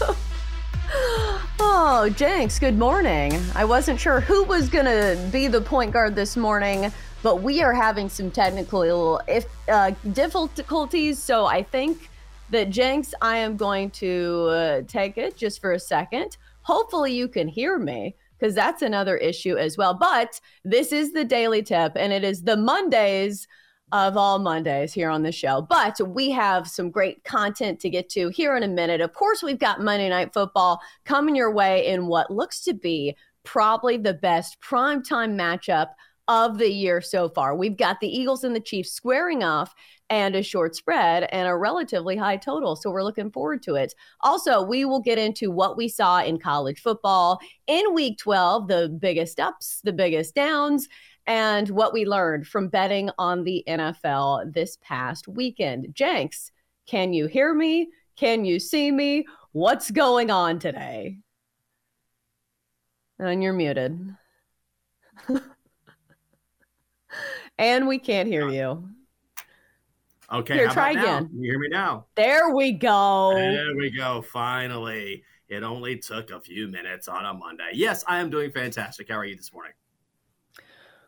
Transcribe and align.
oh, 1.60 2.12
Jenks, 2.16 2.58
good 2.58 2.78
morning. 2.78 3.38
I 3.54 3.64
wasn't 3.64 4.00
sure 4.00 4.20
who 4.20 4.44
was 4.44 4.68
going 4.68 4.84
to 4.86 5.18
be 5.30 5.48
the 5.48 5.60
point 5.60 5.92
guard 5.92 6.14
this 6.14 6.36
morning, 6.36 6.92
but 7.22 7.42
we 7.42 7.62
are 7.62 7.72
having 7.72 8.08
some 8.08 8.30
technical 8.30 9.20
if 9.28 9.46
uh, 9.68 9.92
difficulties. 10.12 11.18
So 11.18 11.46
I 11.46 11.62
think 11.62 12.10
that 12.50 12.70
Jenks, 12.70 13.14
I 13.20 13.38
am 13.38 13.56
going 13.56 13.90
to 13.90 14.48
uh, 14.50 14.82
take 14.86 15.18
it 15.18 15.36
just 15.36 15.60
for 15.60 15.72
a 15.72 15.80
second. 15.80 16.36
Hopefully, 16.62 17.12
you 17.12 17.28
can 17.28 17.48
hear 17.48 17.78
me 17.78 18.14
because 18.38 18.54
that's 18.54 18.82
another 18.82 19.16
issue 19.16 19.56
as 19.56 19.76
well. 19.76 19.94
But 19.94 20.40
this 20.64 20.92
is 20.92 21.12
the 21.12 21.24
daily 21.24 21.62
tip, 21.62 21.92
and 21.96 22.12
it 22.12 22.24
is 22.24 22.42
the 22.42 22.56
Mondays 22.56 23.46
of 23.92 24.16
all 24.16 24.38
Mondays 24.38 24.92
here 24.92 25.10
on 25.10 25.22
the 25.22 25.30
show. 25.30 25.62
But 25.62 26.00
we 26.08 26.30
have 26.30 26.66
some 26.66 26.90
great 26.90 27.22
content 27.24 27.78
to 27.80 27.90
get 27.90 28.08
to 28.10 28.30
here 28.30 28.56
in 28.56 28.62
a 28.62 28.68
minute. 28.68 29.02
Of 29.02 29.12
course, 29.12 29.42
we've 29.42 29.58
got 29.58 29.82
Monday 29.82 30.08
Night 30.08 30.32
Football 30.32 30.80
coming 31.04 31.36
your 31.36 31.52
way 31.52 31.86
in 31.86 32.06
what 32.06 32.30
looks 32.30 32.62
to 32.64 32.72
be 32.72 33.16
probably 33.44 33.98
the 33.98 34.14
best 34.14 34.60
primetime 34.60 35.34
matchup 35.34 35.88
of 36.28 36.56
the 36.56 36.70
year 36.70 37.00
so 37.00 37.28
far. 37.28 37.54
We've 37.54 37.76
got 37.76 38.00
the 38.00 38.08
Eagles 38.08 38.44
and 38.44 38.56
the 38.56 38.60
Chiefs 38.60 38.92
squaring 38.92 39.42
off 39.42 39.74
and 40.08 40.36
a 40.36 40.42
short 40.42 40.76
spread 40.76 41.24
and 41.32 41.48
a 41.48 41.56
relatively 41.56 42.16
high 42.16 42.36
total. 42.36 42.76
So 42.76 42.90
we're 42.90 43.02
looking 43.02 43.30
forward 43.30 43.62
to 43.64 43.74
it. 43.74 43.94
Also, 44.20 44.62
we 44.62 44.84
will 44.84 45.00
get 45.00 45.18
into 45.18 45.50
what 45.50 45.76
we 45.76 45.88
saw 45.88 46.22
in 46.22 46.38
college 46.38 46.80
football 46.80 47.40
in 47.66 47.92
week 47.92 48.18
12, 48.18 48.68
the 48.68 48.88
biggest 49.00 49.40
ups, 49.40 49.80
the 49.84 49.92
biggest 49.92 50.34
downs, 50.34 50.88
and 51.26 51.68
what 51.70 51.92
we 51.92 52.04
learned 52.04 52.46
from 52.46 52.68
betting 52.68 53.10
on 53.18 53.44
the 53.44 53.64
NFL 53.68 54.52
this 54.52 54.78
past 54.82 55.28
weekend. 55.28 55.94
Jenks, 55.94 56.50
can 56.86 57.12
you 57.12 57.26
hear 57.26 57.54
me? 57.54 57.88
Can 58.16 58.44
you 58.44 58.58
see 58.58 58.90
me? 58.90 59.24
What's 59.52 59.90
going 59.90 60.30
on 60.30 60.58
today? 60.58 61.18
And 63.18 63.42
you're 63.42 63.52
muted. 63.52 64.16
and 67.58 67.86
we 67.86 67.98
can't 67.98 68.28
hear 68.28 68.48
you. 68.48 68.88
Okay, 70.32 70.54
Here, 70.54 70.70
try 70.70 70.92
again. 70.92 71.04
Now? 71.04 71.28
You 71.34 71.50
hear 71.50 71.58
me 71.58 71.68
now? 71.68 72.06
There 72.14 72.54
we 72.54 72.72
go. 72.72 73.34
There 73.34 73.76
we 73.76 73.90
go. 73.90 74.22
Finally. 74.22 75.22
It 75.52 75.62
only 75.62 75.98
took 75.98 76.30
a 76.30 76.40
few 76.40 76.66
minutes 76.66 77.08
on 77.08 77.26
a 77.26 77.34
Monday. 77.34 77.72
Yes, 77.74 78.02
I 78.08 78.20
am 78.20 78.30
doing 78.30 78.50
fantastic. 78.50 79.10
How 79.10 79.16
are 79.16 79.26
you 79.26 79.36
this 79.36 79.52
morning? 79.52 79.74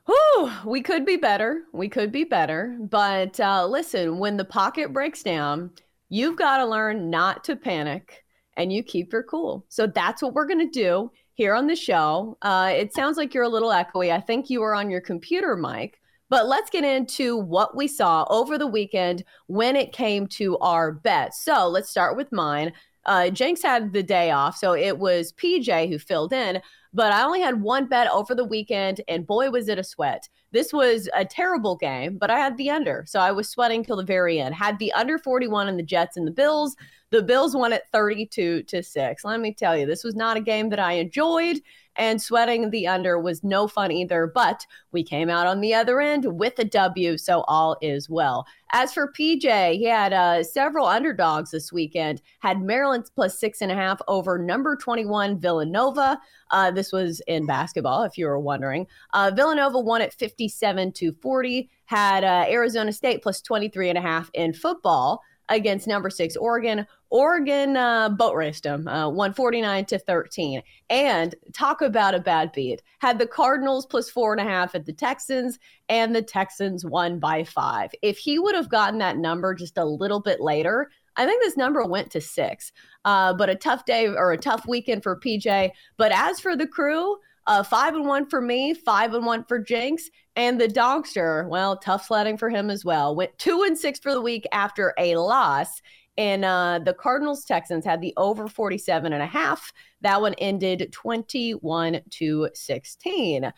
Whew, 0.06 0.50
we 0.66 0.82
could 0.82 1.06
be 1.06 1.16
better. 1.16 1.62
We 1.72 1.88
could 1.88 2.12
be 2.12 2.24
better. 2.24 2.76
But 2.80 3.40
uh, 3.40 3.66
listen, 3.66 4.18
when 4.18 4.36
the 4.36 4.44
pocket 4.44 4.92
breaks 4.92 5.22
down, 5.22 5.70
you've 6.08 6.36
got 6.36 6.58
to 6.58 6.66
learn 6.66 7.10
not 7.10 7.44
to 7.44 7.56
panic 7.56 8.24
and 8.56 8.72
you 8.72 8.82
keep 8.82 9.12
your 9.12 9.22
cool. 9.22 9.64
So 9.68 9.86
that's 9.86 10.22
what 10.22 10.34
we're 10.34 10.46
going 10.46 10.70
to 10.70 10.80
do 10.80 11.10
here 11.34 11.54
on 11.54 11.66
the 11.66 11.76
show. 11.76 12.38
Uh, 12.42 12.72
it 12.74 12.94
sounds 12.94 13.16
like 13.16 13.34
you're 13.34 13.44
a 13.44 13.48
little 13.48 13.70
echoey. 13.70 14.12
I 14.12 14.20
think 14.20 14.50
you 14.50 14.60
were 14.60 14.74
on 14.74 14.90
your 14.90 15.00
computer, 15.00 15.56
Mike. 15.56 16.00
But 16.30 16.46
let's 16.46 16.70
get 16.70 16.84
into 16.84 17.36
what 17.36 17.76
we 17.76 17.86
saw 17.86 18.26
over 18.30 18.58
the 18.58 18.66
weekend 18.66 19.24
when 19.46 19.76
it 19.76 19.92
came 19.92 20.26
to 20.28 20.58
our 20.58 20.92
bets. 20.92 21.44
So 21.44 21.68
let's 21.68 21.90
start 21.90 22.16
with 22.16 22.32
mine. 22.32 22.72
Uh, 23.06 23.28
Jenks 23.30 23.62
had 23.62 23.92
the 23.92 24.02
day 24.02 24.30
off, 24.30 24.56
so 24.56 24.72
it 24.72 24.98
was 24.98 25.32
PJ 25.34 25.88
who 25.90 25.98
filled 25.98 26.32
in. 26.32 26.62
But 26.94 27.12
I 27.12 27.24
only 27.24 27.40
had 27.40 27.60
one 27.60 27.86
bet 27.86 28.08
over 28.08 28.34
the 28.34 28.44
weekend, 28.44 29.00
and 29.08 29.26
boy, 29.26 29.50
was 29.50 29.68
it 29.68 29.80
a 29.80 29.84
sweat. 29.84 30.28
This 30.52 30.72
was 30.72 31.08
a 31.12 31.24
terrible 31.24 31.74
game, 31.74 32.16
but 32.16 32.30
I 32.30 32.38
had 32.38 32.56
the 32.56 32.70
under. 32.70 33.04
So 33.08 33.18
I 33.18 33.32
was 33.32 33.48
sweating 33.48 33.84
till 33.84 33.96
the 33.96 34.04
very 34.04 34.38
end. 34.38 34.54
Had 34.54 34.78
the 34.78 34.92
under 34.92 35.18
41 35.18 35.66
in 35.68 35.76
the 35.76 35.82
Jets 35.82 36.16
and 36.16 36.24
the 36.24 36.30
Bills. 36.30 36.76
The 37.10 37.22
Bills 37.22 37.56
won 37.56 37.72
at 37.72 37.90
32 37.90 38.62
to 38.62 38.82
6. 38.82 39.24
Let 39.24 39.40
me 39.40 39.52
tell 39.52 39.76
you, 39.76 39.86
this 39.86 40.04
was 40.04 40.14
not 40.14 40.36
a 40.36 40.40
game 40.40 40.68
that 40.70 40.78
I 40.78 40.92
enjoyed 40.92 41.60
and 41.96 42.20
sweating 42.20 42.70
the 42.70 42.86
under 42.86 43.18
was 43.18 43.44
no 43.44 43.68
fun 43.68 43.90
either. 43.90 44.26
But 44.26 44.66
we 44.92 45.02
came 45.02 45.30
out 45.30 45.46
on 45.46 45.60
the 45.60 45.74
other 45.74 46.00
end 46.00 46.38
with 46.38 46.58
a 46.58 46.64
W, 46.64 47.16
so 47.18 47.42
all 47.42 47.76
is 47.80 48.08
well. 48.08 48.46
As 48.72 48.92
for 48.92 49.12
PJ, 49.12 49.74
he 49.76 49.84
had 49.84 50.12
uh, 50.12 50.42
several 50.42 50.86
underdogs 50.86 51.50
this 51.52 51.72
weekend. 51.72 52.20
Had 52.40 52.60
Maryland 52.60 53.10
plus 53.14 53.38
six 53.38 53.60
and 53.60 53.70
a 53.70 53.74
half 53.76 54.00
over 54.08 54.38
number 54.38 54.76
21 54.76 55.38
Villanova. 55.38 56.18
Uh, 56.50 56.70
this 56.70 56.92
was 56.92 57.20
in 57.26 57.46
basketball, 57.46 58.02
if 58.02 58.18
you 58.18 58.26
were 58.26 58.40
wondering. 58.40 58.86
Uh, 59.12 59.30
Villanova 59.34 59.78
won 59.78 60.02
at 60.02 60.12
57 60.12 60.92
to 60.92 61.12
40. 61.12 61.70
Had 61.86 62.24
uh, 62.24 62.46
Arizona 62.48 62.92
State 62.92 63.22
plus 63.22 63.40
23 63.40 63.90
and 63.90 63.98
a 63.98 64.00
half 64.00 64.30
in 64.34 64.52
football 64.52 65.22
against 65.48 65.86
number 65.86 66.10
six 66.10 66.36
Oregon. 66.36 66.86
Oregon 67.10 67.76
uh, 67.76 68.08
boat 68.08 68.34
raced 68.34 68.64
them, 68.64 68.88
uh, 68.88 69.08
149 69.08 69.84
to 69.86 69.98
13. 69.98 70.62
And 70.90 71.34
talk 71.52 71.80
about 71.80 72.14
a 72.14 72.18
bad 72.18 72.50
beat. 72.52 72.82
Had 72.98 73.18
the 73.18 73.26
Cardinals 73.26 73.86
plus 73.86 74.10
four 74.10 74.32
and 74.32 74.40
a 74.40 74.50
half 74.50 74.74
at 74.74 74.86
the 74.86 74.92
Texans, 74.92 75.58
and 75.88 76.14
the 76.14 76.22
Texans 76.22 76.84
won 76.84 77.18
by 77.18 77.44
five. 77.44 77.92
If 78.02 78.18
he 78.18 78.38
would 78.38 78.54
have 78.54 78.68
gotten 78.68 78.98
that 78.98 79.16
number 79.16 79.54
just 79.54 79.78
a 79.78 79.84
little 79.84 80.20
bit 80.20 80.40
later, 80.40 80.90
I 81.16 81.26
think 81.26 81.42
this 81.42 81.56
number 81.56 81.84
went 81.84 82.10
to 82.12 82.20
six. 82.20 82.72
Uh, 83.04 83.34
but 83.34 83.50
a 83.50 83.54
tough 83.54 83.84
day 83.84 84.08
or 84.08 84.32
a 84.32 84.38
tough 84.38 84.66
weekend 84.66 85.02
for 85.02 85.18
PJ. 85.18 85.70
But 85.96 86.12
as 86.12 86.40
for 86.40 86.56
the 86.56 86.66
crew, 86.66 87.16
uh, 87.46 87.62
five 87.62 87.94
and 87.94 88.06
one 88.06 88.26
for 88.26 88.40
me, 88.40 88.74
five 88.74 89.14
and 89.14 89.26
one 89.26 89.44
for 89.44 89.58
Jenks, 89.58 90.08
and 90.36 90.60
the 90.60 90.68
Dogster. 90.68 91.48
Well, 91.48 91.76
tough 91.76 92.06
sledding 92.06 92.36
for 92.36 92.50
him 92.50 92.70
as 92.70 92.84
well. 92.84 93.14
Went 93.14 93.36
two 93.38 93.62
and 93.62 93.78
six 93.78 93.98
for 93.98 94.12
the 94.12 94.22
week 94.22 94.46
after 94.52 94.94
a 94.98 95.16
loss. 95.16 95.80
And 96.16 96.44
uh, 96.44 96.80
the 96.84 96.94
Cardinals 96.94 97.44
Texans 97.44 97.84
had 97.84 98.00
the 98.00 98.14
over 98.16 98.46
47 98.46 99.12
and 99.12 99.22
a 99.22 99.26
half. 99.26 99.72
That 100.00 100.20
one 100.20 100.34
ended 100.34 100.92
21 100.92 102.00
to 102.10 102.48
16. 102.54 103.44
Uh, 103.44 103.50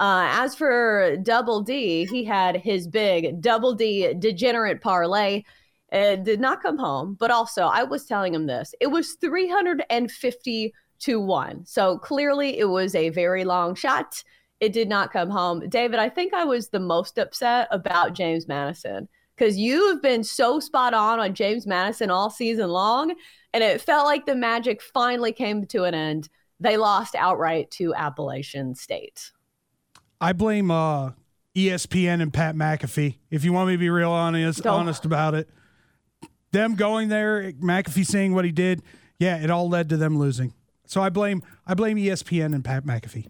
as 0.00 0.54
for 0.54 1.16
Double 1.22 1.60
D, 1.60 2.06
he 2.06 2.24
had 2.24 2.56
his 2.56 2.86
big 2.86 3.40
Double 3.40 3.74
D 3.74 4.14
degenerate 4.14 4.80
parlay. 4.80 5.42
It 5.92 6.24
did 6.24 6.40
not 6.40 6.62
come 6.62 6.78
home, 6.78 7.16
but 7.18 7.30
also 7.30 7.66
I 7.66 7.84
was 7.84 8.06
telling 8.06 8.34
him 8.34 8.46
this. 8.46 8.74
It 8.80 8.88
was 8.88 9.16
350 9.20 10.74
to 11.00 11.20
1. 11.20 11.66
So 11.66 11.98
clearly 11.98 12.58
it 12.58 12.68
was 12.68 12.94
a 12.94 13.10
very 13.10 13.44
long 13.44 13.74
shot. 13.74 14.22
It 14.64 14.72
did 14.72 14.88
not 14.88 15.12
come 15.12 15.28
home. 15.28 15.68
David, 15.68 15.98
I 15.98 16.08
think 16.08 16.32
I 16.32 16.44
was 16.44 16.68
the 16.68 16.80
most 16.80 17.18
upset 17.18 17.68
about 17.70 18.14
James 18.14 18.48
Madison 18.48 19.10
because 19.36 19.58
you 19.58 19.90
have 19.90 20.00
been 20.00 20.24
so 20.24 20.58
spot 20.58 20.94
on 20.94 21.20
on 21.20 21.34
James 21.34 21.66
Madison 21.66 22.10
all 22.10 22.30
season 22.30 22.70
long. 22.70 23.14
And 23.52 23.62
it 23.62 23.82
felt 23.82 24.06
like 24.06 24.24
the 24.24 24.34
magic 24.34 24.80
finally 24.80 25.32
came 25.32 25.66
to 25.66 25.84
an 25.84 25.92
end. 25.92 26.30
They 26.60 26.78
lost 26.78 27.14
outright 27.14 27.70
to 27.72 27.94
Appalachian 27.94 28.74
State. 28.74 29.32
I 30.18 30.32
blame 30.32 30.70
uh, 30.70 31.10
ESPN 31.54 32.22
and 32.22 32.32
Pat 32.32 32.54
McAfee. 32.56 33.18
If 33.30 33.44
you 33.44 33.52
want 33.52 33.68
me 33.68 33.74
to 33.74 33.78
be 33.78 33.90
real 33.90 34.12
honest, 34.12 34.62
Don't. 34.62 34.80
honest 34.80 35.04
about 35.04 35.34
it, 35.34 35.50
them 36.52 36.74
going 36.74 37.10
there, 37.10 37.52
McAfee 37.52 38.06
saying 38.06 38.32
what 38.32 38.46
he 38.46 38.50
did, 38.50 38.80
yeah, 39.18 39.44
it 39.44 39.50
all 39.50 39.68
led 39.68 39.90
to 39.90 39.98
them 39.98 40.16
losing. 40.18 40.54
So 40.86 41.02
I 41.02 41.10
blame 41.10 41.42
I 41.66 41.74
blame 41.74 41.98
ESPN 41.98 42.54
and 42.54 42.64
Pat 42.64 42.86
McAfee. 42.86 43.26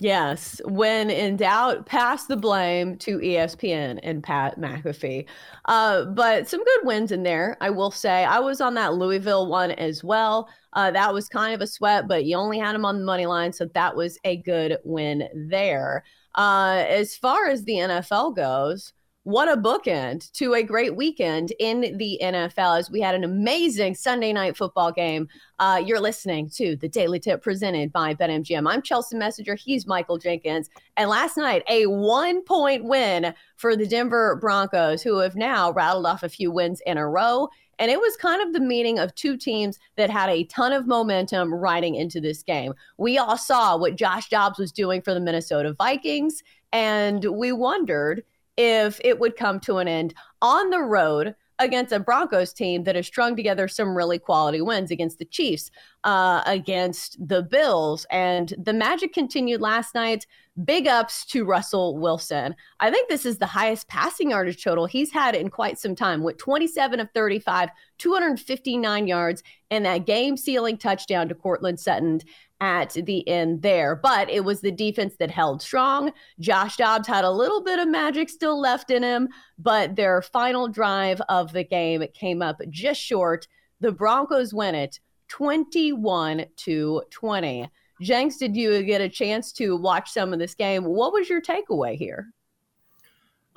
Yes. 0.00 0.60
When 0.64 1.10
in 1.10 1.36
doubt, 1.36 1.84
pass 1.84 2.26
the 2.26 2.36
blame 2.36 2.96
to 2.98 3.18
ESPN 3.18 4.00
and 4.02 4.22
Pat 4.22 4.58
McAfee. 4.58 5.26
Uh, 5.66 6.06
but 6.06 6.48
some 6.48 6.64
good 6.64 6.80
wins 6.86 7.12
in 7.12 7.22
there, 7.22 7.58
I 7.60 7.70
will 7.70 7.90
say. 7.90 8.24
I 8.24 8.38
was 8.38 8.60
on 8.62 8.74
that 8.74 8.94
Louisville 8.94 9.48
one 9.48 9.70
as 9.72 10.02
well. 10.02 10.48
Uh, 10.72 10.90
that 10.92 11.12
was 11.12 11.28
kind 11.28 11.54
of 11.54 11.60
a 11.60 11.66
sweat, 11.66 12.08
but 12.08 12.24
you 12.24 12.36
only 12.36 12.58
had 12.58 12.74
them 12.74 12.86
on 12.86 13.00
the 13.00 13.04
money 13.04 13.26
line. 13.26 13.52
So 13.52 13.66
that 13.74 13.94
was 13.94 14.18
a 14.24 14.38
good 14.38 14.78
win 14.84 15.28
there. 15.50 16.04
Uh, 16.34 16.84
as 16.88 17.14
far 17.14 17.48
as 17.48 17.64
the 17.64 17.74
NFL 17.74 18.34
goes, 18.34 18.94
what 19.24 19.48
a 19.48 19.56
bookend 19.56 20.32
to 20.32 20.54
a 20.54 20.64
great 20.64 20.96
weekend 20.96 21.52
in 21.60 21.96
the 21.96 22.18
NFL 22.20 22.80
as 22.80 22.90
we 22.90 23.00
had 23.00 23.14
an 23.14 23.22
amazing 23.22 23.94
Sunday 23.94 24.32
night 24.32 24.56
football 24.56 24.90
game. 24.90 25.28
Uh, 25.60 25.80
you're 25.84 26.00
listening 26.00 26.50
to 26.50 26.74
the 26.74 26.88
Daily 26.88 27.20
Tip 27.20 27.40
presented 27.40 27.92
by 27.92 28.14
BetMGM. 28.14 28.68
I'm 28.68 28.82
Chelsea 28.82 29.16
Messenger. 29.16 29.54
He's 29.54 29.86
Michael 29.86 30.18
Jenkins. 30.18 30.70
And 30.96 31.08
last 31.08 31.36
night, 31.36 31.62
a 31.68 31.86
one 31.86 32.42
point 32.42 32.84
win 32.84 33.32
for 33.54 33.76
the 33.76 33.86
Denver 33.86 34.36
Broncos, 34.40 35.02
who 35.02 35.18
have 35.18 35.36
now 35.36 35.70
rattled 35.70 36.06
off 36.06 36.24
a 36.24 36.28
few 36.28 36.50
wins 36.50 36.82
in 36.84 36.98
a 36.98 37.08
row. 37.08 37.48
And 37.78 37.92
it 37.92 38.00
was 38.00 38.16
kind 38.16 38.42
of 38.42 38.52
the 38.52 38.60
meeting 38.60 38.98
of 38.98 39.14
two 39.14 39.36
teams 39.36 39.78
that 39.96 40.10
had 40.10 40.30
a 40.30 40.44
ton 40.44 40.72
of 40.72 40.88
momentum 40.88 41.54
riding 41.54 41.94
into 41.94 42.20
this 42.20 42.42
game. 42.42 42.74
We 42.98 43.18
all 43.18 43.38
saw 43.38 43.76
what 43.76 43.94
Josh 43.94 44.28
Dobbs 44.30 44.58
was 44.58 44.72
doing 44.72 45.00
for 45.00 45.14
the 45.14 45.20
Minnesota 45.20 45.72
Vikings, 45.74 46.42
and 46.72 47.24
we 47.24 47.52
wondered 47.52 48.24
if 48.56 49.00
it 49.04 49.18
would 49.18 49.36
come 49.36 49.60
to 49.60 49.78
an 49.78 49.88
end 49.88 50.14
on 50.40 50.70
the 50.70 50.80
road 50.80 51.34
against 51.62 51.92
a 51.92 52.00
Broncos 52.00 52.52
team 52.52 52.84
that 52.84 52.96
has 52.96 53.06
strung 53.06 53.36
together 53.36 53.68
some 53.68 53.96
really 53.96 54.18
quality 54.18 54.60
wins 54.60 54.90
against 54.90 55.18
the 55.18 55.24
Chiefs, 55.24 55.70
uh, 56.04 56.42
against 56.46 57.16
the 57.26 57.42
Bills. 57.42 58.04
And 58.10 58.52
the 58.58 58.72
magic 58.72 59.12
continued 59.12 59.60
last 59.60 59.94
night. 59.94 60.26
Big 60.64 60.86
ups 60.86 61.24
to 61.26 61.46
Russell 61.46 61.96
Wilson. 61.96 62.54
I 62.80 62.90
think 62.90 63.08
this 63.08 63.24
is 63.24 63.38
the 63.38 63.46
highest 63.46 63.88
passing 63.88 64.30
yardage 64.30 64.62
total 64.62 64.84
he's 64.84 65.10
had 65.10 65.34
in 65.34 65.48
quite 65.48 65.78
some 65.78 65.94
time 65.94 66.22
with 66.22 66.36
27 66.36 67.00
of 67.00 67.08
35, 67.14 67.70
259 67.96 69.06
yards, 69.06 69.42
and 69.70 69.86
that 69.86 70.04
game 70.04 70.36
sealing 70.36 70.76
touchdown 70.76 71.28
to 71.28 71.34
Courtland 71.34 71.80
Sutton 71.80 72.20
at 72.62 72.92
the 72.92 73.28
end 73.28 73.60
there. 73.60 73.96
But 73.96 74.30
it 74.30 74.44
was 74.44 74.60
the 74.60 74.70
defense 74.70 75.16
that 75.18 75.32
held 75.32 75.60
strong. 75.60 76.12
Josh 76.38 76.76
Dobbs 76.76 77.08
had 77.08 77.24
a 77.24 77.30
little 77.30 77.60
bit 77.60 77.80
of 77.80 77.88
magic 77.88 78.28
still 78.30 78.58
left 78.58 78.92
in 78.92 79.02
him, 79.02 79.28
but 79.58 79.96
their 79.96 80.22
final 80.22 80.68
drive 80.68 81.20
of 81.28 81.52
the 81.52 81.64
game 81.64 82.04
came 82.14 82.40
up 82.40 82.60
just 82.70 83.00
short. 83.00 83.48
The 83.80 83.90
Broncos 83.90 84.54
win 84.54 84.76
it 84.76 85.00
21 85.28 86.46
to 86.58 87.02
20. 87.10 87.68
Jenks, 88.00 88.36
did 88.36 88.56
you 88.56 88.82
get 88.84 89.00
a 89.00 89.08
chance 89.08 89.52
to 89.54 89.76
watch 89.76 90.12
some 90.12 90.32
of 90.32 90.38
this 90.38 90.54
game? 90.54 90.84
What 90.84 91.12
was 91.12 91.28
your 91.28 91.42
takeaway 91.42 91.96
here? 91.96 92.28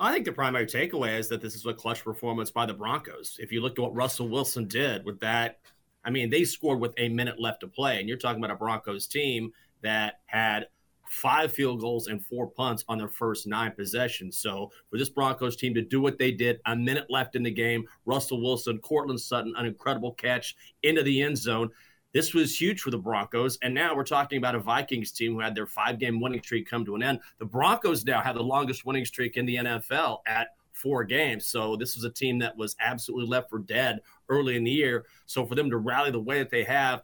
I 0.00 0.12
think 0.12 0.24
the 0.24 0.32
primary 0.32 0.66
takeaway 0.66 1.16
is 1.18 1.28
that 1.28 1.40
this 1.40 1.54
is 1.54 1.64
a 1.64 1.72
clutch 1.72 2.02
performance 2.02 2.50
by 2.50 2.66
the 2.66 2.74
Broncos. 2.74 3.36
If 3.40 3.52
you 3.52 3.60
look 3.60 3.78
at 3.78 3.82
what 3.82 3.94
Russell 3.94 4.28
Wilson 4.28 4.66
did 4.66 5.04
with 5.04 5.20
that, 5.20 5.60
I 6.06 6.10
mean, 6.10 6.30
they 6.30 6.44
scored 6.44 6.80
with 6.80 6.94
a 6.98 7.08
minute 7.08 7.40
left 7.40 7.60
to 7.60 7.68
play, 7.68 7.98
and 7.98 8.08
you're 8.08 8.16
talking 8.16 8.42
about 8.42 8.54
a 8.54 8.58
Broncos 8.58 9.08
team 9.08 9.52
that 9.82 10.20
had 10.26 10.68
five 11.08 11.52
field 11.52 11.80
goals 11.80 12.06
and 12.06 12.24
four 12.24 12.46
punts 12.46 12.84
on 12.88 12.98
their 12.98 13.08
first 13.08 13.46
nine 13.46 13.72
possessions. 13.72 14.38
So 14.38 14.70
for 14.90 14.98
this 14.98 15.08
Broncos 15.08 15.56
team 15.56 15.74
to 15.74 15.82
do 15.82 16.00
what 16.00 16.18
they 16.18 16.32
did, 16.32 16.60
a 16.66 16.76
minute 16.76 17.06
left 17.08 17.36
in 17.36 17.42
the 17.42 17.50
game, 17.50 17.84
Russell 18.04 18.42
Wilson, 18.42 18.78
Courtland 18.78 19.20
Sutton, 19.20 19.54
an 19.56 19.66
incredible 19.66 20.12
catch 20.12 20.56
into 20.82 21.02
the 21.02 21.22
end 21.22 21.38
zone. 21.38 21.70
This 22.12 22.34
was 22.34 22.58
huge 22.58 22.80
for 22.80 22.90
the 22.90 22.98
Broncos. 22.98 23.58
And 23.62 23.74
now 23.74 23.94
we're 23.94 24.04
talking 24.04 24.38
about 24.38 24.54
a 24.54 24.60
Vikings 24.60 25.12
team 25.12 25.34
who 25.34 25.40
had 25.40 25.54
their 25.54 25.66
five 25.66 25.98
game 25.98 26.20
winning 26.20 26.42
streak 26.42 26.68
come 26.68 26.84
to 26.86 26.94
an 26.94 27.02
end. 27.02 27.20
The 27.38 27.44
Broncos 27.44 28.04
now 28.04 28.20
have 28.20 28.36
the 28.36 28.42
longest 28.42 28.86
winning 28.86 29.04
streak 29.04 29.36
in 29.36 29.44
the 29.44 29.56
NFL 29.56 30.20
at 30.26 30.48
four 30.72 31.04
games. 31.04 31.46
So 31.46 31.76
this 31.76 31.94
was 31.94 32.04
a 32.04 32.10
team 32.10 32.38
that 32.38 32.56
was 32.56 32.76
absolutely 32.80 33.28
left 33.28 33.50
for 33.50 33.58
dead 33.58 34.00
early 34.28 34.56
in 34.56 34.64
the 34.64 34.70
year. 34.70 35.06
So 35.26 35.46
for 35.46 35.54
them 35.54 35.70
to 35.70 35.76
rally 35.76 36.10
the 36.10 36.20
way 36.20 36.38
that 36.38 36.50
they 36.50 36.64
have 36.64 37.02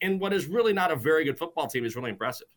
in 0.00 0.18
what 0.18 0.32
is 0.32 0.46
really 0.46 0.72
not 0.72 0.90
a 0.90 0.96
very 0.96 1.24
good 1.24 1.38
football 1.38 1.66
team 1.66 1.84
is 1.84 1.96
really 1.96 2.10
impressive. 2.10 2.48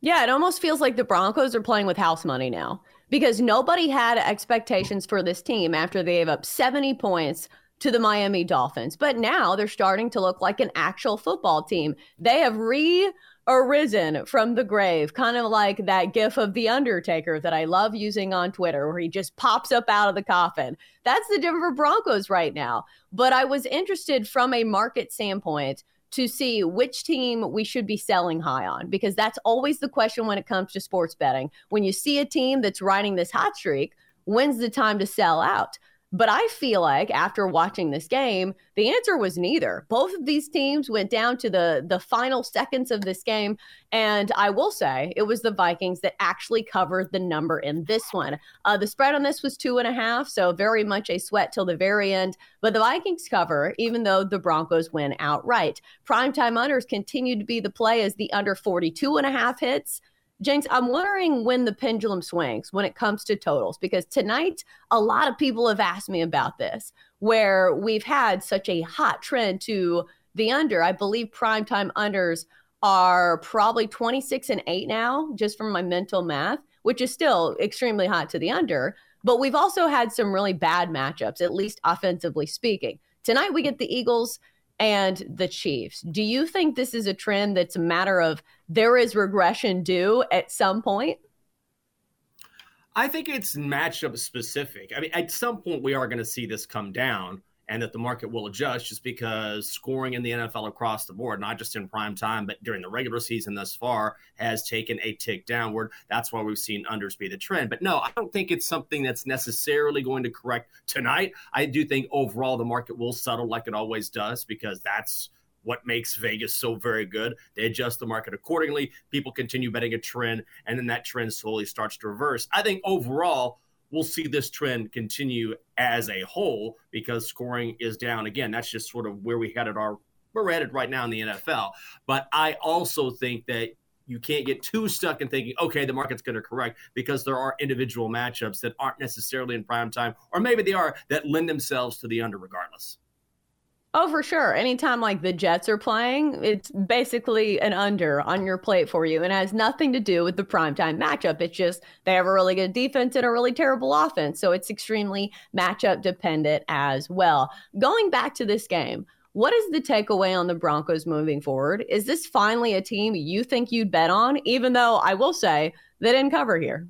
Yeah, 0.00 0.22
it 0.24 0.30
almost 0.30 0.60
feels 0.60 0.80
like 0.80 0.96
the 0.96 1.04
Broncos 1.04 1.54
are 1.54 1.62
playing 1.62 1.86
with 1.86 1.96
house 1.96 2.24
money 2.24 2.50
now 2.50 2.82
because 3.08 3.40
nobody 3.40 3.88
had 3.88 4.18
expectations 4.18 5.06
for 5.06 5.22
this 5.22 5.42
team 5.42 5.74
after 5.74 6.02
they 6.02 6.14
gave 6.14 6.28
up 6.28 6.44
70 6.44 6.94
points 6.94 7.48
to 7.78 7.90
the 7.90 8.00
Miami 8.00 8.42
Dolphins. 8.42 8.96
But 8.96 9.16
now 9.16 9.54
they're 9.54 9.68
starting 9.68 10.10
to 10.10 10.20
look 10.20 10.40
like 10.40 10.60
an 10.60 10.70
actual 10.74 11.16
football 11.16 11.62
team. 11.62 11.94
They 12.18 12.40
have 12.40 12.56
re 12.56 13.12
arisen 13.48 14.24
from 14.26 14.54
the 14.54 14.64
grave, 14.64 15.14
kind 15.14 15.36
of 15.36 15.50
like 15.50 15.84
that 15.86 16.12
gif 16.12 16.36
of 16.36 16.54
The 16.54 16.68
Undertaker 16.68 17.40
that 17.40 17.52
I 17.52 17.64
love 17.64 17.94
using 17.94 18.32
on 18.32 18.52
Twitter, 18.52 18.88
where 18.88 18.98
he 18.98 19.08
just 19.08 19.36
pops 19.36 19.72
up 19.72 19.84
out 19.88 20.08
of 20.08 20.14
the 20.14 20.22
coffin. 20.22 20.76
That's 21.04 21.28
the 21.28 21.38
Denver 21.40 21.72
Broncos 21.72 22.30
right 22.30 22.54
now. 22.54 22.84
But 23.12 23.32
I 23.32 23.44
was 23.44 23.66
interested 23.66 24.28
from 24.28 24.54
a 24.54 24.64
market 24.64 25.12
standpoint 25.12 25.84
to 26.12 26.28
see 26.28 26.62
which 26.62 27.04
team 27.04 27.52
we 27.52 27.64
should 27.64 27.86
be 27.86 27.96
selling 27.96 28.40
high 28.40 28.66
on 28.66 28.88
because 28.88 29.14
that's 29.14 29.38
always 29.44 29.80
the 29.80 29.88
question 29.88 30.26
when 30.26 30.38
it 30.38 30.46
comes 30.46 30.72
to 30.72 30.80
sports 30.80 31.14
betting. 31.14 31.50
When 31.70 31.84
you 31.84 31.92
see 31.92 32.18
a 32.18 32.24
team 32.24 32.60
that's 32.60 32.82
riding 32.82 33.16
this 33.16 33.30
hot 33.30 33.56
streak, 33.56 33.94
when's 34.24 34.58
the 34.58 34.70
time 34.70 34.98
to 34.98 35.06
sell 35.06 35.40
out? 35.40 35.78
But 36.14 36.28
I 36.28 36.46
feel 36.48 36.82
like 36.82 37.10
after 37.10 37.46
watching 37.46 37.90
this 37.90 38.06
game, 38.06 38.54
the 38.76 38.90
answer 38.90 39.16
was 39.16 39.38
neither. 39.38 39.86
Both 39.88 40.14
of 40.14 40.26
these 40.26 40.46
teams 40.46 40.90
went 40.90 41.10
down 41.10 41.38
to 41.38 41.48
the 41.48 41.84
the 41.86 41.98
final 41.98 42.42
seconds 42.42 42.90
of 42.90 43.00
this 43.00 43.22
game, 43.22 43.56
and 43.92 44.30
I 44.36 44.50
will 44.50 44.70
say 44.70 45.14
it 45.16 45.22
was 45.22 45.40
the 45.40 45.50
Vikings 45.50 46.00
that 46.00 46.14
actually 46.20 46.64
covered 46.64 47.10
the 47.12 47.18
number 47.18 47.58
in 47.58 47.84
this 47.84 48.12
one. 48.12 48.38
Uh, 48.66 48.76
the 48.76 48.86
spread 48.86 49.14
on 49.14 49.22
this 49.22 49.42
was 49.42 49.56
two 49.56 49.78
and 49.78 49.88
a 49.88 49.92
half, 49.92 50.28
so 50.28 50.52
very 50.52 50.84
much 50.84 51.08
a 51.08 51.18
sweat 51.18 51.50
till 51.50 51.64
the 51.64 51.76
very 51.76 52.12
end. 52.12 52.36
But 52.60 52.74
the 52.74 52.80
Vikings 52.80 53.26
cover, 53.30 53.74
even 53.78 54.02
though 54.02 54.22
the 54.22 54.38
Broncos 54.38 54.92
win 54.92 55.16
outright. 55.18 55.80
Primetime 56.04 56.58
unders 56.58 56.86
continue 56.86 57.38
to 57.38 57.44
be 57.44 57.60
the 57.60 57.70
play 57.70 58.02
as 58.02 58.14
the 58.16 58.30
under 58.34 58.54
42 58.54 59.16
and 59.16 59.26
a 59.26 59.30
half 59.30 59.60
hits. 59.60 60.02
James, 60.42 60.66
I'm 60.70 60.88
wondering 60.88 61.44
when 61.44 61.64
the 61.64 61.72
pendulum 61.72 62.20
swings 62.20 62.72
when 62.72 62.84
it 62.84 62.96
comes 62.96 63.22
to 63.24 63.36
totals, 63.36 63.78
because 63.78 64.04
tonight 64.04 64.64
a 64.90 65.00
lot 65.00 65.28
of 65.28 65.38
people 65.38 65.68
have 65.68 65.78
asked 65.78 66.10
me 66.10 66.20
about 66.20 66.58
this, 66.58 66.92
where 67.20 67.72
we've 67.74 68.02
had 68.02 68.42
such 68.42 68.68
a 68.68 68.80
hot 68.82 69.22
trend 69.22 69.60
to 69.62 70.04
the 70.34 70.50
under. 70.50 70.82
I 70.82 70.90
believe 70.90 71.28
primetime 71.28 71.92
unders 71.92 72.46
are 72.82 73.38
probably 73.38 73.86
26 73.86 74.50
and 74.50 74.62
8 74.66 74.88
now, 74.88 75.28
just 75.36 75.56
from 75.56 75.70
my 75.70 75.82
mental 75.82 76.22
math, 76.22 76.58
which 76.82 77.00
is 77.00 77.12
still 77.12 77.56
extremely 77.60 78.08
hot 78.08 78.28
to 78.30 78.40
the 78.40 78.50
under. 78.50 78.96
But 79.22 79.38
we've 79.38 79.54
also 79.54 79.86
had 79.86 80.10
some 80.10 80.32
really 80.32 80.52
bad 80.52 80.88
matchups, 80.88 81.40
at 81.40 81.54
least 81.54 81.80
offensively 81.84 82.46
speaking. 82.46 82.98
Tonight 83.22 83.54
we 83.54 83.62
get 83.62 83.78
the 83.78 83.94
Eagles 83.94 84.40
and 84.78 85.22
the 85.28 85.48
Chiefs. 85.48 86.00
Do 86.00 86.22
you 86.22 86.46
think 86.46 86.74
this 86.74 86.94
is 86.94 87.06
a 87.06 87.14
trend 87.14 87.56
that's 87.56 87.76
a 87.76 87.80
matter 87.80 88.20
of 88.20 88.42
there 88.68 88.96
is 88.96 89.14
regression 89.14 89.82
due 89.82 90.24
at 90.32 90.50
some 90.50 90.82
point? 90.82 91.18
I 92.94 93.08
think 93.08 93.28
it's 93.28 93.56
matchup 93.56 94.18
specific. 94.18 94.92
I 94.94 95.00
mean, 95.00 95.10
at 95.12 95.30
some 95.30 95.62
point, 95.62 95.82
we 95.82 95.94
are 95.94 96.06
going 96.06 96.18
to 96.18 96.24
see 96.24 96.46
this 96.46 96.66
come 96.66 96.92
down 96.92 97.42
and 97.68 97.82
that 97.82 97.92
the 97.92 97.98
market 97.98 98.30
will 98.30 98.46
adjust 98.46 98.86
just 98.86 99.02
because 99.02 99.68
scoring 99.68 100.14
in 100.14 100.22
the 100.22 100.30
NFL 100.30 100.68
across 100.68 101.06
the 101.06 101.12
board, 101.12 101.40
not 101.40 101.58
just 101.58 101.76
in 101.76 101.88
prime 101.88 102.14
time, 102.14 102.46
but 102.46 102.62
during 102.62 102.82
the 102.82 102.88
regular 102.88 103.20
season 103.20 103.54
thus 103.54 103.74
far, 103.74 104.16
has 104.36 104.68
taken 104.68 104.98
a 105.02 105.14
tick 105.14 105.46
downward. 105.46 105.92
That's 106.08 106.32
why 106.32 106.42
we've 106.42 106.58
seen 106.58 106.84
unders 106.90 107.16
be 107.16 107.28
the 107.28 107.36
trend. 107.36 107.70
But 107.70 107.82
no, 107.82 107.98
I 107.98 108.10
don't 108.16 108.32
think 108.32 108.50
it's 108.50 108.66
something 108.66 109.02
that's 109.02 109.26
necessarily 109.26 110.02
going 110.02 110.22
to 110.24 110.30
correct 110.30 110.70
tonight. 110.86 111.32
I 111.52 111.66
do 111.66 111.84
think 111.84 112.08
overall 112.10 112.56
the 112.56 112.64
market 112.64 112.98
will 112.98 113.12
settle 113.12 113.46
like 113.46 113.66
it 113.66 113.74
always 113.74 114.08
does 114.08 114.44
because 114.44 114.80
that's 114.80 115.30
what 115.64 115.86
makes 115.86 116.16
Vegas 116.16 116.54
so 116.54 116.74
very 116.74 117.06
good. 117.06 117.34
They 117.54 117.66
adjust 117.66 118.00
the 118.00 118.06
market 118.06 118.34
accordingly. 118.34 118.92
People 119.10 119.32
continue 119.32 119.70
betting 119.70 119.94
a 119.94 119.98
trend, 119.98 120.44
and 120.66 120.78
then 120.78 120.86
that 120.86 121.04
trend 121.04 121.32
slowly 121.32 121.64
starts 121.64 121.96
to 121.98 122.08
reverse. 122.08 122.48
I 122.52 122.62
think 122.62 122.80
overall, 122.84 123.60
we'll 123.92 124.02
see 124.02 124.26
this 124.26 124.50
trend 124.50 124.90
continue 124.90 125.54
as 125.78 126.08
a 126.08 126.22
whole 126.22 126.76
because 126.90 127.28
scoring 127.28 127.76
is 127.78 127.96
down 127.96 128.26
again. 128.26 128.50
That's 128.50 128.70
just 128.70 128.90
sort 128.90 129.06
of 129.06 129.22
where 129.22 129.38
we 129.38 129.52
headed 129.54 129.76
our 129.76 129.98
where 130.32 130.44
we're 130.44 130.52
headed 130.52 130.72
right 130.72 130.88
now 130.88 131.04
in 131.04 131.10
the 131.10 131.20
NFL. 131.20 131.72
But 132.06 132.26
I 132.32 132.56
also 132.62 133.10
think 133.10 133.44
that 133.46 133.68
you 134.06 134.18
can't 134.18 134.46
get 134.46 134.62
too 134.62 134.88
stuck 134.88 135.20
in 135.20 135.28
thinking, 135.28 135.52
okay, 135.60 135.84
the 135.84 135.92
market's 135.92 136.22
going 136.22 136.34
to 136.34 136.42
correct 136.42 136.78
because 136.94 137.22
there 137.22 137.38
are 137.38 137.54
individual 137.60 138.08
matchups 138.08 138.60
that 138.60 138.74
aren't 138.78 138.98
necessarily 138.98 139.54
in 139.54 139.62
prime 139.62 139.90
time, 139.90 140.14
or 140.32 140.40
maybe 140.40 140.62
they 140.62 140.72
are 140.72 140.96
that 141.08 141.26
lend 141.26 141.48
themselves 141.48 141.98
to 141.98 142.08
the 142.08 142.20
under 142.20 142.38
regardless. 142.38 142.98
Oh, 143.94 144.08
for 144.08 144.22
sure. 144.22 144.54
Anytime 144.54 145.02
like 145.02 145.20
the 145.20 145.34
Jets 145.34 145.68
are 145.68 145.76
playing, 145.76 146.42
it's 146.42 146.70
basically 146.70 147.60
an 147.60 147.74
under 147.74 148.22
on 148.22 148.46
your 148.46 148.56
plate 148.56 148.88
for 148.88 149.04
you 149.04 149.22
and 149.22 149.30
has 149.30 149.52
nothing 149.52 149.92
to 149.92 150.00
do 150.00 150.24
with 150.24 150.38
the 150.38 150.44
primetime 150.44 150.98
matchup. 150.98 151.42
It's 151.42 151.56
just 151.56 151.84
they 152.04 152.14
have 152.14 152.24
a 152.24 152.32
really 152.32 152.54
good 152.54 152.72
defense 152.72 153.16
and 153.16 153.26
a 153.26 153.30
really 153.30 153.52
terrible 153.52 153.92
offense. 153.92 154.40
So 154.40 154.52
it's 154.52 154.70
extremely 154.70 155.30
matchup 155.54 156.00
dependent 156.00 156.64
as 156.68 157.10
well. 157.10 157.50
Going 157.78 158.08
back 158.08 158.34
to 158.36 158.46
this 158.46 158.66
game, 158.66 159.04
what 159.34 159.52
is 159.52 159.70
the 159.70 159.80
takeaway 159.82 160.38
on 160.38 160.46
the 160.46 160.54
Broncos 160.54 161.06
moving 161.06 161.42
forward? 161.42 161.84
Is 161.90 162.06
this 162.06 162.26
finally 162.26 162.72
a 162.72 162.80
team 162.80 163.14
you 163.14 163.44
think 163.44 163.70
you'd 163.70 163.90
bet 163.90 164.08
on, 164.08 164.38
even 164.46 164.72
though 164.72 164.96
I 164.96 165.12
will 165.12 165.34
say 165.34 165.74
they 166.00 166.12
didn't 166.12 166.30
cover 166.30 166.58
here? 166.58 166.88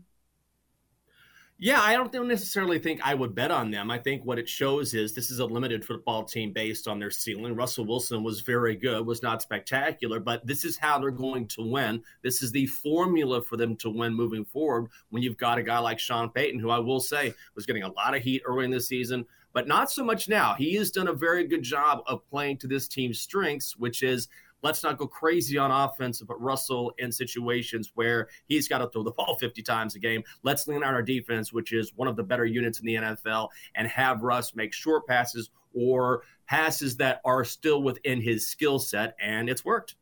Yeah, 1.65 1.81
I 1.81 1.95
don't 1.95 2.27
necessarily 2.27 2.81
think 2.81 3.01
I 3.05 3.15
would 3.15 3.37
bet 3.37 3.53
on 3.53 3.71
them. 3.71 3.89
I 3.89 3.97
think 3.97 4.25
what 4.25 4.41
it 4.41 4.49
shows 4.49 4.95
is 4.95 5.15
this 5.15 5.31
is 5.31 5.39
a 5.39 5.47
limited 5.47 5.85
football 5.85 6.25
team 6.25 6.53
based 6.53 6.89
on 6.89 6.99
their 6.99 7.13
ceiling. 7.13 7.55
Russell 7.55 7.85
Wilson 7.85 8.25
was 8.25 8.41
very 8.41 8.75
good, 8.75 9.07
was 9.07 9.23
not 9.23 9.43
spectacular, 9.43 10.19
but 10.19 10.45
this 10.45 10.65
is 10.65 10.77
how 10.77 10.99
they're 10.99 11.13
going 11.13 11.47
to 11.47 11.63
win. 11.63 12.03
This 12.25 12.43
is 12.43 12.51
the 12.51 12.67
formula 12.67 13.41
for 13.41 13.57
them 13.57 13.77
to 13.77 13.91
win 13.91 14.13
moving 14.13 14.45
forward 14.45 14.89
when 15.11 15.23
you've 15.23 15.37
got 15.37 15.57
a 15.57 15.63
guy 15.63 15.79
like 15.79 16.01
Sean 16.01 16.31
Payton, 16.31 16.59
who 16.59 16.71
I 16.71 16.81
will 16.81 16.99
say 16.99 17.33
was 17.55 17.65
getting 17.65 17.85
a 17.85 17.93
lot 17.93 18.17
of 18.17 18.23
heat 18.23 18.43
early 18.45 18.65
in 18.65 18.73
the 18.73 18.81
season, 18.81 19.25
but 19.53 19.69
not 19.69 19.89
so 19.89 20.03
much 20.03 20.29
now. 20.29 20.55
He 20.55 20.75
has 20.75 20.91
done 20.91 21.07
a 21.07 21.13
very 21.13 21.47
good 21.47 21.63
job 21.63 22.01
of 22.09 22.27
playing 22.27 22.57
to 22.59 22.67
this 22.67 22.89
team's 22.89 23.21
strengths, 23.21 23.77
which 23.77 24.03
is 24.03 24.27
Let's 24.63 24.83
not 24.83 24.99
go 24.99 25.07
crazy 25.07 25.59
on 25.59 25.71
offense, 25.71 26.23
but 26.23 26.41
Russell 26.41 26.93
in 26.99 27.11
situations 27.11 27.93
where 27.95 28.29
he's 28.47 28.69
got 28.69 28.79
to 28.79 28.89
throw 28.89 29.03
the 29.03 29.11
ball 29.17 29.37
50 29.39 29.63
times 29.63 29.95
a 29.95 29.99
game. 29.99 30.23
Let's 30.43 30.67
lean 30.67 30.83
on 30.83 30.95
our 30.95 31.03
defense, 31.03 31.53
which 31.53 31.73
is 31.73 31.93
one 31.95 32.09
of 32.09 32.17
the 32.17 32.23
better 32.23 32.45
units 32.45 32.81
in 32.81 32.87
the 32.87 32.95
NFL, 32.95 33.49
and 33.75 33.87
have 33.89 34.23
Russ 34.23 34.55
make 34.55 34.73
short 34.73 35.07
passes 35.07 35.51
or 35.75 36.23
passes 36.47 36.97
that 36.99 37.21
are 37.25 37.45
still 37.45 37.83
within 37.83 38.21
his 38.21 38.47
skill 38.47 38.79
set. 38.79 39.17
And 39.21 39.49
it's 39.49 39.65
worked. 39.65 39.97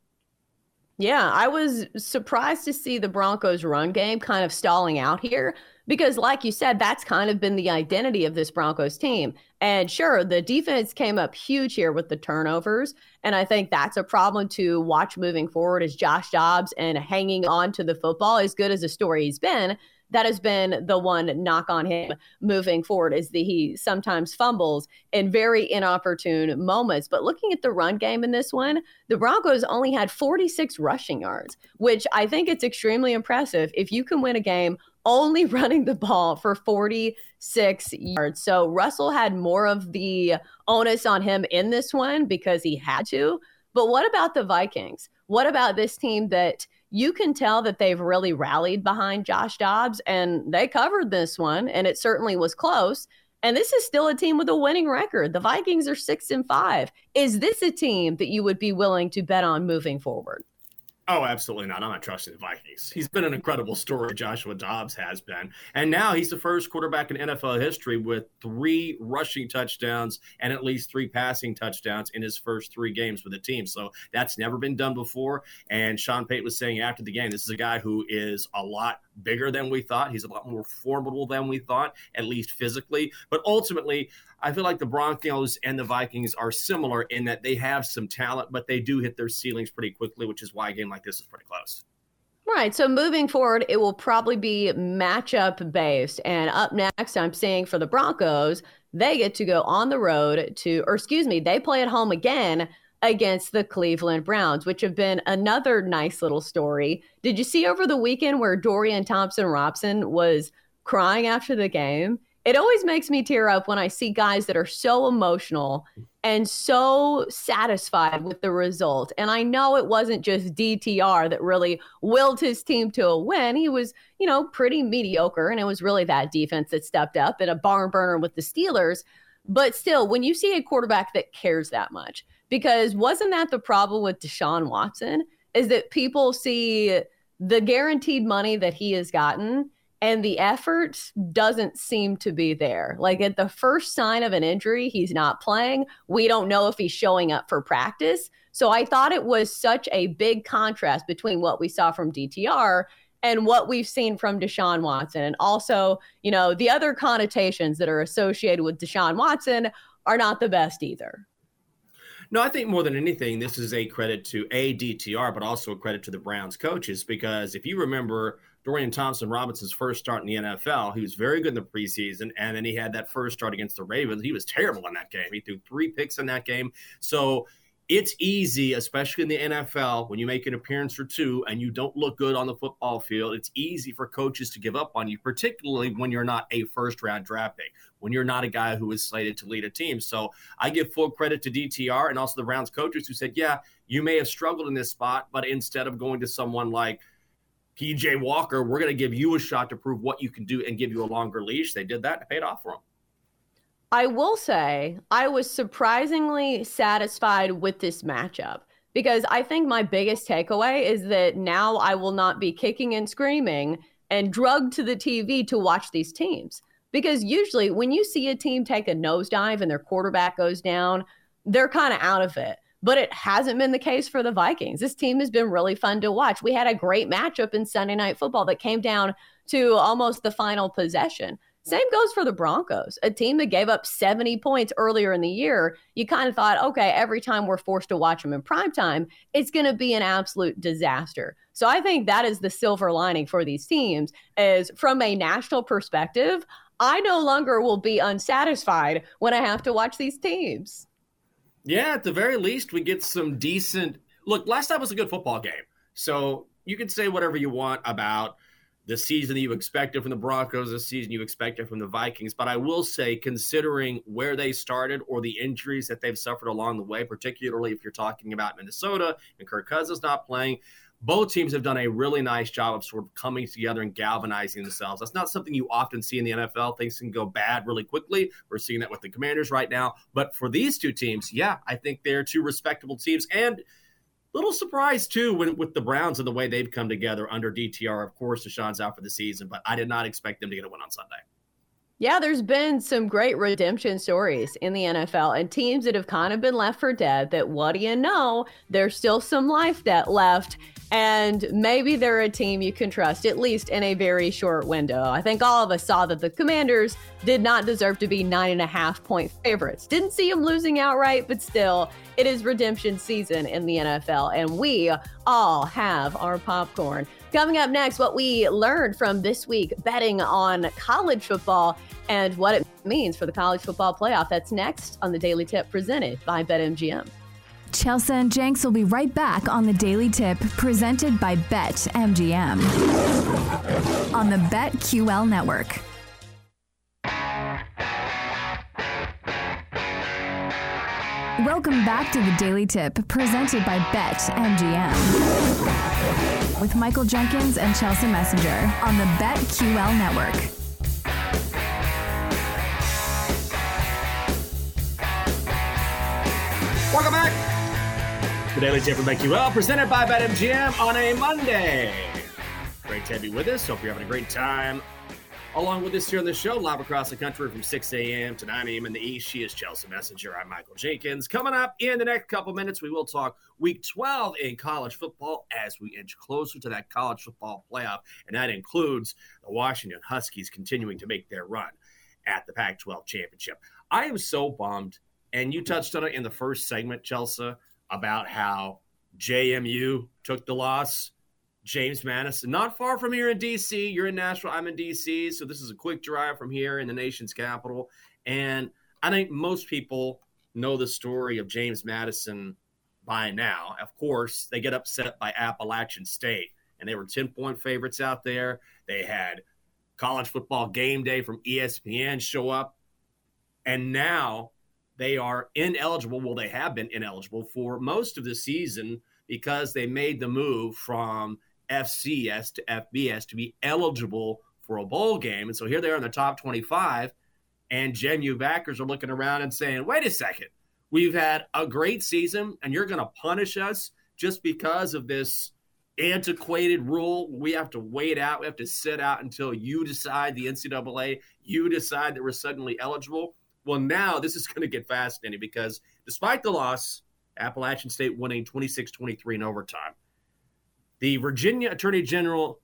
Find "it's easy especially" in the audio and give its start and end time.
177.91-179.23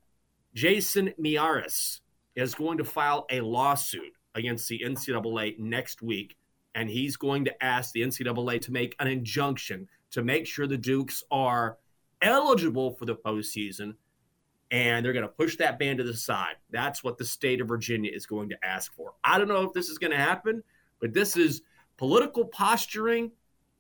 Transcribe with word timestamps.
Jason 0.55 1.15
Miyares 1.19 2.01
is 2.35 2.55
going 2.55 2.77
to 2.79 2.85
file 2.85 3.27
a 3.31 3.41
lawsuit 3.41 4.13
against 4.35 4.69
the 4.69 4.83
NCAA 4.85 5.59
next 5.59 6.03
week, 6.03 6.37
and 6.75 6.91
he's 6.91 7.17
going 7.17 7.47
to 7.47 7.65
ask 7.65 7.93
the 7.93 8.03
NCAA 8.03 8.61
to 8.61 8.73
make 8.73 8.95
an 9.01 9.09
injunction 9.09 9.89
to 10.11 10.23
make 10.23 10.47
sure 10.47 10.67
the 10.67 10.77
Dukes 10.77 11.25
are 11.31 11.79
eligible 12.21 12.93
for 12.93 13.07
the 13.07 13.17
postseason, 13.17 13.95
and 14.71 15.05
they're 15.05 15.15
going 15.15 15.23
to 15.23 15.29
push 15.29 15.57
that 15.57 15.79
ban 15.79 15.97
to 15.97 16.05
the 16.05 16.15
side. 16.15 16.57
That's 16.71 17.03
what 17.03 17.17
the 17.17 17.25
state 17.25 17.63
of 17.63 17.69
Virginia 17.69 18.11
is 18.13 18.27
going 18.27 18.51
to 18.51 18.63
ask 18.63 18.95
for. 18.95 19.15
I 19.25 19.39
don't 19.39 19.49
know 19.49 19.63
if 19.63 19.73
this 19.73 19.89
is 19.89 19.97
going 19.97 20.11
to 20.11 20.19
happen, 20.19 20.63
but 21.01 21.15
this 21.15 21.39
is 21.39 21.63
political 21.97 22.45
posturing 22.45 23.31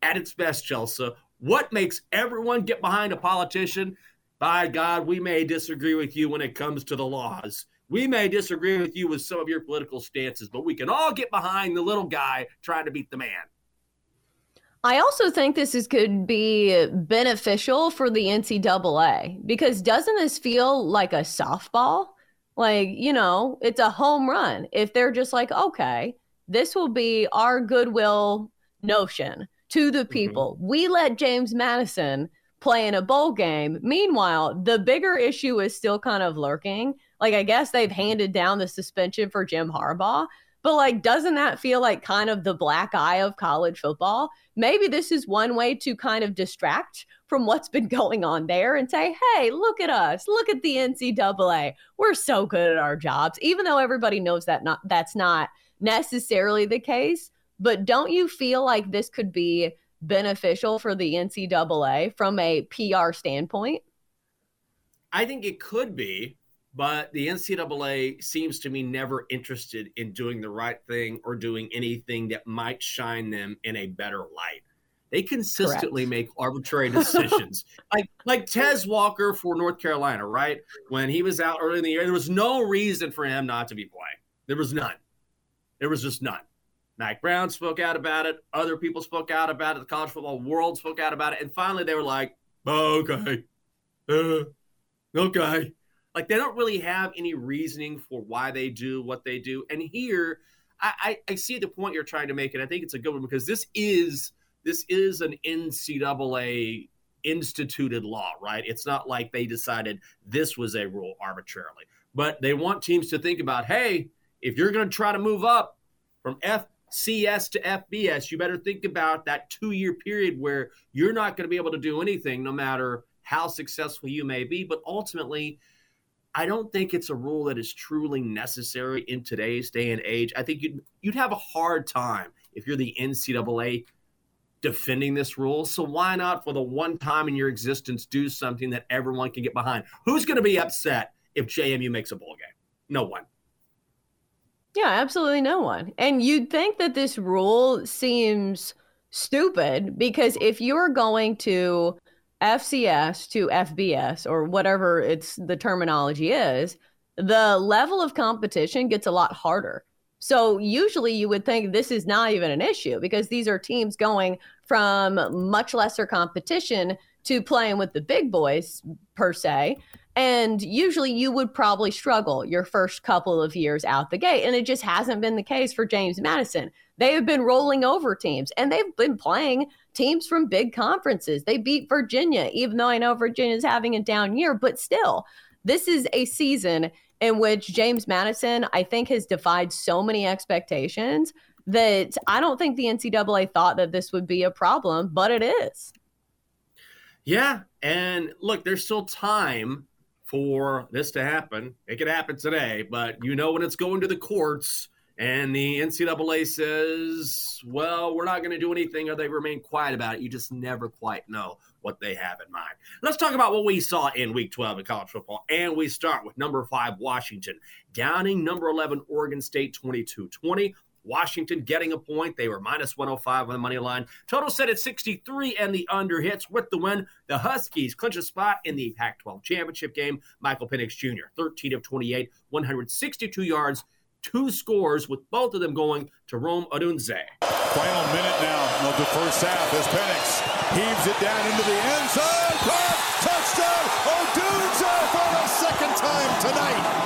at 0.00 0.16
its 0.16 0.32
best, 0.32 0.64
Chelsea. 0.64 1.10
What 1.40 1.74
makes 1.74 2.00
everyone 2.10 2.62
get 2.62 2.80
behind 2.80 3.12
a 3.12 3.18
politician? 3.18 3.98
By 4.38 4.68
God, 4.68 5.06
we 5.06 5.18
may 5.18 5.44
disagree 5.44 5.94
with 5.94 6.16
you 6.16 6.28
when 6.28 6.42
it 6.42 6.54
comes 6.54 6.84
to 6.84 6.96
the 6.96 7.06
laws. 7.06 7.66
We 7.88 8.06
may 8.06 8.28
disagree 8.28 8.78
with 8.78 8.94
you 8.96 9.08
with 9.08 9.22
some 9.22 9.40
of 9.40 9.48
your 9.48 9.60
political 9.60 10.00
stances, 10.00 10.48
but 10.50 10.64
we 10.64 10.74
can 10.74 10.90
all 10.90 11.12
get 11.12 11.30
behind 11.30 11.76
the 11.76 11.82
little 11.82 12.04
guy 12.04 12.46
trying 12.62 12.84
to 12.84 12.90
beat 12.90 13.10
the 13.10 13.16
man. 13.16 13.30
I 14.84 14.98
also 14.98 15.30
think 15.30 15.56
this 15.56 15.74
is 15.74 15.88
could 15.88 16.26
be 16.26 16.86
beneficial 16.92 17.90
for 17.90 18.10
the 18.10 18.26
NCAA 18.26 19.44
because 19.46 19.82
doesn't 19.82 20.16
this 20.16 20.38
feel 20.38 20.86
like 20.86 21.12
a 21.12 21.20
softball? 21.20 22.08
Like, 22.56 22.90
you 22.92 23.12
know, 23.12 23.58
it's 23.62 23.80
a 23.80 23.90
home 23.90 24.28
run. 24.28 24.66
If 24.72 24.92
they're 24.92 25.12
just 25.12 25.32
like, 25.32 25.50
okay, 25.50 26.14
this 26.46 26.74
will 26.74 26.88
be 26.88 27.26
our 27.32 27.60
goodwill 27.60 28.50
notion 28.82 29.48
to 29.70 29.90
the 29.90 30.04
people. 30.04 30.54
Mm-hmm. 30.54 30.68
We 30.68 30.88
let 30.88 31.18
James 31.18 31.54
Madison 31.54 32.28
play 32.60 32.86
in 32.86 32.94
a 32.94 33.02
bowl 33.02 33.32
game. 33.32 33.78
Meanwhile, 33.82 34.60
the 34.62 34.78
bigger 34.78 35.14
issue 35.16 35.60
is 35.60 35.76
still 35.76 35.98
kind 35.98 36.22
of 36.22 36.36
lurking. 36.36 36.94
Like, 37.20 37.34
I 37.34 37.42
guess 37.42 37.70
they've 37.70 37.90
handed 37.90 38.32
down 38.32 38.58
the 38.58 38.68
suspension 38.68 39.30
for 39.30 39.44
Jim 39.44 39.70
Harbaugh, 39.70 40.26
But 40.62 40.74
like, 40.74 41.02
doesn't 41.02 41.34
that 41.34 41.60
feel 41.60 41.80
like 41.80 42.02
kind 42.02 42.28
of 42.28 42.42
the 42.42 42.54
black 42.54 42.94
eye 42.94 43.16
of 43.16 43.36
college 43.36 43.78
football? 43.80 44.30
Maybe 44.56 44.88
this 44.88 45.12
is 45.12 45.28
one 45.28 45.54
way 45.54 45.74
to 45.76 45.94
kind 45.94 46.24
of 46.24 46.34
distract 46.34 47.06
from 47.28 47.46
what's 47.46 47.68
been 47.68 47.88
going 48.00 48.24
on 48.24 48.46
there 48.46 48.74
and 48.74 48.90
say, 48.90 49.14
hey, 49.36 49.50
look 49.50 49.80
at 49.80 49.90
us. 49.90 50.26
Look 50.26 50.48
at 50.48 50.62
the 50.62 50.76
NCAA. 50.76 51.74
We're 51.98 52.14
so 52.14 52.46
good 52.46 52.72
at 52.72 52.78
our 52.78 52.96
jobs, 52.96 53.38
even 53.42 53.64
though 53.64 53.78
everybody 53.78 54.18
knows 54.18 54.44
that 54.46 54.64
not 54.64 54.80
that's 54.88 55.14
not 55.14 55.50
necessarily 55.80 56.66
the 56.66 56.80
case. 56.80 57.30
But 57.60 57.84
don't 57.84 58.10
you 58.10 58.28
feel 58.28 58.64
like 58.64 58.90
this 58.90 59.08
could 59.08 59.32
be 59.32 59.72
beneficial 60.02 60.78
for 60.78 60.94
the 60.94 61.14
NCAA 61.14 62.16
from 62.16 62.38
a 62.38 62.62
PR 62.62 63.12
standpoint? 63.12 63.82
I 65.12 65.24
think 65.24 65.44
it 65.44 65.60
could 65.60 65.96
be, 65.96 66.36
but 66.74 67.12
the 67.12 67.28
NCAA 67.28 68.22
seems 68.22 68.58
to 68.60 68.70
me 68.70 68.82
never 68.82 69.26
interested 69.30 69.90
in 69.96 70.12
doing 70.12 70.40
the 70.40 70.50
right 70.50 70.78
thing 70.88 71.20
or 71.24 71.34
doing 71.34 71.68
anything 71.72 72.28
that 72.28 72.46
might 72.46 72.82
shine 72.82 73.30
them 73.30 73.56
in 73.64 73.76
a 73.76 73.86
better 73.86 74.18
light. 74.18 74.62
They 75.10 75.22
consistently 75.22 76.02
Correct. 76.02 76.10
make 76.10 76.28
arbitrary 76.36 76.90
decisions. 76.90 77.64
like 77.94 78.10
like 78.24 78.46
Tez 78.46 78.86
Walker 78.86 79.32
for 79.32 79.54
North 79.54 79.78
Carolina, 79.78 80.26
right? 80.26 80.60
When 80.88 81.08
he 81.08 81.22
was 81.22 81.40
out 81.40 81.58
early 81.62 81.78
in 81.78 81.84
the 81.84 81.90
year, 81.90 82.04
there 82.04 82.12
was 82.12 82.28
no 82.28 82.60
reason 82.60 83.12
for 83.12 83.24
him 83.24 83.46
not 83.46 83.68
to 83.68 83.74
be 83.74 83.86
playing. 83.86 84.18
There 84.46 84.56
was 84.56 84.74
none. 84.74 84.94
There 85.78 85.88
was 85.88 86.02
just 86.02 86.22
none. 86.22 86.40
Mack 86.98 87.20
Brown 87.20 87.50
spoke 87.50 87.78
out 87.78 87.96
about 87.96 88.26
it. 88.26 88.36
Other 88.52 88.76
people 88.76 89.02
spoke 89.02 89.30
out 89.30 89.50
about 89.50 89.76
it. 89.76 89.80
The 89.80 89.86
college 89.86 90.10
football 90.10 90.40
world 90.40 90.78
spoke 90.78 90.98
out 90.98 91.12
about 91.12 91.34
it. 91.34 91.42
And 91.42 91.52
finally, 91.52 91.84
they 91.84 91.94
were 91.94 92.02
like, 92.02 92.36
oh, 92.66 93.00
okay. 93.00 93.44
Uh, 94.08 94.44
okay. 95.16 95.72
Like 96.14 96.28
they 96.28 96.36
don't 96.36 96.56
really 96.56 96.78
have 96.78 97.12
any 97.16 97.34
reasoning 97.34 97.98
for 97.98 98.22
why 98.22 98.50
they 98.50 98.70
do 98.70 99.02
what 99.02 99.24
they 99.24 99.38
do. 99.38 99.64
And 99.68 99.82
here, 99.82 100.38
I, 100.80 100.92
I, 101.00 101.32
I 101.32 101.34
see 101.34 101.58
the 101.58 101.68
point 101.68 101.94
you're 101.94 102.04
trying 102.04 102.28
to 102.28 102.34
make, 102.34 102.54
and 102.54 102.62
I 102.62 102.66
think 102.66 102.82
it's 102.82 102.94
a 102.94 102.98
good 102.98 103.12
one 103.12 103.22
because 103.22 103.46
this 103.46 103.66
is 103.74 104.32
this 104.64 104.84
is 104.88 105.20
an 105.20 105.36
NCAA 105.46 106.88
instituted 107.22 108.04
law, 108.04 108.30
right? 108.40 108.64
It's 108.66 108.86
not 108.86 109.08
like 109.08 109.32
they 109.32 109.46
decided 109.46 110.00
this 110.26 110.56
was 110.56 110.74
a 110.74 110.86
rule 110.86 111.14
arbitrarily, 111.20 111.84
but 112.14 112.40
they 112.40 112.54
want 112.54 112.82
teams 112.82 113.08
to 113.10 113.18
think 113.18 113.40
about, 113.40 113.66
hey, 113.66 114.08
if 114.42 114.56
you're 114.56 114.72
going 114.72 114.88
to 114.88 114.94
try 114.94 115.12
to 115.12 115.18
move 115.18 115.44
up 115.44 115.78
from 116.22 116.38
FCS 116.92 117.50
to 117.50 117.60
FBS, 117.60 118.30
you 118.30 118.38
better 118.38 118.56
think 118.56 118.84
about 118.84 119.24
that 119.26 119.50
two 119.50 119.72
year 119.72 119.94
period 119.94 120.38
where 120.38 120.70
you're 120.92 121.12
not 121.12 121.36
going 121.36 121.44
to 121.44 121.48
be 121.48 121.56
able 121.56 121.72
to 121.72 121.78
do 121.78 122.00
anything, 122.00 122.42
no 122.42 122.52
matter 122.52 123.04
how 123.22 123.48
successful 123.48 124.08
you 124.08 124.24
may 124.24 124.44
be. 124.44 124.64
But 124.64 124.80
ultimately, 124.86 125.58
I 126.34 126.46
don't 126.46 126.70
think 126.70 126.94
it's 126.94 127.10
a 127.10 127.14
rule 127.14 127.44
that 127.44 127.58
is 127.58 127.72
truly 127.72 128.20
necessary 128.20 129.02
in 129.08 129.24
today's 129.24 129.70
day 129.70 129.90
and 129.90 130.02
age. 130.04 130.32
I 130.36 130.42
think 130.42 130.62
you'd, 130.62 130.80
you'd 131.00 131.14
have 131.14 131.32
a 131.32 131.36
hard 131.36 131.86
time 131.86 132.30
if 132.52 132.66
you're 132.66 132.76
the 132.76 132.94
NCAA 133.00 133.84
defending 134.60 135.14
this 135.14 135.38
rule. 135.38 135.64
So 135.64 135.82
why 135.82 136.16
not, 136.16 136.44
for 136.44 136.52
the 136.52 136.62
one 136.62 136.98
time 136.98 137.28
in 137.28 137.36
your 137.36 137.48
existence, 137.48 138.06
do 138.06 138.28
something 138.28 138.70
that 138.70 138.86
everyone 138.90 139.30
can 139.30 139.42
get 139.42 139.54
behind? 139.54 139.84
Who's 140.04 140.24
going 140.24 140.36
to 140.36 140.42
be 140.42 140.58
upset 140.58 141.12
if 141.34 141.46
JMU 141.46 141.90
makes 141.90 142.12
a 142.12 142.16
bowl 142.16 142.36
game? 142.38 142.54
No 142.88 143.04
one. 143.04 143.22
Yeah, 144.76 144.90
absolutely 144.90 145.40
no 145.40 145.60
one. 145.60 145.92
And 145.96 146.22
you'd 146.22 146.50
think 146.50 146.78
that 146.78 146.94
this 146.94 147.16
rule 147.16 147.86
seems 147.86 148.74
stupid 149.10 149.98
because 149.98 150.36
if 150.38 150.60
you're 150.60 150.90
going 150.90 151.36
to 151.36 151.96
FCS 152.42 153.30
to 153.30 153.48
FBS 153.48 154.28
or 154.30 154.44
whatever 154.44 155.00
it's 155.00 155.36
the 155.36 155.56
terminology 155.56 156.30
is, 156.32 156.76
the 157.16 157.56
level 157.56 158.02
of 158.02 158.12
competition 158.12 158.88
gets 158.88 159.06
a 159.06 159.10
lot 159.10 159.32
harder. 159.32 159.82
So 160.18 160.58
usually 160.58 161.14
you 161.14 161.30
would 161.30 161.46
think 161.46 161.72
this 161.72 161.90
is 161.90 162.06
not 162.06 162.32
even 162.32 162.50
an 162.50 162.60
issue 162.60 163.00
because 163.00 163.28
these 163.28 163.48
are 163.48 163.58
teams 163.58 163.96
going 163.96 164.36
from 164.66 165.48
much 165.50 165.72
lesser 165.72 166.06
competition 166.06 166.98
to 167.24 167.40
playing 167.40 167.78
with 167.78 167.94
the 167.94 168.02
big 168.02 168.30
boys 168.30 168.82
per 169.14 169.32
se. 169.32 169.78
And 170.16 170.62
usually 170.62 171.12
you 171.12 171.30
would 171.30 171.52
probably 171.52 171.90
struggle 171.90 172.42
your 172.42 172.64
first 172.64 173.02
couple 173.02 173.40
of 173.40 173.54
years 173.54 173.84
out 173.84 174.10
the 174.10 174.16
gate. 174.16 174.44
And 174.44 174.56
it 174.56 174.64
just 174.64 174.82
hasn't 174.82 175.20
been 175.20 175.36
the 175.36 175.42
case 175.42 175.74
for 175.74 175.84
James 175.84 176.18
Madison. 176.20 176.70
They 176.96 177.12
have 177.12 177.26
been 177.26 177.42
rolling 177.42 177.84
over 177.84 178.14
teams 178.14 178.50
and 178.56 178.72
they've 178.72 178.96
been 178.96 179.18
playing 179.18 179.66
teams 179.92 180.26
from 180.26 180.46
big 180.46 180.74
conferences. 180.74 181.44
They 181.44 181.58
beat 181.58 181.90
Virginia, 181.90 182.48
even 182.54 182.78
though 182.78 182.88
I 182.88 182.96
know 182.96 183.14
Virginia's 183.14 183.64
having 183.64 183.94
a 183.94 184.02
down 184.02 184.38
year, 184.38 184.54
but 184.54 184.80
still, 184.80 185.26
this 185.66 185.86
is 185.86 186.08
a 186.14 186.24
season 186.24 186.90
in 187.20 187.38
which 187.38 187.68
James 187.68 188.08
Madison, 188.08 188.66
I 188.72 188.84
think, 188.84 189.08
has 189.08 189.26
defied 189.26 189.70
so 189.70 190.02
many 190.02 190.26
expectations 190.26 191.34
that 191.66 192.16
I 192.26 192.40
don't 192.40 192.56
think 192.56 192.76
the 192.76 192.84
NCAA 192.84 193.52
thought 193.52 193.76
that 193.76 193.92
this 193.92 194.12
would 194.12 194.26
be 194.26 194.44
a 194.44 194.50
problem, 194.50 195.10
but 195.12 195.30
it 195.30 195.42
is. 195.42 195.92
Yeah. 197.24 197.62
And 197.82 198.32
look, 198.40 198.64
there's 198.64 198.84
still 198.84 199.04
time 199.04 199.86
for 200.26 200.88
this 200.90 201.12
to 201.12 201.24
happen. 201.24 201.74
It 201.86 201.96
could 201.96 202.08
happen 202.08 202.36
today, 202.36 202.86
but 202.88 203.18
you 203.22 203.36
know, 203.36 203.52
when 203.52 203.62
it's 203.62 203.76
going 203.76 204.00
to 204.02 204.08
the 204.08 204.16
courts, 204.16 204.88
and 205.18 205.56
the 205.56 205.80
NCAA 205.80 206.46
says, 206.46 207.60
well, 207.64 208.14
we're 208.14 208.26
not 208.26 208.40
going 208.40 208.50
to 208.50 208.58
do 208.58 208.70
anything, 208.70 209.08
or 209.08 209.16
they 209.16 209.28
remain 209.28 209.60
quiet 209.62 209.94
about 209.94 210.16
it. 210.16 210.20
You 210.20 210.28
just 210.28 210.52
never 210.52 210.90
quite 210.90 211.26
know 211.26 211.56
what 211.80 212.00
they 212.00 212.14
have 212.14 212.38
in 212.44 212.52
mind. 212.52 212.74
Let's 213.02 213.16
talk 213.16 213.34
about 213.34 213.52
what 213.52 213.64
we 213.64 213.80
saw 213.80 214.08
in 214.08 214.34
week 214.34 214.52
12 214.52 214.80
in 214.80 214.84
college 214.84 215.08
football. 215.08 215.44
And 215.48 215.74
we 215.74 215.88
start 215.88 216.24
with 216.24 216.36
number 216.36 216.64
five, 216.64 216.98
Washington, 216.98 217.58
downing 217.94 218.44
number 218.44 218.68
11, 218.68 219.02
Oregon 219.08 219.40
State 219.40 219.72
22 219.72 220.28
20. 220.28 220.74
Washington 221.06 221.60
getting 221.60 221.92
a 221.92 221.98
point. 221.98 222.36
They 222.36 222.48
were 222.48 222.60
minus 222.60 222.96
105 222.96 223.48
on 223.48 223.52
the 223.52 223.58
money 223.58 223.78
line. 223.78 224.06
Total 224.26 224.50
set 224.50 224.68
at 224.68 224.78
63, 224.78 225.56
and 225.56 225.74
the 225.74 225.88
under 225.90 226.20
hits 226.20 226.50
with 226.50 226.68
the 226.70 226.78
win. 226.78 227.06
The 227.28 227.38
Huskies 227.38 227.94
clinch 227.94 228.16
a 228.16 228.22
spot 228.22 228.58
in 228.64 228.76
the 228.76 228.94
Pac 228.96 229.18
12 229.20 229.42
championship 229.42 229.94
game. 229.94 230.20
Michael 230.40 230.68
Penix 230.68 230.96
Jr., 230.96 231.30
13 231.36 231.74
of 231.74 231.82
28, 231.82 232.30
162 232.50 233.42
yards, 233.42 233.84
two 234.22 234.50
scores, 234.50 235.08
with 235.08 235.20
both 235.30 235.54
of 235.54 235.60
them 235.60 235.74
going 235.74 236.10
to 236.28 236.38
Rome 236.38 236.66
Odunze. 236.72 237.16
Final 237.42 238.06
minute 238.12 238.40
now 238.42 238.88
of 238.88 238.96
the 238.98 239.04
first 239.06 239.42
half 239.42 239.74
as 239.74 239.86
Penix 239.86 240.56
heaves 240.74 241.06
it 241.06 241.20
down 241.22 241.46
into 241.46 241.62
the 241.64 241.76
end 241.76 242.10
zone. 242.10 242.46
Touchdown, 243.20 243.84
Odunze 244.04 244.94
for 245.10 245.28
the 245.32 245.46
second 245.46 245.96
time 245.96 246.40
tonight. 246.40 247.05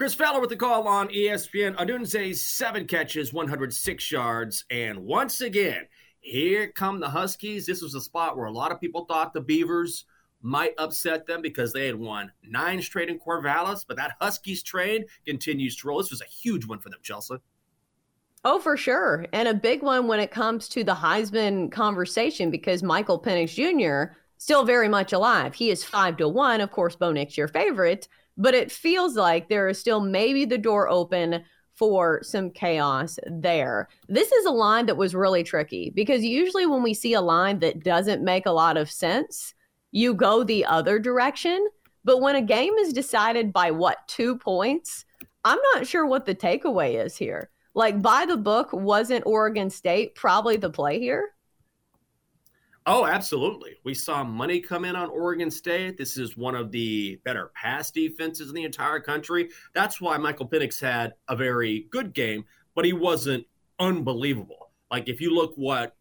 Chris 0.00 0.14
Fowler 0.14 0.40
with 0.40 0.48
the 0.48 0.56
call 0.56 0.88
on 0.88 1.08
ESPN. 1.08 1.76
Odunze's 1.76 2.40
seven 2.40 2.86
catches, 2.86 3.34
106 3.34 4.10
yards. 4.10 4.64
And 4.70 5.00
once 5.00 5.42
again, 5.42 5.88
here 6.20 6.68
come 6.68 7.00
the 7.00 7.10
Huskies. 7.10 7.66
This 7.66 7.82
was 7.82 7.94
a 7.94 8.00
spot 8.00 8.34
where 8.34 8.46
a 8.46 8.50
lot 8.50 8.72
of 8.72 8.80
people 8.80 9.04
thought 9.04 9.34
the 9.34 9.42
Beavers– 9.42 10.06
might 10.42 10.72
upset 10.78 11.26
them 11.26 11.42
because 11.42 11.74
they 11.74 11.86
had 11.86 11.96
won 11.96 12.32
nine 12.42 12.80
straight 12.80 13.10
in 13.10 13.18
Corvallis, 13.18 13.84
but 13.86 13.98
that 13.98 14.16
Huskies 14.22 14.62
trade 14.62 15.04
continues 15.26 15.76
to 15.76 15.88
roll. 15.88 15.98
This 15.98 16.10
was 16.10 16.22
a 16.22 16.24
huge 16.24 16.66
one 16.66 16.78
for 16.78 16.88
them, 16.88 17.00
Chelsea. 17.02 17.34
Oh, 18.42 18.58
for 18.58 18.78
sure. 18.78 19.26
And 19.34 19.48
a 19.48 19.52
big 19.52 19.82
one 19.82 20.06
when 20.06 20.18
it 20.18 20.30
comes 20.30 20.66
to 20.70 20.82
the 20.82 20.94
Heisman 20.94 21.70
conversation 21.70 22.50
because 22.50 22.82
Michael 22.82 23.20
Penix 23.20 23.52
Jr. 23.52 24.14
still 24.38 24.64
very 24.64 24.88
much 24.88 25.12
alive. 25.12 25.52
He 25.52 25.70
is 25.70 25.84
five 25.84 26.16
to 26.16 26.26
one. 26.26 26.62
Of 26.62 26.70
course, 26.70 26.96
Bo 26.96 27.12
Nix 27.12 27.36
your 27.36 27.48
favorite, 27.48 28.08
but 28.36 28.54
it 28.54 28.72
feels 28.72 29.16
like 29.16 29.48
there 29.48 29.68
is 29.68 29.78
still 29.78 30.00
maybe 30.00 30.44
the 30.44 30.58
door 30.58 30.88
open 30.88 31.44
for 31.74 32.20
some 32.22 32.50
chaos 32.50 33.18
there. 33.26 33.88
This 34.08 34.30
is 34.32 34.44
a 34.44 34.50
line 34.50 34.86
that 34.86 34.96
was 34.96 35.14
really 35.14 35.42
tricky 35.42 35.90
because 35.94 36.22
usually 36.22 36.66
when 36.66 36.82
we 36.82 36.92
see 36.92 37.14
a 37.14 37.20
line 37.22 37.60
that 37.60 37.82
doesn't 37.82 38.22
make 38.22 38.44
a 38.44 38.52
lot 38.52 38.76
of 38.76 38.90
sense, 38.90 39.54
you 39.90 40.14
go 40.14 40.44
the 40.44 40.64
other 40.66 40.98
direction. 40.98 41.68
But 42.04 42.20
when 42.20 42.36
a 42.36 42.42
game 42.42 42.74
is 42.74 42.92
decided 42.92 43.52
by 43.52 43.70
what, 43.70 43.96
two 44.08 44.36
points, 44.36 45.04
I'm 45.44 45.58
not 45.74 45.86
sure 45.86 46.06
what 46.06 46.26
the 46.26 46.34
takeaway 46.34 47.02
is 47.02 47.16
here. 47.16 47.50
Like, 47.74 48.02
by 48.02 48.26
the 48.26 48.36
book, 48.36 48.70
wasn't 48.72 49.26
Oregon 49.26 49.70
State 49.70 50.14
probably 50.14 50.56
the 50.56 50.70
play 50.70 50.98
here? 50.98 51.30
Oh, 52.92 53.06
absolutely. 53.06 53.76
We 53.84 53.94
saw 53.94 54.24
money 54.24 54.58
come 54.58 54.84
in 54.84 54.96
on 54.96 55.10
Oregon 55.10 55.48
State. 55.48 55.96
This 55.96 56.16
is 56.16 56.36
one 56.36 56.56
of 56.56 56.72
the 56.72 57.20
better 57.24 57.52
pass 57.54 57.92
defenses 57.92 58.48
in 58.48 58.54
the 58.56 58.64
entire 58.64 58.98
country. 58.98 59.50
That's 59.74 60.00
why 60.00 60.16
Michael 60.16 60.48
Penix 60.48 60.80
had 60.80 61.14
a 61.28 61.36
very 61.36 61.86
good 61.90 62.12
game, 62.12 62.46
but 62.74 62.84
he 62.84 62.92
wasn't 62.92 63.46
unbelievable. 63.78 64.72
Like 64.90 65.08
if 65.08 65.20
you 65.20 65.32
look 65.32 65.54
what 65.54 65.94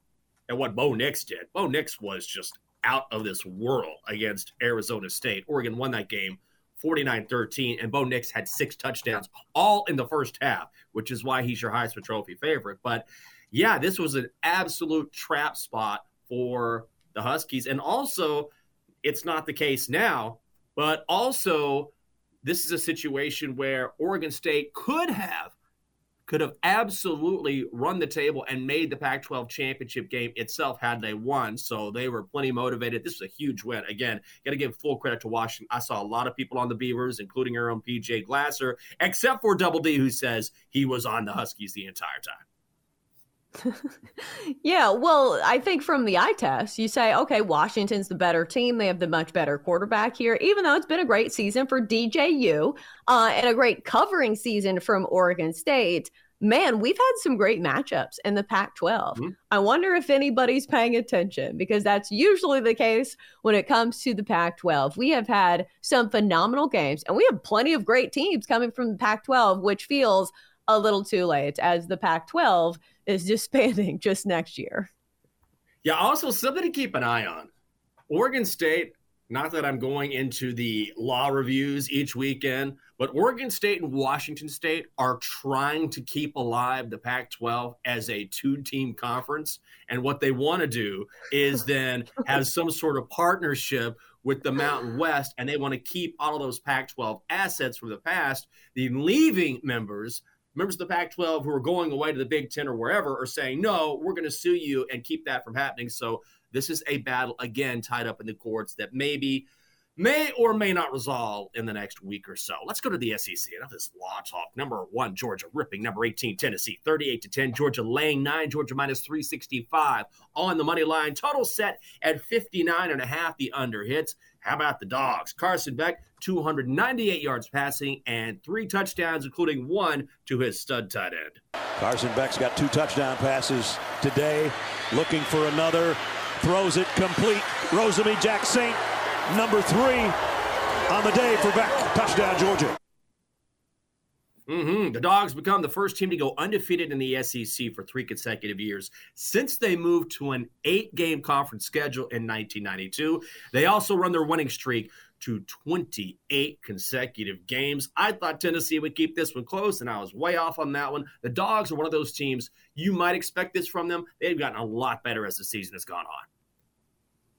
at 0.50 0.58
what 0.58 0.76
Bo 0.76 0.96
Nix 0.96 1.24
did, 1.24 1.46
Bo 1.54 1.68
Nix 1.68 2.02
was 2.02 2.26
just 2.26 2.58
out 2.84 3.04
of 3.12 3.24
this 3.24 3.46
world 3.46 3.98
against 4.08 4.54
Arizona 4.60 5.12
State. 5.12 5.44
Oregon 5.48 5.78
won 5.78 5.92
that 5.92 6.10
game 6.10 6.40
49-13, 6.84 7.84
and 7.84 7.92
Bo 7.92 8.04
Nix 8.04 8.32
had 8.32 8.48
six 8.48 8.76
touchdowns 8.76 9.30
all 9.54 9.86
in 9.90 9.96
the 9.96 10.08
first 10.08 10.40
half, 10.42 10.70
which 10.94 11.12
is 11.12 11.24
why 11.24 11.44
he's 11.44 11.62
your 11.62 11.70
Heisman 11.70 12.04
Trophy 12.04 12.34
favorite. 12.34 12.80
But 12.82 13.08
yeah, 13.52 13.78
this 13.78 14.00
was 14.00 14.16
an 14.16 14.32
absolute 14.42 15.14
trap 15.14 15.56
spot 15.56 16.06
for 16.30 16.88
the 17.14 17.22
Huskies. 17.22 17.68
And 17.68 17.82
also, 17.82 18.50
it's 19.04 19.26
not 19.26 19.46
the 19.46 19.54
case 19.54 19.90
now, 19.90 20.40
but 20.76 21.04
also 21.10 21.92
this 22.44 22.66
is 22.66 22.72
a 22.72 22.78
situation 22.78 23.56
where 23.56 23.92
Oregon 23.98 24.32
State 24.32 24.74
could 24.74 25.10
have 25.10 25.52
could 26.30 26.42
have 26.42 26.54
absolutely 26.62 27.66
run 27.74 27.98
the 27.98 28.06
table 28.06 28.46
and 28.48 28.68
made 28.68 28.92
the 28.92 28.96
Pac 28.96 29.24
12 29.24 29.50
championship 29.50 30.12
game 30.12 30.32
itself 30.36 30.80
had 30.80 31.02
they 31.02 31.16
won. 31.16 31.58
So 31.58 31.90
they 31.90 32.08
were 32.08 32.22
plenty 32.22 32.52
motivated. 32.52 33.04
This 33.04 33.20
was 33.20 33.28
a 33.28 33.34
huge 33.34 33.64
win. 33.64 33.84
Again, 33.90 34.22
got 34.46 34.52
to 34.52 34.58
give 34.58 34.76
full 34.78 34.98
credit 34.98 35.22
to 35.22 35.28
Washington. 35.28 35.70
I 35.72 35.80
saw 35.80 36.00
a 36.00 36.06
lot 36.06 36.28
of 36.28 36.36
people 36.36 36.60
on 36.60 36.70
the 36.70 36.76
Beavers, 36.76 37.20
including 37.20 37.58
our 37.58 37.72
own 37.72 37.82
PJ 37.82 38.28
Glasser, 38.28 38.78
except 39.00 39.42
for 39.42 39.56
Double 39.56 39.80
D, 39.80 39.98
who 39.98 40.12
says 40.12 40.52
he 40.70 40.86
was 40.86 41.04
on 41.04 41.26
the 41.26 41.34
Huskies 41.34 41.74
the 41.74 41.88
entire 41.88 42.22
time. 42.24 42.46
yeah, 44.64 44.90
well, 44.92 45.40
I 45.44 45.60
think 45.60 45.82
from 45.82 46.06
the 46.06 46.18
eye 46.18 46.34
test, 46.38 46.78
you 46.78 46.88
say, 46.88 47.14
okay, 47.16 47.42
Washington's 47.42 48.08
the 48.08 48.16
better 48.16 48.46
team. 48.46 48.78
They 48.78 48.88
have 48.88 49.00
the 49.00 49.08
much 49.08 49.34
better 49.34 49.58
quarterback 49.58 50.16
here, 50.16 50.38
even 50.42 50.64
though 50.64 50.76
it's 50.76 50.86
been 50.86 51.00
a 51.00 51.06
great 51.06 51.34
season 51.34 51.68
for 51.68 51.82
DJU 51.82 52.78
uh, 53.08 53.32
and 53.34 53.48
a 53.48 53.54
great 53.54 53.86
covering 53.86 54.36
season 54.36 54.80
from 54.80 55.08
Oregon 55.10 55.54
State. 55.54 56.12
Man, 56.42 56.80
we've 56.80 56.98
had 56.98 57.12
some 57.18 57.36
great 57.36 57.62
matchups 57.62 58.16
in 58.24 58.34
the 58.34 58.44
Pac 58.44 58.76
12. 58.76 59.18
Mm-hmm. 59.18 59.30
I 59.52 59.60
wonder 59.60 59.94
if 59.94 60.10
anybody's 60.10 60.66
paying 60.66 60.96
attention 60.96 61.58
because 61.58 61.84
that's 61.84 62.12
usually 62.12 62.62
the 62.62 62.74
case 62.74 63.18
when 63.42 63.56
it 63.56 63.68
comes 63.68 64.02
to 64.04 64.14
the 64.14 64.24
Pac 64.24 64.58
12. 64.58 64.96
We 64.96 65.10
have 65.10 65.28
had 65.28 65.68
some 65.82 66.10
phenomenal 66.10 66.70
games 66.70 67.04
and 67.08 67.18
we 67.18 67.28
have 67.30 67.44
plenty 67.44 67.74
of 67.74 67.84
great 67.84 68.14
teams 68.14 68.46
coming 68.46 68.72
from 68.72 68.92
the 68.92 68.98
Pac 68.98 69.26
12, 69.26 69.62
which 69.62 69.86
feels 69.86 70.32
a 70.70 70.80
little 70.80 71.04
too 71.04 71.26
late 71.26 71.60
as 71.60 71.88
the 71.88 71.98
Pac 71.98 72.28
12 72.28 72.78
is 73.10 73.26
disbanding 73.26 74.00
just 74.00 74.26
next 74.26 74.58
year. 74.58 74.92
Yeah, 75.84 75.96
also 75.96 76.32
something 76.32 76.64
to 76.64 76.70
keep 76.70 76.96
an 76.96 77.04
eye 77.04 77.26
on. 77.26 77.50
Oregon 78.10 78.46
State, 78.46 78.94
not 79.30 79.52
that 79.52 79.66
I'm 79.66 79.80
going 79.80 80.12
into 80.12 80.54
the 80.54 80.92
law 80.98 81.30
reviews 81.30 81.90
each 81.92 82.16
weekend, 82.16 82.76
but 82.98 83.12
Oregon 83.14 83.50
State 83.50 83.82
and 83.82 83.94
Washington 83.94 84.50
State 84.50 84.88
are 84.98 85.18
trying 85.18 85.90
to 85.92 86.02
keep 86.02 86.36
alive 86.36 86.90
the 86.90 86.98
Pac 86.98 87.32
12 87.32 87.76
as 87.86 88.10
a 88.10 88.26
two 88.26 88.58
team 88.62 88.94
conference. 88.94 89.60
And 89.90 90.04
what 90.04 90.20
they 90.20 90.32
want 90.32 90.62
to 90.62 90.68
do 90.68 91.06
is 91.32 91.64
then 91.66 92.06
have 92.26 92.48
some 92.48 92.72
sort 92.72 92.98
of 92.98 93.10
partnership 93.10 93.98
with 94.24 94.44
the 94.44 94.52
Mountain 94.52 94.98
West, 94.98 95.34
and 95.38 95.48
they 95.48 95.56
want 95.56 95.74
to 95.74 95.80
keep 95.80 96.16
all 96.20 96.36
of 96.36 96.42
those 96.42 96.60
Pac 96.60 96.94
12 96.94 97.22
assets 97.30 97.78
from 97.78 97.90
the 97.90 97.98
past. 97.98 98.48
The 98.76 98.90
leaving 98.90 99.62
members 99.64 100.24
members 100.60 100.76
of 100.76 100.80
the 100.80 100.94
Pac 100.94 101.16
12 101.16 101.46
who 101.46 101.52
are 101.52 101.60
going 101.60 101.92
away 101.92 102.12
to 102.12 102.20
the 102.20 102.26
Big 102.26 102.52
Ten 102.52 102.68
or 102.68 102.76
wherever 102.76 103.18
are 103.18 103.26
saying, 103.26 103.62
no, 103.62 104.00
we're 104.04 104.14
going 104.14 104.26
to 104.26 104.32
sue 104.32 104.56
you 104.56 104.86
and 104.92 105.04
keep 105.04 105.26
that 105.26 105.44
from 105.44 105.56
happening. 105.56 105.88
So 105.88 106.22
this 106.52 106.70
is 106.70 106.84
a 106.86 106.98
battle, 106.98 107.36
again, 107.40 107.82
tied 107.82 108.06
up 108.06 108.20
in 108.20 108.28
the 108.28 108.34
courts 108.34 108.76
that 108.76 108.94
maybe 108.94 109.48
may 109.96 110.32
or 110.38 110.54
may 110.54 110.74
not 110.74 110.92
resolve 110.92 111.48
in 111.54 111.66
the 111.66 111.72
next 111.74 112.04
week 112.04 112.28
or 112.28 112.36
so. 112.36 112.56
Let's 112.66 112.82
go 112.82 112.90
to 112.90 112.98
the 112.98 113.18
SEC. 113.18 113.54
Enough 113.56 113.70
this 113.70 113.92
law 114.00 114.20
talk. 114.30 114.48
Number 114.56 114.86
one, 114.92 115.16
Georgia 115.16 115.46
ripping. 115.54 115.82
Number 115.82 116.04
18, 116.04 116.36
Tennessee, 116.36 116.80
38 116.84 117.22
to 117.22 117.30
10. 117.30 117.54
Georgia 117.54 117.82
laying 117.82 118.22
nine. 118.22 118.50
Georgia 118.50 118.76
minus 118.76 119.00
365 119.00 120.06
on 120.36 120.58
the 120.58 120.64
money 120.66 120.84
line. 120.84 121.14
Total 121.14 121.46
set 121.46 121.80
at 122.02 122.22
59 122.22 122.92
and 122.92 123.02
a 123.02 123.06
half. 123.06 123.38
The 123.38 123.52
under 123.54 123.84
hits. 123.84 124.16
How 124.40 124.56
about 124.56 124.80
the 124.80 124.86
dogs? 124.86 125.34
Carson 125.34 125.76
Beck, 125.76 126.02
298 126.22 127.22
yards 127.22 127.50
passing 127.50 128.02
and 128.08 128.42
three 128.44 128.66
touchdowns, 128.66 129.26
including 129.26 129.68
one 129.68 130.08
to 130.28 130.40
his 130.40 130.60
stud 130.60 130.90
tight 130.90 131.14
end. 131.14 131.62
Carson 131.78 132.12
Beck's 132.16 132.38
got 132.38 132.56
two 132.58 132.68
touchdown 132.70 133.18
passes 133.18 133.78
today. 134.02 134.52
Looking 134.94 135.22
for 135.22 135.46
another. 135.48 135.96
Throws 136.42 136.78
it 136.78 136.88
complete. 136.96 137.42
Rosemy-Jacksaint, 137.70 138.76
number 139.36 139.62
three 139.62 140.00
on 140.90 141.04
the 141.04 141.12
day 141.12 141.36
for 141.38 141.52
Beck. 141.52 141.70
Touchdown, 141.94 142.38
Georgia. 142.40 142.78
Mm-hmm. 144.50 144.94
The 144.94 145.00
Dogs 145.00 145.36
become 145.36 145.62
the 145.62 145.70
first 145.70 145.96
team 145.96 146.10
to 146.10 146.18
go 146.18 146.34
undefeated 146.40 146.92
in 146.92 146.98
the 146.98 147.22
SEC 147.22 147.72
for 147.76 147.84
three 147.84 148.04
consecutive 148.04 148.60
years 148.60 148.90
since 149.14 149.58
they 149.58 149.76
moved 149.76 150.12
to 150.14 150.32
an 150.32 150.50
eight 150.66 150.94
game 150.96 151.22
conference 151.22 151.66
schedule 151.66 152.08
in 152.08 152.26
1992. 152.26 153.22
They 153.54 153.68
also 153.68 153.96
run 153.96 154.12
their 154.12 154.24
winning 154.24 154.50
streak 154.50 154.90
to 155.20 155.42
28 155.66 156.60
consecutive 156.64 157.46
games. 157.46 157.90
I 157.96 158.12
thought 158.14 158.42
Tennessee 158.42 158.80
would 158.80 158.96
keep 158.96 159.16
this 159.16 159.36
one 159.36 159.46
close, 159.46 159.82
and 159.82 159.90
I 159.90 160.00
was 160.00 160.16
way 160.16 160.38
off 160.38 160.58
on 160.58 160.72
that 160.72 160.92
one. 160.92 161.06
The 161.22 161.30
Dogs 161.30 161.72
are 161.72 161.76
one 161.76 161.86
of 161.86 161.92
those 161.92 162.14
teams 162.14 162.50
you 162.74 162.94
might 162.94 163.16
expect 163.16 163.54
this 163.54 163.68
from 163.68 163.88
them. 163.88 164.06
They've 164.20 164.40
gotten 164.40 164.60
a 164.60 164.66
lot 164.66 165.04
better 165.04 165.28
as 165.28 165.38
the 165.38 165.44
season 165.44 165.74
has 165.74 165.86
gone 165.86 166.06
on. 166.06 166.39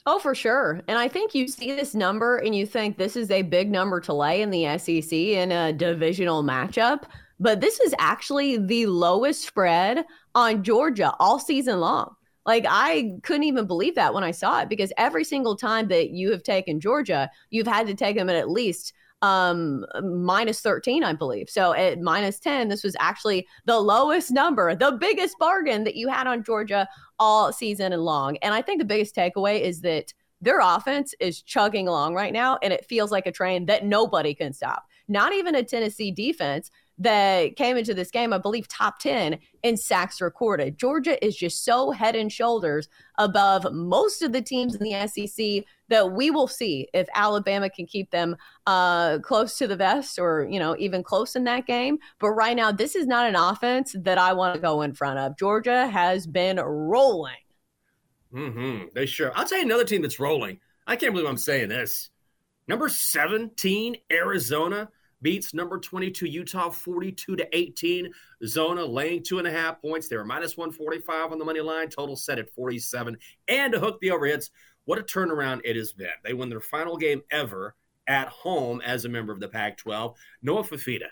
Oh, 0.06 0.18
for 0.18 0.34
sure. 0.34 0.80
And 0.88 0.98
I 0.98 1.08
think 1.08 1.34
you 1.34 1.46
see 1.46 1.72
this 1.72 1.94
number 1.94 2.38
and 2.38 2.54
you 2.54 2.64
think 2.64 2.96
this 2.96 3.16
is 3.16 3.30
a 3.30 3.42
big 3.42 3.70
number 3.70 4.00
to 4.00 4.14
lay 4.14 4.40
in 4.40 4.50
the 4.50 4.78
SEC 4.78 5.12
in 5.12 5.52
a 5.52 5.72
divisional 5.72 6.42
matchup. 6.42 7.04
But 7.38 7.60
this 7.60 7.80
is 7.80 7.94
actually 7.98 8.56
the 8.58 8.86
lowest 8.86 9.46
spread 9.46 10.04
on 10.34 10.62
Georgia 10.62 11.14
all 11.20 11.38
season 11.38 11.80
long. 11.80 12.14
Like, 12.46 12.64
I 12.68 13.18
couldn't 13.22 13.44
even 13.44 13.66
believe 13.66 13.94
that 13.96 14.14
when 14.14 14.24
I 14.24 14.30
saw 14.30 14.60
it 14.60 14.70
because 14.70 14.92
every 14.96 15.24
single 15.24 15.56
time 15.56 15.88
that 15.88 16.10
you 16.10 16.30
have 16.30 16.42
taken 16.42 16.80
Georgia, 16.80 17.30
you've 17.50 17.66
had 17.66 17.86
to 17.86 17.94
take 17.94 18.16
them 18.16 18.30
at 18.30 18.36
at 18.36 18.50
least 18.50 18.94
um 19.22 19.84
minus 20.02 20.60
13 20.60 21.04
i 21.04 21.12
believe. 21.12 21.48
So 21.50 21.74
at 21.74 22.00
minus 22.00 22.38
10 22.38 22.68
this 22.68 22.82
was 22.82 22.96
actually 22.98 23.46
the 23.66 23.78
lowest 23.78 24.30
number 24.30 24.74
the 24.74 24.92
biggest 24.92 25.38
bargain 25.38 25.84
that 25.84 25.96
you 25.96 26.08
had 26.08 26.26
on 26.26 26.42
georgia 26.42 26.88
all 27.18 27.52
season 27.52 27.92
and 27.92 28.02
long. 28.02 28.36
And 28.38 28.54
i 28.54 28.62
think 28.62 28.78
the 28.78 28.84
biggest 28.84 29.14
takeaway 29.14 29.60
is 29.60 29.82
that 29.82 30.12
their 30.40 30.60
offense 30.60 31.14
is 31.20 31.42
chugging 31.42 31.86
along 31.86 32.14
right 32.14 32.32
now 32.32 32.58
and 32.62 32.72
it 32.72 32.86
feels 32.86 33.12
like 33.12 33.26
a 33.26 33.32
train 33.32 33.66
that 33.66 33.84
nobody 33.84 34.34
can 34.34 34.54
stop. 34.54 34.86
Not 35.06 35.32
even 35.34 35.54
a 35.54 35.62
tennessee 35.62 36.10
defense 36.10 36.70
that 37.00 37.56
came 37.56 37.78
into 37.78 37.94
this 37.94 38.10
game, 38.10 38.32
I 38.32 38.38
believe 38.38 38.68
top 38.68 38.98
10 38.98 39.38
in 39.62 39.76
sacks 39.78 40.20
recorded. 40.20 40.78
Georgia 40.78 41.22
is 41.24 41.34
just 41.34 41.64
so 41.64 41.90
head 41.90 42.14
and 42.14 42.30
shoulders 42.30 42.88
above 43.16 43.66
most 43.72 44.20
of 44.20 44.32
the 44.32 44.42
teams 44.42 44.74
in 44.74 44.84
the 44.84 45.06
SEC 45.06 45.64
that 45.88 46.12
we 46.12 46.30
will 46.30 46.46
see 46.46 46.86
if 46.92 47.08
Alabama 47.14 47.70
can 47.70 47.86
keep 47.86 48.10
them 48.10 48.36
uh, 48.66 49.18
close 49.20 49.56
to 49.56 49.66
the 49.66 49.76
vest 49.76 50.18
or, 50.18 50.46
you 50.50 50.58
know, 50.58 50.76
even 50.78 51.02
close 51.02 51.34
in 51.34 51.44
that 51.44 51.66
game. 51.66 51.98
But 52.18 52.32
right 52.32 52.54
now, 52.54 52.70
this 52.70 52.94
is 52.94 53.06
not 53.06 53.26
an 53.26 53.34
offense 53.34 53.96
that 53.98 54.18
I 54.18 54.34
want 54.34 54.54
to 54.54 54.60
go 54.60 54.82
in 54.82 54.92
front 54.92 55.18
of. 55.18 55.38
Georgia 55.38 55.86
has 55.86 56.26
been 56.26 56.58
rolling. 56.58 57.32
Mm-hmm. 58.32 58.88
They 58.94 59.06
sure. 59.06 59.32
I'll 59.34 59.46
tell 59.46 59.58
you 59.58 59.64
another 59.64 59.84
team 59.84 60.02
that's 60.02 60.20
rolling. 60.20 60.60
I 60.86 60.96
can't 60.96 61.14
believe 61.14 61.28
I'm 61.28 61.38
saying 61.38 61.70
this. 61.70 62.10
Number 62.68 62.90
17, 62.90 63.96
Arizona 64.12 64.90
beats 65.22 65.54
number 65.54 65.78
22 65.78 66.26
Utah 66.26 66.70
42 66.70 67.36
to 67.36 67.56
18. 67.56 68.12
Zona 68.46 68.84
laying 68.84 69.22
two 69.22 69.38
and 69.38 69.46
a 69.46 69.50
half 69.50 69.80
points. 69.80 70.08
They 70.08 70.16
were 70.16 70.24
minus 70.24 70.56
145 70.56 71.32
on 71.32 71.38
the 71.38 71.44
money 71.44 71.60
line. 71.60 71.88
Total 71.88 72.16
set 72.16 72.38
at 72.38 72.50
47. 72.50 73.16
And 73.48 73.72
to 73.72 73.80
hook 73.80 74.00
the 74.00 74.08
overhits, 74.08 74.50
what 74.84 74.98
a 74.98 75.02
turnaround 75.02 75.60
it 75.64 75.76
has 75.76 75.92
been. 75.92 76.08
They 76.24 76.34
won 76.34 76.48
their 76.48 76.60
final 76.60 76.96
game 76.96 77.22
ever 77.30 77.74
at 78.06 78.28
home 78.28 78.80
as 78.80 79.04
a 79.04 79.08
member 79.08 79.32
of 79.32 79.40
the 79.40 79.48
Pac 79.48 79.76
12. 79.76 80.16
Noah 80.42 80.64
Fifita 80.64 81.08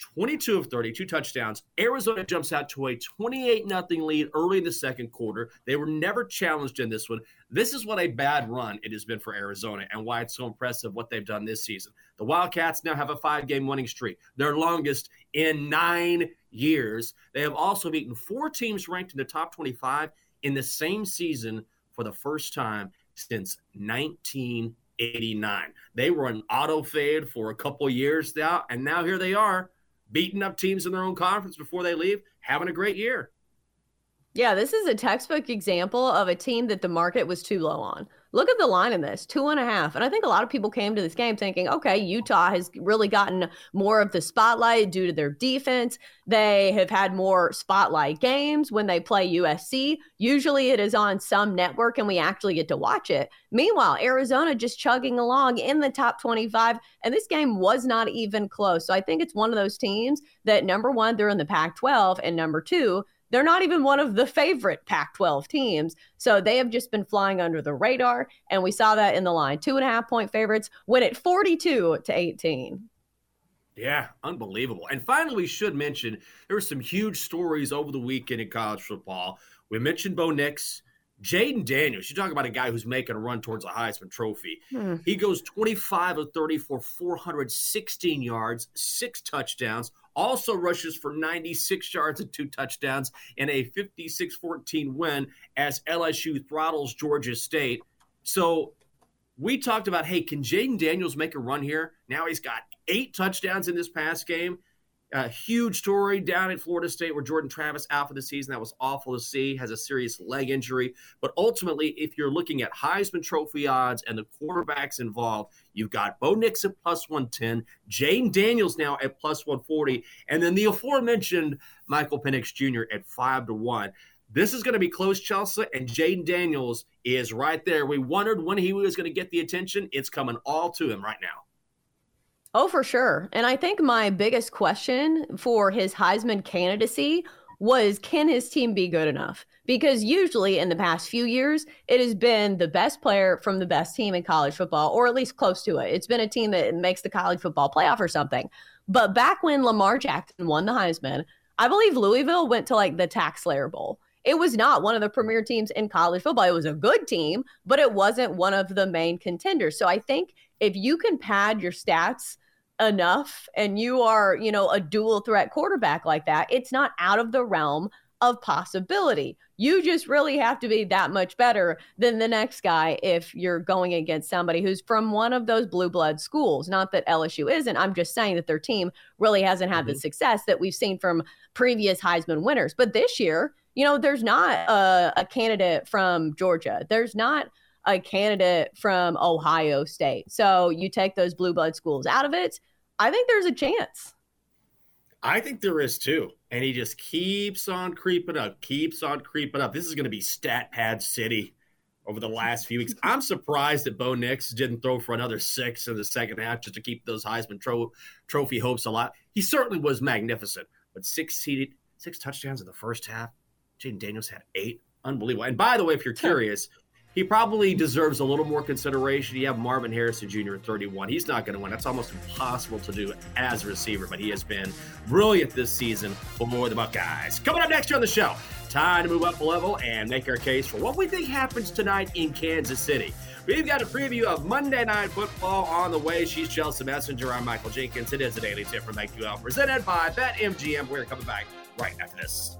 22 0.00 0.58
of 0.58 0.66
32 0.68 1.06
touchdowns. 1.06 1.62
Arizona 1.78 2.24
jumps 2.24 2.52
out 2.52 2.68
to 2.70 2.88
a 2.88 2.96
28 2.96 3.68
0 3.68 3.86
lead 4.06 4.28
early 4.34 4.58
in 4.58 4.64
the 4.64 4.72
second 4.72 5.12
quarter. 5.12 5.50
They 5.66 5.76
were 5.76 5.86
never 5.86 6.24
challenged 6.24 6.80
in 6.80 6.88
this 6.88 7.08
one. 7.08 7.20
This 7.50 7.74
is 7.74 7.84
what 7.84 8.00
a 8.00 8.08
bad 8.08 8.50
run 8.50 8.80
it 8.82 8.92
has 8.92 9.04
been 9.04 9.20
for 9.20 9.34
Arizona 9.34 9.86
and 9.92 10.04
why 10.04 10.22
it's 10.22 10.36
so 10.36 10.46
impressive 10.46 10.94
what 10.94 11.10
they've 11.10 11.24
done 11.24 11.44
this 11.44 11.64
season. 11.64 11.92
The 12.16 12.24
Wildcats 12.24 12.82
now 12.84 12.94
have 12.94 13.10
a 13.10 13.16
five 13.16 13.46
game 13.46 13.66
winning 13.66 13.86
streak, 13.86 14.18
their 14.36 14.56
longest 14.56 15.10
in 15.34 15.68
nine 15.68 16.30
years. 16.50 17.14
They 17.34 17.42
have 17.42 17.54
also 17.54 17.90
beaten 17.90 18.14
four 18.14 18.48
teams 18.50 18.88
ranked 18.88 19.12
in 19.12 19.18
the 19.18 19.24
top 19.24 19.54
25 19.54 20.10
in 20.42 20.54
the 20.54 20.62
same 20.62 21.04
season 21.04 21.64
for 21.92 22.04
the 22.04 22.12
first 22.12 22.54
time 22.54 22.90
since 23.14 23.58
1989. 23.74 25.72
They 25.94 26.10
were 26.10 26.26
an 26.26 26.42
auto 26.50 26.82
fade 26.82 27.28
for 27.28 27.50
a 27.50 27.54
couple 27.54 27.90
years 27.90 28.34
now, 28.34 28.64
and 28.70 28.82
now 28.82 29.04
here 29.04 29.18
they 29.18 29.34
are 29.34 29.70
beating 30.12 30.42
up 30.42 30.56
teams 30.56 30.86
in 30.86 30.92
their 30.92 31.02
own 31.02 31.14
conference 31.14 31.56
before 31.56 31.82
they 31.82 31.94
leave, 31.94 32.20
having 32.40 32.68
a 32.68 32.72
great 32.72 32.96
year. 32.96 33.30
Yeah, 34.34 34.54
this 34.54 34.72
is 34.72 34.86
a 34.86 34.94
textbook 34.94 35.50
example 35.50 36.06
of 36.06 36.28
a 36.28 36.34
team 36.34 36.68
that 36.68 36.82
the 36.82 36.88
market 36.88 37.26
was 37.26 37.42
too 37.42 37.58
low 37.58 37.80
on. 37.80 38.06
Look 38.32 38.48
at 38.48 38.58
the 38.58 38.66
line 38.66 38.92
in 38.92 39.00
this 39.00 39.26
two 39.26 39.48
and 39.48 39.58
a 39.58 39.64
half. 39.64 39.96
And 39.96 40.04
I 40.04 40.08
think 40.08 40.24
a 40.24 40.28
lot 40.28 40.44
of 40.44 40.50
people 40.50 40.70
came 40.70 40.94
to 40.94 41.02
this 41.02 41.14
game 41.16 41.36
thinking, 41.36 41.68
okay, 41.68 41.96
Utah 41.96 42.50
has 42.50 42.70
really 42.76 43.08
gotten 43.08 43.48
more 43.72 44.00
of 44.00 44.12
the 44.12 44.20
spotlight 44.20 44.92
due 44.92 45.06
to 45.08 45.12
their 45.12 45.30
defense. 45.30 45.98
They 46.28 46.70
have 46.72 46.90
had 46.90 47.14
more 47.14 47.52
spotlight 47.52 48.20
games 48.20 48.70
when 48.70 48.86
they 48.86 49.00
play 49.00 49.34
USC. 49.34 49.98
Usually 50.18 50.70
it 50.70 50.78
is 50.78 50.94
on 50.94 51.18
some 51.18 51.56
network 51.56 51.98
and 51.98 52.06
we 52.06 52.18
actually 52.18 52.54
get 52.54 52.68
to 52.68 52.76
watch 52.76 53.10
it. 53.10 53.30
Meanwhile, 53.50 53.98
Arizona 54.00 54.54
just 54.54 54.78
chugging 54.78 55.18
along 55.18 55.58
in 55.58 55.80
the 55.80 55.90
top 55.90 56.20
25. 56.20 56.78
And 57.02 57.12
this 57.12 57.26
game 57.26 57.58
was 57.58 57.84
not 57.84 58.08
even 58.08 58.48
close. 58.48 58.86
So 58.86 58.94
I 58.94 59.00
think 59.00 59.22
it's 59.22 59.34
one 59.34 59.50
of 59.50 59.56
those 59.56 59.76
teams 59.76 60.22
that 60.44 60.64
number 60.64 60.92
one, 60.92 61.16
they're 61.16 61.28
in 61.28 61.38
the 61.38 61.44
Pac 61.44 61.76
12, 61.76 62.20
and 62.22 62.36
number 62.36 62.60
two, 62.60 63.04
they're 63.30 63.42
not 63.42 63.62
even 63.62 63.82
one 63.82 64.00
of 64.00 64.14
the 64.14 64.26
favorite 64.26 64.84
Pac 64.86 65.14
12 65.14 65.48
teams. 65.48 65.96
So 66.16 66.40
they 66.40 66.56
have 66.58 66.70
just 66.70 66.90
been 66.90 67.04
flying 67.04 67.40
under 67.40 67.62
the 67.62 67.74
radar. 67.74 68.28
And 68.50 68.62
we 68.62 68.72
saw 68.72 68.94
that 68.94 69.14
in 69.14 69.24
the 69.24 69.32
line. 69.32 69.58
Two 69.58 69.76
and 69.76 69.84
a 69.84 69.88
half 69.88 70.08
point 70.08 70.30
favorites 70.30 70.70
win 70.86 71.02
it 71.02 71.16
42 71.16 71.98
to 72.04 72.18
18. 72.18 72.88
Yeah, 73.76 74.08
unbelievable. 74.22 74.88
And 74.90 75.02
finally, 75.02 75.36
we 75.36 75.46
should 75.46 75.74
mention 75.74 76.18
there 76.48 76.56
were 76.56 76.60
some 76.60 76.80
huge 76.80 77.20
stories 77.20 77.72
over 77.72 77.90
the 77.92 77.98
weekend 77.98 78.40
in 78.40 78.50
college 78.50 78.82
football. 78.82 79.38
We 79.70 79.78
mentioned 79.78 80.16
Bo 80.16 80.30
Nix. 80.30 80.82
Jayden 81.22 81.66
Daniels, 81.66 82.08
you 82.08 82.16
talk 82.16 82.32
about 82.32 82.46
a 82.46 82.50
guy 82.50 82.70
who's 82.70 82.86
making 82.86 83.14
a 83.14 83.18
run 83.18 83.42
towards 83.42 83.66
a 83.66 83.68
Heisman 83.68 84.10
Trophy. 84.10 84.60
Hmm. 84.70 84.96
He 85.04 85.16
goes 85.16 85.42
25 85.42 86.16
of 86.16 86.32
30 86.32 86.56
for 86.56 86.80
416 86.80 88.22
yards, 88.22 88.68
six 88.74 89.20
touchdowns, 89.20 89.92
also 90.16 90.54
rushes 90.54 90.96
for 90.96 91.12
96 91.12 91.92
yards 91.92 92.20
and 92.20 92.32
two 92.32 92.48
touchdowns 92.48 93.12
in 93.36 93.50
a 93.50 93.64
56 93.64 94.36
14 94.36 94.94
win 94.94 95.26
as 95.56 95.80
LSU 95.88 96.46
throttles 96.48 96.94
Georgia 96.94 97.34
State. 97.34 97.80
So 98.22 98.74
we 99.38 99.58
talked 99.58 99.88
about 99.88 100.06
hey, 100.06 100.22
can 100.22 100.42
Jayden 100.42 100.78
Daniels 100.78 101.16
make 101.16 101.34
a 101.34 101.38
run 101.38 101.62
here? 101.62 101.92
Now 102.08 102.26
he's 102.26 102.40
got 102.40 102.62
eight 102.88 103.14
touchdowns 103.14 103.68
in 103.68 103.74
this 103.74 103.88
past 103.88 104.26
game. 104.26 104.58
A 105.12 105.28
huge 105.28 105.76
story 105.76 106.20
down 106.20 106.52
at 106.52 106.60
Florida 106.60 106.88
State 106.88 107.12
where 107.12 107.24
Jordan 107.24 107.50
Travis 107.50 107.84
out 107.90 108.06
for 108.06 108.14
the 108.14 108.22
season. 108.22 108.52
That 108.52 108.60
was 108.60 108.74
awful 108.80 109.12
to 109.12 109.18
see. 109.20 109.56
Has 109.56 109.72
a 109.72 109.76
serious 109.76 110.20
leg 110.20 110.50
injury. 110.50 110.94
But 111.20 111.32
ultimately, 111.36 111.88
if 111.88 112.16
you're 112.16 112.30
looking 112.30 112.62
at 112.62 112.72
Heisman 112.72 113.22
Trophy 113.22 113.66
odds 113.66 114.04
and 114.06 114.16
the 114.16 114.26
quarterbacks 114.40 115.00
involved, 115.00 115.52
you've 115.74 115.90
got 115.90 116.20
Bo 116.20 116.34
Nix 116.34 116.64
at 116.64 116.80
plus 116.80 117.08
110, 117.08 117.64
Jayden 117.88 118.30
Daniels 118.30 118.78
now 118.78 118.98
at 119.02 119.18
plus 119.18 119.46
140, 119.46 120.04
and 120.28 120.40
then 120.40 120.54
the 120.54 120.66
aforementioned 120.66 121.58
Michael 121.88 122.22
Penix 122.22 122.54
Jr. 122.54 122.82
at 122.94 123.04
5 123.04 123.46
to 123.46 123.54
1. 123.54 123.92
This 124.32 124.54
is 124.54 124.62
going 124.62 124.74
to 124.74 124.78
be 124.78 124.88
close, 124.88 125.18
Chelsea, 125.18 125.64
and 125.74 125.88
Jayden 125.88 126.24
Daniels 126.24 126.84
is 127.04 127.32
right 127.32 127.64
there. 127.64 127.84
We 127.84 127.98
wondered 127.98 128.40
when 128.40 128.58
he 128.58 128.72
was 128.72 128.94
going 128.94 129.12
to 129.12 129.12
get 129.12 129.28
the 129.32 129.40
attention. 129.40 129.88
It's 129.90 130.08
coming 130.08 130.36
all 130.46 130.70
to 130.72 130.88
him 130.88 131.02
right 131.02 131.18
now. 131.20 131.49
Oh, 132.52 132.66
for 132.66 132.82
sure. 132.82 133.28
And 133.32 133.46
I 133.46 133.54
think 133.54 133.80
my 133.80 134.10
biggest 134.10 134.50
question 134.50 135.24
for 135.36 135.70
his 135.70 135.94
Heisman 135.94 136.44
candidacy 136.44 137.24
was 137.60 137.98
can 138.00 138.28
his 138.28 138.48
team 138.48 138.74
be 138.74 138.88
good 138.88 139.06
enough? 139.06 139.46
Because 139.66 140.02
usually 140.02 140.58
in 140.58 140.68
the 140.68 140.74
past 140.74 141.08
few 141.08 141.26
years, 141.26 141.64
it 141.86 142.00
has 142.00 142.14
been 142.14 142.58
the 142.58 142.66
best 142.66 143.02
player 143.02 143.38
from 143.44 143.60
the 143.60 143.66
best 143.66 143.94
team 143.94 144.14
in 144.14 144.24
college 144.24 144.54
football, 144.54 144.90
or 144.90 145.06
at 145.06 145.14
least 145.14 145.36
close 145.36 145.62
to 145.62 145.78
it. 145.78 145.94
It's 145.94 146.08
been 146.08 146.20
a 146.20 146.28
team 146.28 146.50
that 146.50 146.74
makes 146.74 147.02
the 147.02 147.10
college 147.10 147.40
football 147.40 147.70
playoff 147.70 148.00
or 148.00 148.08
something. 148.08 148.50
But 148.88 149.14
back 149.14 149.44
when 149.44 149.62
Lamar 149.62 149.98
Jackson 149.98 150.48
won 150.48 150.66
the 150.66 150.72
Heisman, 150.72 151.24
I 151.58 151.68
believe 151.68 151.96
Louisville 151.96 152.48
went 152.48 152.66
to 152.68 152.74
like 152.74 152.96
the 152.96 153.06
TaxSlayer 153.06 153.70
Bowl. 153.70 154.00
It 154.24 154.38
was 154.38 154.56
not 154.56 154.82
one 154.82 154.96
of 154.96 155.00
the 155.00 155.08
premier 155.08 155.42
teams 155.42 155.70
in 155.70 155.88
college 155.88 156.22
football. 156.22 156.44
It 156.44 156.52
was 156.52 156.64
a 156.64 156.72
good 156.72 157.06
team, 157.06 157.44
but 157.64 157.78
it 157.78 157.92
wasn't 157.92 158.34
one 158.34 158.54
of 158.54 158.74
the 158.74 158.86
main 158.86 159.18
contenders. 159.18 159.78
So 159.78 159.86
I 159.86 159.98
think 160.00 160.34
if 160.58 160.74
you 160.74 160.98
can 160.98 161.16
pad 161.16 161.62
your 161.62 161.72
stats 161.72 162.36
enough 162.80 163.48
and 163.56 163.78
you 163.78 164.02
are, 164.02 164.36
you 164.36 164.50
know, 164.52 164.70
a 164.70 164.80
dual 164.80 165.20
threat 165.20 165.50
quarterback 165.50 166.04
like 166.04 166.26
that, 166.26 166.48
it's 166.50 166.72
not 166.72 166.92
out 166.98 167.18
of 167.18 167.32
the 167.32 167.44
realm 167.44 167.90
of 168.20 168.40
possibility. 168.42 169.36
You 169.56 169.82
just 169.82 170.06
really 170.06 170.36
have 170.38 170.58
to 170.60 170.68
be 170.68 170.84
that 170.84 171.10
much 171.10 171.36
better 171.36 171.78
than 171.98 172.18
the 172.18 172.28
next 172.28 172.62
guy 172.62 172.98
if 173.02 173.34
you're 173.34 173.58
going 173.58 173.94
against 173.94 174.28
somebody 174.28 174.62
who's 174.62 174.82
from 174.82 175.12
one 175.12 175.32
of 175.32 175.46
those 175.46 175.66
blue 175.66 175.88
blood 175.88 176.20
schools. 176.20 176.68
Not 176.68 176.92
that 176.92 177.06
LSU 177.06 177.50
isn't. 177.50 177.76
I'm 177.76 177.94
just 177.94 178.14
saying 178.14 178.36
that 178.36 178.46
their 178.46 178.58
team 178.58 178.90
really 179.18 179.42
hasn't 179.42 179.70
had 179.70 179.84
mm-hmm. 179.84 179.94
the 179.94 179.98
success 179.98 180.42
that 180.46 180.60
we've 180.60 180.74
seen 180.74 180.98
from 180.98 181.22
previous 181.54 182.00
Heisman 182.00 182.42
winners. 182.42 182.74
But 182.76 182.92
this 182.92 183.18
year, 183.18 183.54
you 183.74 183.84
know, 183.84 183.98
there's 183.98 184.22
not 184.22 184.68
a, 184.68 185.12
a 185.16 185.24
candidate 185.24 185.88
from 185.88 186.34
Georgia. 186.36 186.86
There's 186.88 187.14
not 187.14 187.48
a 187.86 187.98
candidate 187.98 188.76
from 188.76 189.16
Ohio 189.16 189.84
State. 189.84 190.30
So 190.30 190.70
you 190.70 190.90
take 190.90 191.14
those 191.14 191.34
blue 191.34 191.54
blood 191.54 191.74
schools 191.74 192.06
out 192.06 192.24
of 192.24 192.34
it. 192.34 192.60
I 193.00 193.10
think 193.10 193.28
there's 193.28 193.46
a 193.46 193.52
chance. 193.52 194.14
I 195.22 195.40
think 195.40 195.60
there 195.60 195.80
is 195.80 195.98
too. 195.98 196.30
And 196.50 196.62
he 196.62 196.72
just 196.72 196.98
keeps 196.98 197.66
on 197.68 197.94
creeping 197.94 198.36
up, 198.36 198.60
keeps 198.60 199.02
on 199.02 199.20
creeping 199.20 199.62
up. 199.62 199.72
This 199.72 199.86
is 199.86 199.94
going 199.94 200.04
to 200.04 200.10
be 200.10 200.20
stat 200.20 200.70
pad 200.70 201.02
city 201.02 201.54
over 202.06 202.20
the 202.20 202.28
last 202.28 202.66
few 202.66 202.78
weeks. 202.78 202.94
I'm 203.02 203.22
surprised 203.22 203.84
that 203.84 203.96
Bo 203.96 204.14
Nix 204.14 204.50
didn't 204.50 204.82
throw 204.82 205.00
for 205.00 205.14
another 205.14 205.38
six 205.38 205.88
in 205.88 205.96
the 205.96 206.04
second 206.04 206.38
half 206.38 206.60
just 206.60 206.74
to 206.74 206.82
keep 206.82 207.04
those 207.06 207.24
Heisman 207.24 207.60
tro- 207.60 207.90
Trophy 208.26 208.58
hopes 208.58 208.84
alive. 208.84 209.10
He 209.32 209.40
certainly 209.40 209.78
was 209.78 210.02
magnificent, 210.02 210.66
but 210.92 211.06
six 211.06 211.36
seated, 211.36 211.74
six 211.96 212.18
touchdowns 212.18 212.60
in 212.60 212.66
the 212.66 212.72
first 212.72 213.06
half. 213.06 213.30
Jayden 213.82 213.98
Daniels 213.98 214.28
had 214.28 214.42
eight. 214.54 214.82
Unbelievable. 215.04 215.44
And 215.44 215.56
by 215.56 215.78
the 215.78 215.84
way, 215.84 215.94
if 215.94 216.04
you're 216.04 216.12
curious, 216.12 216.68
he 217.14 217.24
probably 217.24 217.74
deserves 217.74 218.20
a 218.20 218.24
little 218.24 218.44
more 218.44 218.62
consideration. 218.62 219.36
You 219.36 219.48
have 219.48 219.58
Marvin 219.58 219.92
Harrison 219.92 220.28
Jr. 220.28 220.54
at 220.54 220.64
31. 220.64 221.08
He's 221.08 221.26
not 221.26 221.44
going 221.44 221.54
to 221.54 221.60
win. 221.60 221.70
That's 221.70 221.86
almost 221.86 222.12
impossible 222.12 222.78
to 222.80 222.92
do 222.92 223.12
as 223.36 223.64
a 223.64 223.66
receiver, 223.66 224.06
but 224.06 224.20
he 224.20 224.30
has 224.30 224.44
been 224.44 224.72
brilliant 225.08 225.50
this 225.50 225.72
season 225.72 226.12
for 226.12 226.46
more 226.46 226.68
the 226.68 226.76
Buckeyes. 226.76 227.40
Coming 227.40 227.62
up 227.62 227.70
next 227.70 227.90
year 227.90 227.96
on 227.96 228.00
the 228.00 228.06
show, 228.06 228.34
time 228.68 229.02
to 229.04 229.08
move 229.10 229.24
up 229.24 229.40
a 229.40 229.44
level 229.44 229.78
and 229.78 230.08
make 230.08 230.28
our 230.28 230.36
case 230.36 230.66
for 230.66 230.76
what 230.76 230.96
we 230.96 231.08
think 231.08 231.26
happens 231.26 231.70
tonight 231.70 232.10
in 232.14 232.32
Kansas 232.32 232.78
City. 232.78 233.12
We've 233.46 233.66
got 233.66 233.82
a 233.82 233.86
preview 233.86 234.24
of 234.24 234.46
Monday 234.46 234.84
Night 234.84 235.10
Football 235.10 235.64
on 235.64 235.90
the 235.90 235.98
way. 235.98 236.24
She's 236.24 236.48
Chelsea 236.48 236.84
Messenger. 236.84 237.32
I'm 237.32 237.44
Michael 237.44 237.70
Jenkins. 237.70 238.12
It 238.12 238.20
is 238.20 238.36
a 238.36 238.40
daily 238.40 238.64
tip 238.64 238.84
from 238.84 238.94
BetQL 238.94 239.42
presented 239.42 239.84
by 239.84 240.10
BetMGM. 240.10 240.88
We're 240.88 241.04
coming 241.04 241.24
back 241.24 241.46
right 241.76 241.94
after 242.00 242.16
this. 242.18 242.59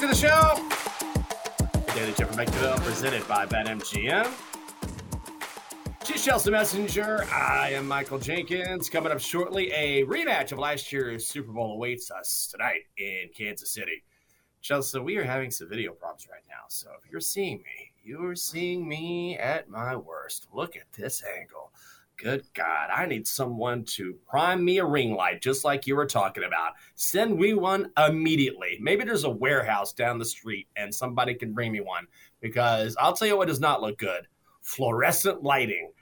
Back 0.00 0.08
to 0.08 0.16
the 0.16 0.28
show. 0.28 1.94
Daily 1.94 2.12
Tip 2.12 2.28
from 2.28 2.36
Mexico, 2.36 2.76
presented 2.78 3.26
by 3.28 3.44
BetMGM. 3.46 4.32
She's 6.04 6.24
Chelsea 6.24 6.50
Messenger. 6.50 7.26
I 7.32 7.72
am 7.74 7.86
Michael 7.86 8.18
Jenkins. 8.18 8.88
Coming 8.88 9.12
up 9.12 9.20
shortly, 9.20 9.70
a 9.72 10.04
rematch 10.04 10.52
of 10.52 10.58
last 10.58 10.92
year's 10.92 11.26
Super 11.26 11.52
Bowl 11.52 11.74
awaits 11.74 12.10
us 12.10 12.48
tonight 12.50 12.82
in 12.96 13.28
Kansas 13.36 13.70
City. 13.70 14.02
Chelsea, 14.62 14.98
we 14.98 15.16
are 15.16 15.24
having 15.24 15.50
some 15.50 15.68
video 15.68 15.92
problems 15.92 16.26
right 16.30 16.42
now. 16.48 16.64
So 16.68 16.90
if 17.02 17.10
you're 17.10 17.20
seeing 17.20 17.58
me, 17.58 17.92
you're 18.02 18.34
seeing 18.34 18.88
me 18.88 19.36
at 19.38 19.68
my 19.68 19.96
worst. 19.96 20.46
Look 20.52 20.76
at 20.76 20.90
this 20.96 21.22
angle. 21.38 21.72
Good 22.22 22.44
God, 22.52 22.90
I 22.94 23.06
need 23.06 23.26
someone 23.26 23.84
to 23.96 24.14
prime 24.28 24.62
me 24.62 24.76
a 24.76 24.84
ring 24.84 25.14
light, 25.14 25.40
just 25.40 25.64
like 25.64 25.86
you 25.86 25.96
were 25.96 26.04
talking 26.04 26.44
about. 26.44 26.72
Send 26.94 27.38
me 27.38 27.54
one 27.54 27.92
immediately. 27.96 28.76
Maybe 28.78 29.04
there's 29.04 29.24
a 29.24 29.30
warehouse 29.30 29.94
down 29.94 30.18
the 30.18 30.26
street 30.26 30.68
and 30.76 30.94
somebody 30.94 31.32
can 31.32 31.54
bring 31.54 31.72
me 31.72 31.80
one 31.80 32.06
because 32.40 32.94
I'll 33.00 33.14
tell 33.14 33.26
you 33.26 33.38
what 33.38 33.48
does 33.48 33.58
not 33.58 33.80
look 33.80 33.96
good 33.96 34.26
fluorescent 34.60 35.42
lighting. 35.42 35.92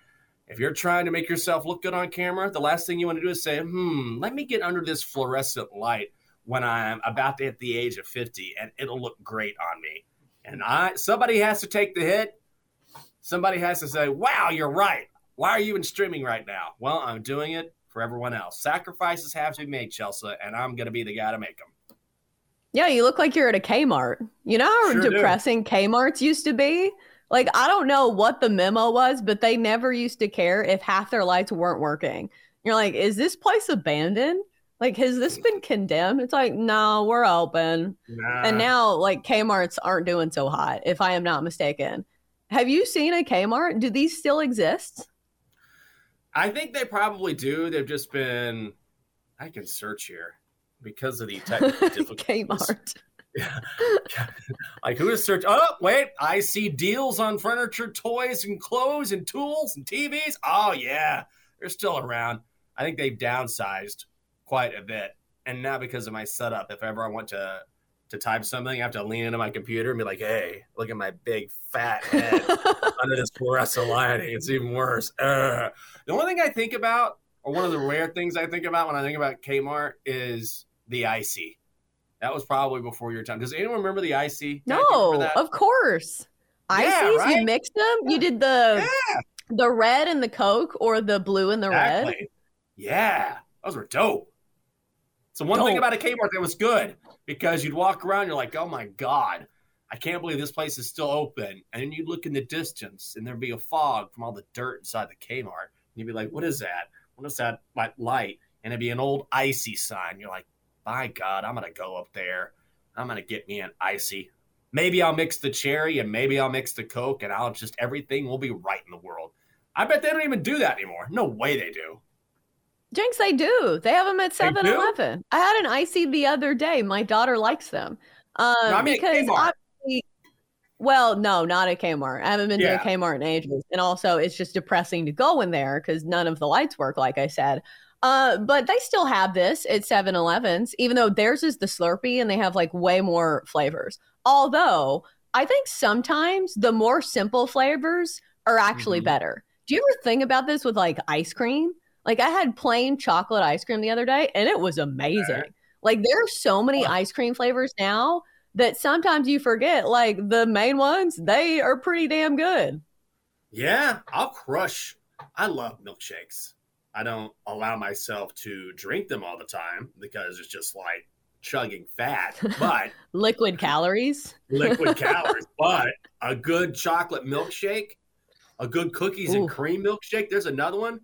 If 0.49 0.59
you're 0.59 0.73
trying 0.73 1.05
to 1.05 1.13
make 1.13 1.29
yourself 1.29 1.65
look 1.65 1.83
good 1.83 1.95
on 1.95 2.09
camera, 2.09 2.51
the 2.51 2.59
last 2.59 2.85
thing 2.85 2.99
you 2.99 3.07
want 3.07 3.19
to 3.19 3.23
do 3.23 3.31
is 3.31 3.41
say, 3.41 3.61
hmm, 3.61 4.19
let 4.19 4.35
me 4.35 4.45
get 4.45 4.61
under 4.61 4.85
this 4.85 5.05
fluorescent 5.05 5.73
light 5.73 6.09
when 6.47 6.65
I'm 6.65 7.01
about 7.05 7.39
to 7.39 7.45
hit 7.45 7.61
the 7.61 7.79
age 7.79 7.97
of 7.97 8.09
50 8.09 8.57
and 8.61 8.73
it'll 8.77 9.01
look 9.01 9.23
great 9.23 9.55
on 9.73 9.81
me. 9.81 10.05
And 10.45 10.65
I 10.65 10.95
somebody 10.97 11.39
has 11.39 11.61
to 11.61 11.69
take 11.69 11.95
the 11.95 12.01
hit. 12.01 12.33
Somebody 13.21 13.59
has 13.61 13.79
to 13.81 13.89
say, 13.89 14.09
wow, 14.09 14.49
you're 14.51 14.73
right. 14.73 15.07
Why 15.39 15.51
are 15.51 15.61
you 15.61 15.77
in 15.77 15.85
streaming 15.85 16.25
right 16.25 16.45
now? 16.45 16.71
Well, 16.81 16.99
I'm 16.99 17.23
doing 17.23 17.53
it 17.53 17.73
for 17.87 18.03
everyone 18.03 18.35
else. 18.35 18.61
Sacrifices 18.61 19.33
have 19.35 19.55
to 19.55 19.61
be 19.61 19.69
made, 19.69 19.93
Chelsea, 19.93 20.27
and 20.45 20.57
I'm 20.57 20.75
going 20.75 20.87
to 20.87 20.91
be 20.91 21.05
the 21.05 21.15
guy 21.15 21.31
to 21.31 21.39
make 21.39 21.59
them. 21.59 21.69
Yeah, 22.73 22.89
you 22.89 23.05
look 23.05 23.21
like 23.21 23.37
you're 23.37 23.49
at 23.49 23.55
a 23.55 23.61
Kmart. 23.61 24.17
You 24.45 24.59
know 24.59 24.67
how 24.67 24.93
Sure 24.95 25.03
do. 25.03 25.11
depressing 25.11 25.63
Kmart's 25.63 26.21
used 26.21 26.43
to 26.47 26.55
be? 26.55 26.91
Like, 27.31 27.49
I 27.55 27.69
don't 27.69 27.87
know 27.87 28.09
what 28.09 28.41
the 28.41 28.51
memo 28.51 28.91
was, 28.91 29.23
but 29.23 29.41
they 29.41 29.57
never 29.57 29.93
used 29.93 30.19
to 30.19 30.29
care 30.29 30.65
if 30.65 30.83
half 30.83 31.13
their 31.13 31.25
lights 31.25 31.53
weren't 31.53 31.79
working. 31.79 32.31
You're 32.65 32.75
like, 32.75 32.95
is 32.95 33.15
this 33.15 33.37
place 33.37 33.69
abandoned? 33.69 34.43
Like, 34.81 34.97
has 34.97 35.19
this 35.19 35.39
been 35.39 35.61
condemned? 35.61 36.21
It's 36.21 36.33
like, 36.33 36.53
no, 36.53 37.05
we're 37.05 37.25
open. 37.25 37.97
Nah. 38.09 38.43
And 38.43 38.59
now, 38.59 38.93
like, 38.95 39.23
Kmart's 39.23 39.79
aren't 39.79 40.07
doing 40.07 40.33
so 40.33 40.49
hot, 40.49 40.83
if 40.85 41.01
I 41.01 41.13
am 41.13 41.23
not 41.23 41.45
mistaken. 41.45 42.05
Have 42.51 42.69
you 42.69 42.85
seen 42.85 43.15
a 43.15 43.23
Kmart? 43.23 43.79
Do 43.79 43.89
these 43.89 44.19
still 44.19 44.41
exist? 44.41 45.09
I 46.39 46.51
think 46.51 46.73
they 46.73 46.85
probably 46.85 47.35
do. 47.35 47.69
They've 47.69 47.85
just 47.85 48.13
been. 48.13 48.73
I 49.41 49.49
can 49.49 49.67
search 49.67 50.05
here 50.05 50.35
because 50.83 51.21
of 51.21 51.29
the 51.29 51.41
technical 51.41 51.89
difficulties. 51.89 52.47
Kmart. 52.47 52.95
Like 54.85 54.97
who 54.97 55.11
is 55.11 55.23
search? 55.23 55.45
Oh 55.47 55.75
wait, 55.81 56.09
I 56.21 56.41
see 56.41 56.69
deals 56.69 57.21
on 57.21 57.39
furniture, 57.39 57.91
toys, 57.91 58.45
and 58.45 58.61
clothes, 58.61 59.13
and 59.13 59.27
tools 59.27 59.77
and 59.77 59.85
TVs. 59.85 60.37
Oh 60.45 60.73
yeah, 60.73 61.25
they're 61.59 61.69
still 61.69 61.99
around. 61.99 62.41
I 62.77 62.85
think 62.85 62.97
they've 62.97 63.19
downsized 63.19 64.07
quite 64.45 64.75
a 64.75 64.83
bit, 64.83 65.11
and 65.47 65.63
now 65.63 65.79
because 65.79 66.07
of 66.07 66.13
my 66.13 66.25
setup, 66.25 66.73
if 66.73 66.83
ever 66.83 67.05
I 67.05 67.09
want 67.09 67.29
to 67.29 67.61
to 68.11 68.19
type 68.19 68.45
something, 68.45 68.81
I 68.81 68.83
have 68.83 68.93
to 68.93 69.03
lean 69.03 69.25
into 69.25 69.39
my 69.39 69.51
computer 69.51 69.91
and 69.91 69.99
be 69.99 70.05
like, 70.05 70.19
"Hey, 70.19 70.65
look 70.77 70.91
at 70.91 70.97
my 70.97 71.11
big 71.11 71.51
fat 71.73 72.05
head 72.07 72.43
under 73.03 73.17
this 73.17 73.31
fluorescent 73.37 73.89
lighting. 73.89 74.35
It's 74.35 74.49
even 74.51 74.73
worse." 74.73 75.13
Ugh. 75.19 75.73
The 76.07 76.13
only 76.13 76.27
thing 76.27 76.41
I 76.41 76.49
think 76.49 76.73
about, 76.73 77.19
or 77.43 77.53
one 77.53 77.65
of 77.65 77.73
the 77.73 77.79
rare 77.79 78.09
things 78.09 78.37
I 78.37 78.47
think 78.47 78.65
about 78.65 78.87
when 78.87 78.97
I 78.97 79.03
think 79.03 79.17
about 79.17 79.43
Kmart, 79.43 79.93
is 80.07 80.67
the 80.89 81.07
ICEE. 81.07 81.59
That 82.21 82.35
was 82.35 82.45
probably 82.45 82.81
before 82.81 83.13
your 83.13 83.23
time. 83.23 83.39
Does 83.39 83.53
anyone 83.53 83.79
remember 83.79 84.01
the 84.01 84.15
ICEE? 84.15 84.63
No, 84.67 85.31
of 85.37 85.51
course. 85.51 86.27
Yeah, 86.71 86.77
ICEEs, 86.77 87.19
right? 87.19 87.37
you 87.37 87.45
mixed 87.45 87.75
them. 87.75 87.99
You 88.07 88.19
did 88.19 88.41
the 88.41 88.89
the 89.51 89.71
red 89.71 90.09
and 90.09 90.23
the 90.23 90.29
Coke, 90.29 90.77
or 90.81 91.01
the 91.01 91.21
blue 91.21 91.51
and 91.51 91.63
the 91.63 91.71
red. 91.71 92.15
Yeah, 92.77 93.39
those 93.65 93.77
were 93.77 93.87
dope. 93.87 94.33
So 95.33 95.45
one 95.45 95.63
thing 95.65 95.79
about 95.79 95.93
a 95.93 95.97
Kmart 95.97 96.31
that 96.33 96.41
was 96.41 96.57
good 96.57 96.97
because 97.29 97.63
you'd 97.63 97.75
walk 97.75 98.07
around, 98.07 98.27
you're 98.27 98.35
like, 98.35 98.57
oh 98.57 98.67
my 98.67 98.87
god, 98.87 99.47
I 99.93 99.97
can't 99.97 100.23
believe 100.23 100.39
this 100.39 100.51
place 100.51 100.79
is 100.79 100.89
still 100.89 101.11
open. 101.11 101.61
And 101.75 101.83
then 101.83 101.93
you'd 101.93 102.09
look 102.09 102.25
in 102.25 102.33
the 102.33 102.41
distance, 102.41 103.17
and 103.17 103.27
there'd 103.27 103.39
be 103.39 103.51
a 103.51 103.59
fog 103.59 104.11
from 104.15 104.25
all 104.25 104.33
the 104.33 104.47
dirt 104.55 104.79
inside 104.79 105.09
the 105.11 105.27
Kmart. 105.27 105.69
And 105.69 105.97
you'd 105.97 106.07
be 106.07 106.15
like, 106.15 106.31
what 106.31 106.43
is 106.43 106.59
that? 106.61 106.89
What 107.17 107.27
is 107.27 107.37
that 107.37 107.61
light? 107.99 108.39
And 108.65 108.73
it'd 108.73 108.81
be 108.81 108.89
an 108.89 108.99
old 108.99 109.27
ICEE 109.31 109.77
sign. 109.77 110.19
You're 110.19 110.31
like, 110.31 110.47
by 110.85 111.09
God, 111.09 111.45
I'm 111.45 111.55
gonna 111.55 111.71
go 111.71 111.97
up 111.97 112.09
there. 112.15 112.53
I'm 112.97 113.07
gonna 113.07 113.21
get 113.21 113.47
me 113.47 113.61
an 113.61 113.73
ICEE. 113.79 114.31
Maybe 114.73 115.03
I'll 115.03 115.15
mix 115.15 115.37
the 115.37 115.51
cherry 115.51 115.99
and 115.99 116.11
maybe 116.11 116.41
I'll 116.41 116.49
mix 116.49 116.73
the 116.73 116.85
Coke, 116.85 117.23
and 117.23 117.31
I'll 117.31 117.53
just 117.53 117.75
everything 117.79 118.25
will 118.25 118.39
be 118.39 118.53
right 118.53 118.81
in 118.87 118.91
the 118.91 119.07
world. 119.07 119.33
I 119.77 119.85
bet 119.85 120.01
they 120.01 120.09
don't 120.09 120.25
even 120.25 120.43
do 120.43 120.57
that 120.61 120.79
anymore. 120.79 121.09
No 121.11 121.25
way 121.25 121.61
they 121.61 121.73
do. 121.73 122.01
Jenks, 122.95 123.19
they 123.19 123.33
do. 123.33 123.81
They 123.83 123.91
have 123.91 124.07
them 124.07 124.21
at 124.21 124.31
They 124.31 124.37
7 124.37 124.65
do? 124.65 124.75
Eleven. 124.75 125.25
I 125.31 125.39
had 125.39 125.57
an 125.61 125.67
ICEE 125.67 126.07
the 126.11 126.27
other 126.27 126.55
day. 126.55 126.83
My 126.83 127.03
daughter 127.03 127.37
likes 127.37 127.69
them. 127.69 127.99
Um, 128.37 128.55
I 128.63 128.83
mean 128.83 128.95
because 128.95 129.29
obviously- 129.29 130.05
well, 130.79 131.17
no, 131.17 131.45
not 131.45 131.69
at 131.69 131.81
Kmart. 131.81 132.23
I 132.23 132.31
haven't 132.31 132.49
been 132.49 132.61
Yeah. 132.61 132.79
to 132.79 132.83
a 132.83 132.87
Kmart 132.87 133.17
in 133.17 133.23
ages. 133.23 133.65
And 133.73 133.81
also, 133.81 134.17
it's 134.17 134.37
just 134.37 134.55
depressing 134.55 135.07
to 135.07 135.13
go 135.13 135.41
in 135.41 135.51
there 135.51 135.81
because 135.81 136.05
none 136.05 136.27
of 136.29 136.39
the 136.39 136.47
lights 136.47 136.79
work, 136.79 136.97
like 136.97 137.19
I 137.19 137.27
said. 137.27 137.63
Uh, 138.03 138.37
but 138.39 138.69
they 138.69 138.77
still 138.79 139.05
have 139.05 139.35
this 139.35 139.67
at 139.69 139.85
7 139.85 140.15
Elevens, 140.15 140.73
even 140.79 140.95
though 140.95 141.09
theirs 141.11 141.43
is 141.43 141.59
the 141.59 141.67
Slurpee 141.67 142.21
and 142.21 142.31
they 142.31 142.37
have 142.37 142.55
like 142.55 142.73
way 142.73 143.01
more 143.01 143.43
flavors. 143.49 143.99
Although, 144.25 145.05
I 145.35 145.45
think 145.45 145.67
sometimes 145.67 146.55
the 146.55 146.71
more 146.73 147.03
simple 147.03 147.49
flavors 147.49 148.21
are 148.47 148.59
actually 148.59 149.01
Mhm. 149.01 149.05
better. 149.05 149.45
Do 149.67 149.75
you 149.75 149.83
ever 149.91 150.01
think 150.05 150.23
about 150.23 150.47
this 150.47 150.65
with 150.65 150.77
like 150.77 150.99
ice 151.09 151.33
cream? 151.33 151.73
Like 152.09 152.21
I 152.21 152.31
had 152.31 152.57
plain 152.57 152.97
chocolate 152.97 153.43
ice 153.43 153.67
cream 153.67 153.83
the 153.83 153.91
other 153.91 154.07
day 154.07 154.31
and 154.35 154.49
it 154.49 154.59
was 154.59 154.79
amazing. 154.79 155.43
Like 155.83 155.99
there 156.03 156.25
are 156.25 156.29
so 156.29 156.63
many 156.63 156.87
ice 156.87 157.13
cream 157.13 157.35
flavors 157.35 157.75
now 157.79 158.23
that 158.55 158.79
sometimes 158.79 159.29
you 159.29 159.39
forget 159.39 159.87
like 159.87 160.17
the 160.31 160.47
main 160.47 160.79
ones, 160.79 161.21
they 161.23 161.61
are 161.61 161.77
pretty 161.77 162.09
damn 162.09 162.35
good. 162.35 162.81
Yeah, 163.51 163.99
I'll 164.11 164.31
crush. 164.31 164.97
I 165.37 165.49
love 165.49 165.85
milkshakes. 165.85 166.55
I 166.95 167.03
don't 167.03 167.31
allow 167.47 167.77
myself 167.77 168.35
to 168.37 168.73
drink 168.73 169.09
them 169.09 169.23
all 169.23 169.37
the 169.37 169.45
time 169.45 169.91
because 170.01 170.39
it's 170.39 170.49
just 170.49 170.75
like 170.75 171.07
chugging 171.43 171.85
fat, 171.99 172.41
but 172.59 172.91
Liquid 173.13 173.59
calories. 173.61 174.35
liquid 174.51 174.97
calories. 174.97 175.47
But 175.59 175.89
a 176.23 176.35
good 176.35 176.75
chocolate 176.75 177.27
milkshake, 177.27 177.99
a 178.59 178.67
good 178.67 178.95
cookies 178.95 179.35
and 179.35 179.47
cream 179.47 179.85
milkshake. 179.85 180.31
There's 180.31 180.47
another 180.47 180.79
one. 180.81 181.01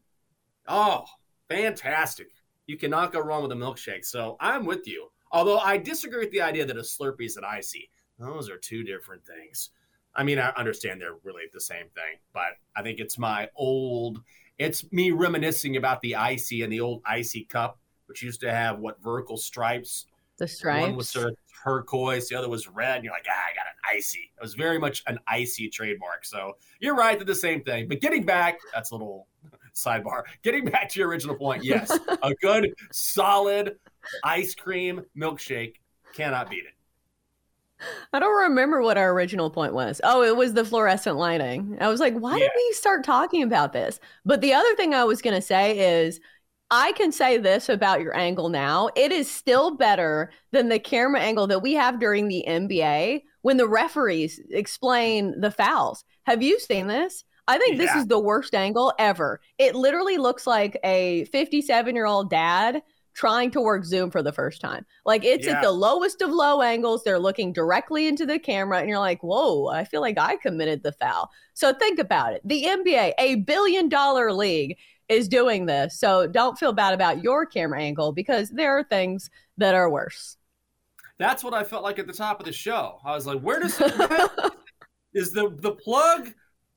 Oh, 0.67 1.05
fantastic. 1.49 2.29
You 2.67 2.77
cannot 2.77 3.13
go 3.13 3.21
wrong 3.21 3.43
with 3.43 3.53
a 3.53 3.57
milkshake. 3.57 4.05
So 4.05 4.37
I'm 4.41 4.65
with 4.65 4.87
you. 4.87 5.09
Although 5.33 5.59
I 5.59 5.77
disagree 5.79 6.21
with 6.21 6.31
the 6.31 6.41
idea 6.41 6.65
that 6.65 6.77
a 6.77 6.81
Slurpee 6.81 7.27
is 7.27 7.37
an 7.37 7.45
ICEE. 7.45 7.91
Those 8.19 8.49
are 8.49 8.57
two 8.57 8.85
different 8.85 9.27
things. 9.27 9.71
I 10.15 10.23
mean, 10.23 10.39
I 10.39 10.51
understand 10.57 11.01
they're 11.01 11.17
really 11.25 11.43
the 11.53 11.61
same 11.61 11.87
thing, 11.95 12.19
but 12.33 12.57
I 12.77 12.83
think 12.83 13.01
it's 13.01 13.19
my 13.19 13.49
old, 13.57 14.23
it's 14.59 14.91
me 14.93 15.11
reminiscing 15.11 15.77
about 15.77 16.01
the 16.03 16.15
ICEE 16.15 16.63
and 16.63 16.73
the 16.73 16.81
old 16.81 17.03
ICEE 17.05 17.49
cup, 17.49 17.81
which 18.07 18.23
used 18.23 18.41
to 18.43 18.53
have 18.53 18.79
what 18.79 19.03
vertical 19.03 19.37
stripes. 19.37 20.07
The 20.39 20.47
stripes. 20.47 20.87
One 20.87 20.95
was 20.97 21.09
sort 21.09 21.31
of 21.31 21.37
turquoise, 21.65 22.29
the 22.29 22.37
other 22.37 22.49
was 22.49 22.69
red, 22.69 22.97
and 22.97 23.05
you're 23.05 23.13
like, 23.13 23.27
ah, 23.29 23.33
I 23.33 23.55
got 23.57 23.67
an 23.67 23.99
ICEE. 23.99 24.31
It 24.37 24.41
was 24.41 24.55
very 24.55 24.79
much 24.79 25.03
an 25.09 25.19
ICEE 25.27 25.73
trademark. 25.73 26.25
So 26.25 26.57
you're 26.79 26.95
right, 26.95 27.19
they're 27.19 27.27
the 27.27 27.35
same 27.35 27.65
thing. 27.65 27.89
But 27.89 28.01
getting 28.01 28.25
back, 28.25 28.61
that's 28.73 28.93
a 28.93 28.95
little 28.95 29.27
sidebar. 29.75 30.23
Getting 30.43 30.65
back 30.65 30.89
to 30.91 31.01
your 31.01 31.09
original 31.09 31.35
point, 31.35 31.65
yes, 31.65 31.91
a 32.23 32.35
good, 32.41 32.75
solid 32.93 33.77
ice 34.23 34.55
cream 34.55 35.03
milkshake 35.17 35.75
cannot 36.15 36.51
beat 36.51 36.65
it. 36.65 36.75
I 38.13 38.19
don't 38.19 38.43
remember 38.43 38.83
what 38.83 38.97
our 38.97 39.13
original 39.13 39.51
point 39.51 39.75
was. 39.75 40.01
Oh, 40.05 40.23
it 40.23 40.37
was 40.37 40.55
the 40.55 40.65
fluorescent 40.65 41.17
lighting. 41.17 41.77
I 41.81 41.89
was 41.89 42.01
like, 42.01 42.15
why 42.15 42.39
did 42.39 42.51
we 42.55 42.73
start 42.73 43.05
talking 43.05 43.43
about 43.43 43.73
this? 43.73 44.01
But 44.25 44.41
the 44.41 44.55
other 44.55 44.75
thing 44.77 44.95
I 44.95 45.05
was 45.05 45.21
going 45.21 45.35
to 45.35 45.43
say 45.43 46.01
is 46.01 46.21
I 46.71 46.93
can 46.93 47.13
say 47.13 47.37
this 47.37 47.69
about 47.69 48.01
your 48.01 48.17
angle 48.17 48.49
now. 48.49 48.89
It 48.97 49.13
is 49.13 49.31
still 49.31 49.77
better 49.77 50.31
than 50.53 50.69
the 50.69 50.79
camera 50.79 51.21
angle 51.21 51.47
that 51.49 51.63
we 51.63 51.75
have 51.75 52.01
during 52.01 52.29
the 52.29 52.45
NBA 52.47 53.23
when 53.43 53.59
the 53.59 53.69
referees 53.69 54.41
explain 54.51 55.41
the 55.41 55.51
fouls. 55.51 56.05
Have 56.25 56.43
you 56.43 56.59
seen 56.59 56.87
this? 56.87 57.25
I 57.47 57.59
think 57.59 57.77
this 57.77 57.95
is 57.95 58.07
the 58.07 58.19
worst 58.19 58.55
angle 58.55 58.93
ever. 58.99 59.41
It 59.59 59.75
literally 59.75 60.17
looks 60.17 60.47
like 60.47 60.79
a 60.85 61.25
57 61.27 61.95
year 61.95 62.07
old 62.07 62.31
dad 62.31 62.83
trying 63.15 63.51
to 63.53 63.61
work 63.61 63.85
Zoom 63.85 64.11
for 64.11 64.23
the 64.23 64.33
first 64.33 64.61
time. 64.61 64.85
Like 65.05 65.25
it's 65.25 65.47
Yeah. 65.47 65.57
at 65.59 65.63
the 65.63 65.71
lowest 65.71 66.21
of 66.23 66.31
low 66.31 66.63
angles. 66.63 67.05
They're 67.05 67.19
looking 67.19 67.53
directly 67.53 68.09
into 68.09 68.27
the 68.27 68.39
camera, 68.39 68.79
and 68.81 68.89
you're 68.89 68.99
like, 68.99 69.23
whoa, 69.23 69.69
I 69.69 69.85
feel 69.85 70.01
like 70.01 70.19
I 70.19 70.37
committed 70.37 70.83
the 70.83 70.93
foul. 70.93 71.31
So 71.53 71.73
think 71.75 71.99
about 71.99 72.33
it. 72.33 72.41
The 72.45 72.65
NBA, 72.65 73.13
a 73.19 73.37
billion 73.37 73.89
dollar 73.89 74.33
league, 74.33 74.77
is 75.09 75.29
doing 75.29 75.67
this. 75.67 76.01
So 76.01 76.27
don't 76.27 76.59
feel 76.59 76.73
bad 76.73 76.95
about 76.95 77.23
your 77.23 77.45
camera 77.47 77.81
angle 77.81 78.13
because 78.13 78.51
there 78.51 78.77
are 78.79 78.83
things 78.85 79.31
that 79.59 79.75
are 79.75 79.91
worse. 79.91 80.39
That's 81.19 81.45
what 81.45 81.55
I 81.55 81.63
felt 81.63 81.85
like 81.85 81.99
at 82.01 82.07
the 82.09 82.13
top 82.13 82.41
of 82.41 82.47
the 82.47 82.53
show. 82.53 82.99
I 83.05 83.15
was 83.15 83.27
like, 83.27 83.41
where 83.41 83.61
does 83.61 83.81
is 85.15 85.33
the 85.33 85.55
the 85.61 85.73
plug 85.73 86.33